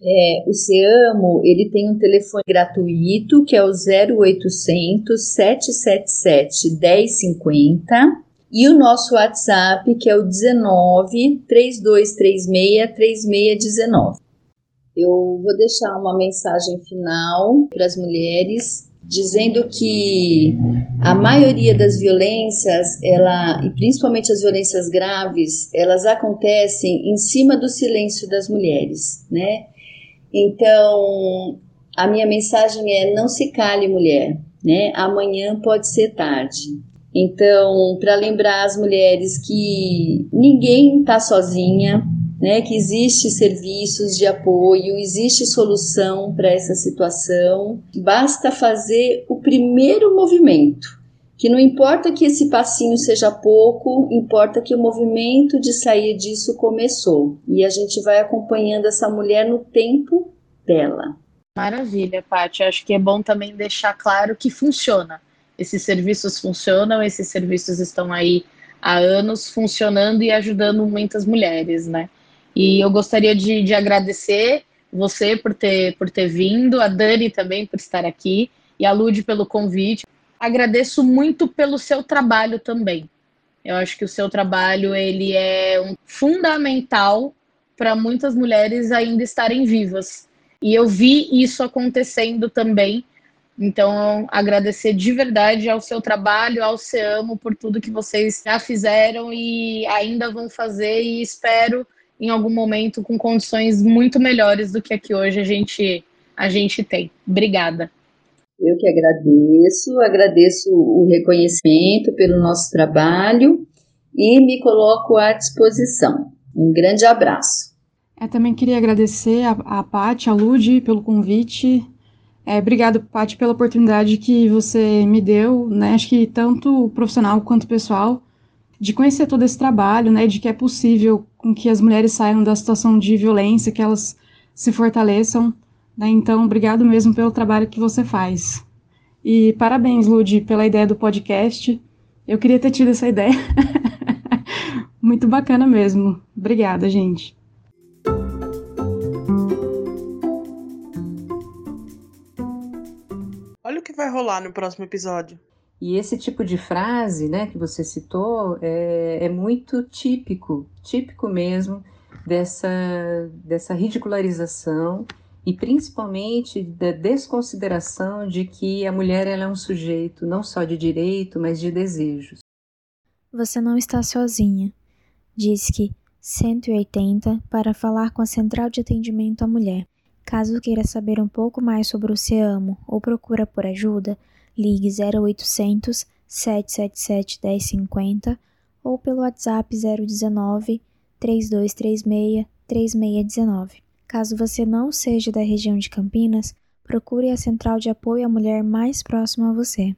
É, 0.01 0.49
o 0.49 0.53
SEAMO, 0.53 1.41
ele 1.43 1.69
tem 1.69 1.91
um 1.91 1.97
telefone 1.97 2.43
gratuito, 2.47 3.43
que 3.43 3.57
é 3.57 3.61
o 3.61 3.71
0800 3.71 5.33
777 5.33 6.79
1050 6.79 8.28
e 8.51 8.67
o 8.67 8.77
nosso 8.77 9.15
WhatsApp, 9.15 9.93
que 9.95 10.09
é 10.09 10.15
o 10.15 10.23
19 10.23 11.43
3236 11.47 12.95
3619. 12.95 14.19
Eu 14.95 15.39
vou 15.41 15.57
deixar 15.57 15.97
uma 15.97 16.17
mensagem 16.17 16.79
final 16.83 17.67
para 17.69 17.85
as 17.85 17.95
mulheres 17.95 18.89
dizendo 19.09 19.67
que 19.67 20.55
a 21.01 21.15
maioria 21.15 21.75
das 21.75 21.99
violências, 21.99 23.01
ela, 23.03 23.65
e 23.65 23.71
principalmente 23.71 24.31
as 24.31 24.41
violências 24.41 24.87
graves, 24.87 25.73
elas 25.73 26.05
acontecem 26.05 27.11
em 27.11 27.17
cima 27.17 27.57
do 27.57 27.67
silêncio 27.67 28.29
das 28.29 28.47
mulheres, 28.47 29.25
né? 29.31 29.65
Então, 30.31 31.59
a 31.97 32.07
minha 32.07 32.27
mensagem 32.27 32.83
é 33.01 33.13
não 33.13 33.27
se 33.27 33.51
cale, 33.51 33.87
mulher, 33.87 34.37
né? 34.63 34.91
Amanhã 34.93 35.59
pode 35.59 35.87
ser 35.87 36.09
tarde. 36.09 36.79
Então, 37.13 37.97
para 37.99 38.15
lembrar 38.15 38.65
as 38.65 38.77
mulheres 38.77 39.37
que 39.39 40.27
ninguém 40.31 41.01
está 41.01 41.19
sozinha, 41.19 42.03
né, 42.39 42.61
que 42.61 42.75
existe 42.75 43.29
serviços 43.29 44.15
de 44.15 44.25
apoio, 44.25 44.97
existe 44.97 45.45
solução 45.45 46.33
para 46.33 46.49
essa 46.49 46.73
situação. 46.73 47.81
Basta 47.95 48.51
fazer 48.51 49.25
o 49.27 49.37
primeiro 49.37 50.15
movimento, 50.15 50.87
que 51.37 51.49
não 51.49 51.59
importa 51.59 52.11
que 52.13 52.25
esse 52.25 52.49
passinho 52.49 52.97
seja 52.97 53.29
pouco, 53.31 54.07
importa 54.11 54.61
que 54.61 54.73
o 54.73 54.79
movimento 54.79 55.59
de 55.59 55.73
sair 55.73 56.15
disso 56.15 56.55
começou. 56.55 57.37
E 57.47 57.65
a 57.65 57.69
gente 57.69 58.01
vai 58.03 58.19
acompanhando 58.19 58.85
essa 58.85 59.09
mulher 59.09 59.47
no 59.49 59.59
tempo 59.59 60.31
dela. 60.65 61.17
Maravilha, 61.57 62.23
Paty. 62.29 62.63
Acho 62.63 62.85
que 62.85 62.93
é 62.93 62.99
bom 62.99 63.21
também 63.21 63.53
deixar 63.53 63.93
claro 63.93 64.35
que 64.35 64.49
funciona 64.49 65.19
esses 65.59 65.83
serviços 65.83 66.39
funcionam, 66.39 67.03
esses 67.03 67.27
serviços 67.27 67.79
estão 67.79 68.13
aí 68.13 68.45
há 68.81 68.97
anos 68.97 69.49
funcionando 69.49 70.23
e 70.23 70.31
ajudando 70.31 70.85
muitas 70.85 71.25
mulheres, 71.25 71.85
né? 71.85 72.09
E 72.55 72.83
eu 72.83 72.89
gostaria 72.89 73.35
de, 73.35 73.61
de 73.61 73.73
agradecer 73.73 74.63
você 74.91 75.35
por 75.35 75.53
ter, 75.53 75.95
por 75.97 76.09
ter 76.09 76.27
vindo, 76.27 76.81
a 76.81 76.87
Dani 76.87 77.29
também 77.29 77.65
por 77.65 77.77
estar 77.77 78.05
aqui 78.05 78.49
e 78.79 78.85
a 78.85 78.91
Lud 78.93 79.21
pelo 79.23 79.45
convite. 79.45 80.05
Agradeço 80.39 81.03
muito 81.03 81.47
pelo 81.47 81.77
seu 81.77 82.01
trabalho 82.01 82.57
também. 82.57 83.09
Eu 83.63 83.75
acho 83.75 83.97
que 83.97 84.05
o 84.05 84.07
seu 84.07 84.29
trabalho 84.29 84.95
ele 84.95 85.33
é 85.33 85.81
um 85.81 85.95
fundamental 86.05 87.35
para 87.77 87.95
muitas 87.95 88.33
mulheres 88.33 88.91
ainda 88.91 89.21
estarem 89.21 89.65
vivas. 89.65 90.27
E 90.61 90.73
eu 90.73 90.87
vi 90.87 91.29
isso 91.31 91.61
acontecendo 91.61 92.49
também 92.49 93.03
então, 93.59 94.25
agradecer 94.29 94.93
de 94.93 95.11
verdade 95.11 95.69
ao 95.69 95.81
seu 95.81 95.99
trabalho, 95.99 96.63
ao 96.63 96.77
SEAMO, 96.77 97.37
por 97.37 97.53
tudo 97.53 97.81
que 97.81 97.91
vocês 97.91 98.41
já 98.45 98.57
fizeram 98.57 99.33
e 99.33 99.85
ainda 99.87 100.31
vão 100.31 100.49
fazer, 100.49 101.01
e 101.01 101.21
espero 101.21 101.85
em 102.17 102.29
algum 102.29 102.49
momento 102.49 103.03
com 103.03 103.17
condições 103.17 103.83
muito 103.83 104.17
melhores 104.17 104.71
do 104.71 104.81
que 104.81 104.93
aqui 104.93 105.13
hoje 105.13 105.41
a 105.41 105.43
gente, 105.43 106.05
a 106.37 106.47
gente 106.47 106.85
tem. 106.85 107.11
Obrigada. 107.27 107.91
Eu 108.57 108.77
que 108.77 108.87
agradeço, 108.87 109.99
agradeço 110.01 110.69
o 110.71 111.05
reconhecimento 111.09 112.13
pelo 112.15 112.39
nosso 112.39 112.71
trabalho 112.71 113.67
e 114.15 114.39
me 114.45 114.61
coloco 114.61 115.17
à 115.17 115.33
disposição. 115.33 116.31
Um 116.55 116.71
grande 116.71 117.05
abraço. 117.05 117.73
Eu 118.19 118.29
também 118.29 118.55
queria 118.55 118.77
agradecer 118.77 119.43
a, 119.43 119.51
a 119.51 119.83
Paty, 119.83 120.29
a 120.29 120.33
Lude, 120.33 120.79
pelo 120.79 121.01
convite. 121.01 121.85
É, 122.49 122.57
obrigado, 122.57 123.01
Paty, 123.01 123.37
pela 123.37 123.51
oportunidade 123.51 124.17
que 124.17 124.49
você 124.49 125.05
me 125.05 125.21
deu, 125.21 125.69
né? 125.69 125.93
Acho 125.93 126.09
que 126.09 126.25
tanto 126.25 126.89
profissional 126.95 127.39
quanto 127.41 127.67
pessoal, 127.67 128.23
de 128.79 128.91
conhecer 128.91 129.27
todo 129.27 129.43
esse 129.43 129.55
trabalho, 129.55 130.11
né? 130.11 130.25
De 130.25 130.39
que 130.39 130.47
é 130.47 130.53
possível 130.53 131.27
com 131.37 131.53
que 131.53 131.69
as 131.69 131.79
mulheres 131.79 132.11
saiam 132.13 132.43
da 132.43 132.55
situação 132.55 132.97
de 132.97 133.15
violência, 133.17 133.71
que 133.71 133.83
elas 133.83 134.17
se 134.55 134.71
fortaleçam. 134.71 135.53
Né? 135.95 136.09
Então, 136.09 136.43
obrigado 136.43 136.83
mesmo 136.83 137.13
pelo 137.13 137.29
trabalho 137.29 137.67
que 137.67 137.79
você 137.79 138.03
faz. 138.03 138.65
E 139.23 139.53
parabéns, 139.53 140.07
Lud, 140.07 140.41
pela 140.41 140.65
ideia 140.65 140.87
do 140.87 140.95
podcast. 140.95 141.79
Eu 142.27 142.39
queria 142.39 142.57
ter 142.57 142.71
tido 142.71 142.89
essa 142.89 143.05
ideia. 143.07 143.35
Muito 144.99 145.27
bacana 145.27 145.67
mesmo. 145.67 146.19
Obrigada, 146.35 146.89
gente. 146.89 147.37
Vai 153.99 154.09
rolar 154.09 154.41
no 154.41 154.53
próximo 154.53 154.85
episódio. 154.85 155.37
E 155.81 155.97
esse 155.97 156.17
tipo 156.17 156.43
de 156.43 156.57
frase, 156.57 157.27
né, 157.29 157.47
que 157.47 157.57
você 157.57 157.83
citou, 157.83 158.57
é, 158.61 159.25
é 159.25 159.29
muito 159.29 159.83
típico, 159.83 160.65
típico 160.81 161.27
mesmo 161.27 161.83
dessa, 162.25 162.69
dessa 163.43 163.73
ridicularização 163.73 165.05
e 165.45 165.53
principalmente 165.53 166.61
da 166.63 166.91
desconsideração 166.91 168.27
de 168.27 168.45
que 168.45 168.85
a 168.85 168.91
mulher 168.91 169.27
ela 169.27 169.43
é 169.43 169.47
um 169.47 169.55
sujeito 169.55 170.25
não 170.25 170.43
só 170.43 170.63
de 170.63 170.77
direito, 170.77 171.39
mas 171.39 171.59
de 171.59 171.71
desejos. 171.71 172.39
Você 173.31 173.61
não 173.61 173.77
está 173.77 174.01
sozinha. 174.01 174.73
Diz 175.35 175.67
que 175.67 175.91
180 176.19 177.41
para 177.49 177.73
falar 177.73 178.11
com 178.11 178.21
a 178.21 178.25
Central 178.25 178.69
de 178.69 178.81
Atendimento 178.81 179.43
à 179.43 179.47
Mulher. 179.47 179.87
Caso 180.25 180.59
queira 180.61 180.83
saber 180.83 181.19
um 181.19 181.27
pouco 181.27 181.61
mais 181.61 181.87
sobre 181.87 182.11
o 182.11 182.17
SEAMO 182.17 182.77
ou 182.87 183.01
procura 183.01 183.47
por 183.47 183.65
ajuda, 183.65 184.17
ligue 184.57 184.89
0800 184.89 186.05
777 186.27 187.39
1050 187.43 188.39
ou 188.83 188.97
pelo 188.97 189.21
WhatsApp 189.21 189.75
019 189.75 190.81
3236 191.19 192.45
3619. 192.67 193.81
Caso 194.07 194.35
você 194.35 194.65
não 194.65 194.91
seja 194.91 195.31
da 195.31 195.41
região 195.41 195.77
de 195.77 195.89
Campinas, 195.89 196.53
procure 196.83 197.29
a 197.29 197.37
central 197.37 197.79
de 197.79 197.89
apoio 197.89 198.25
à 198.25 198.29
mulher 198.29 198.63
mais 198.63 199.03
próxima 199.03 199.49
a 199.49 199.53
você. 199.53 199.95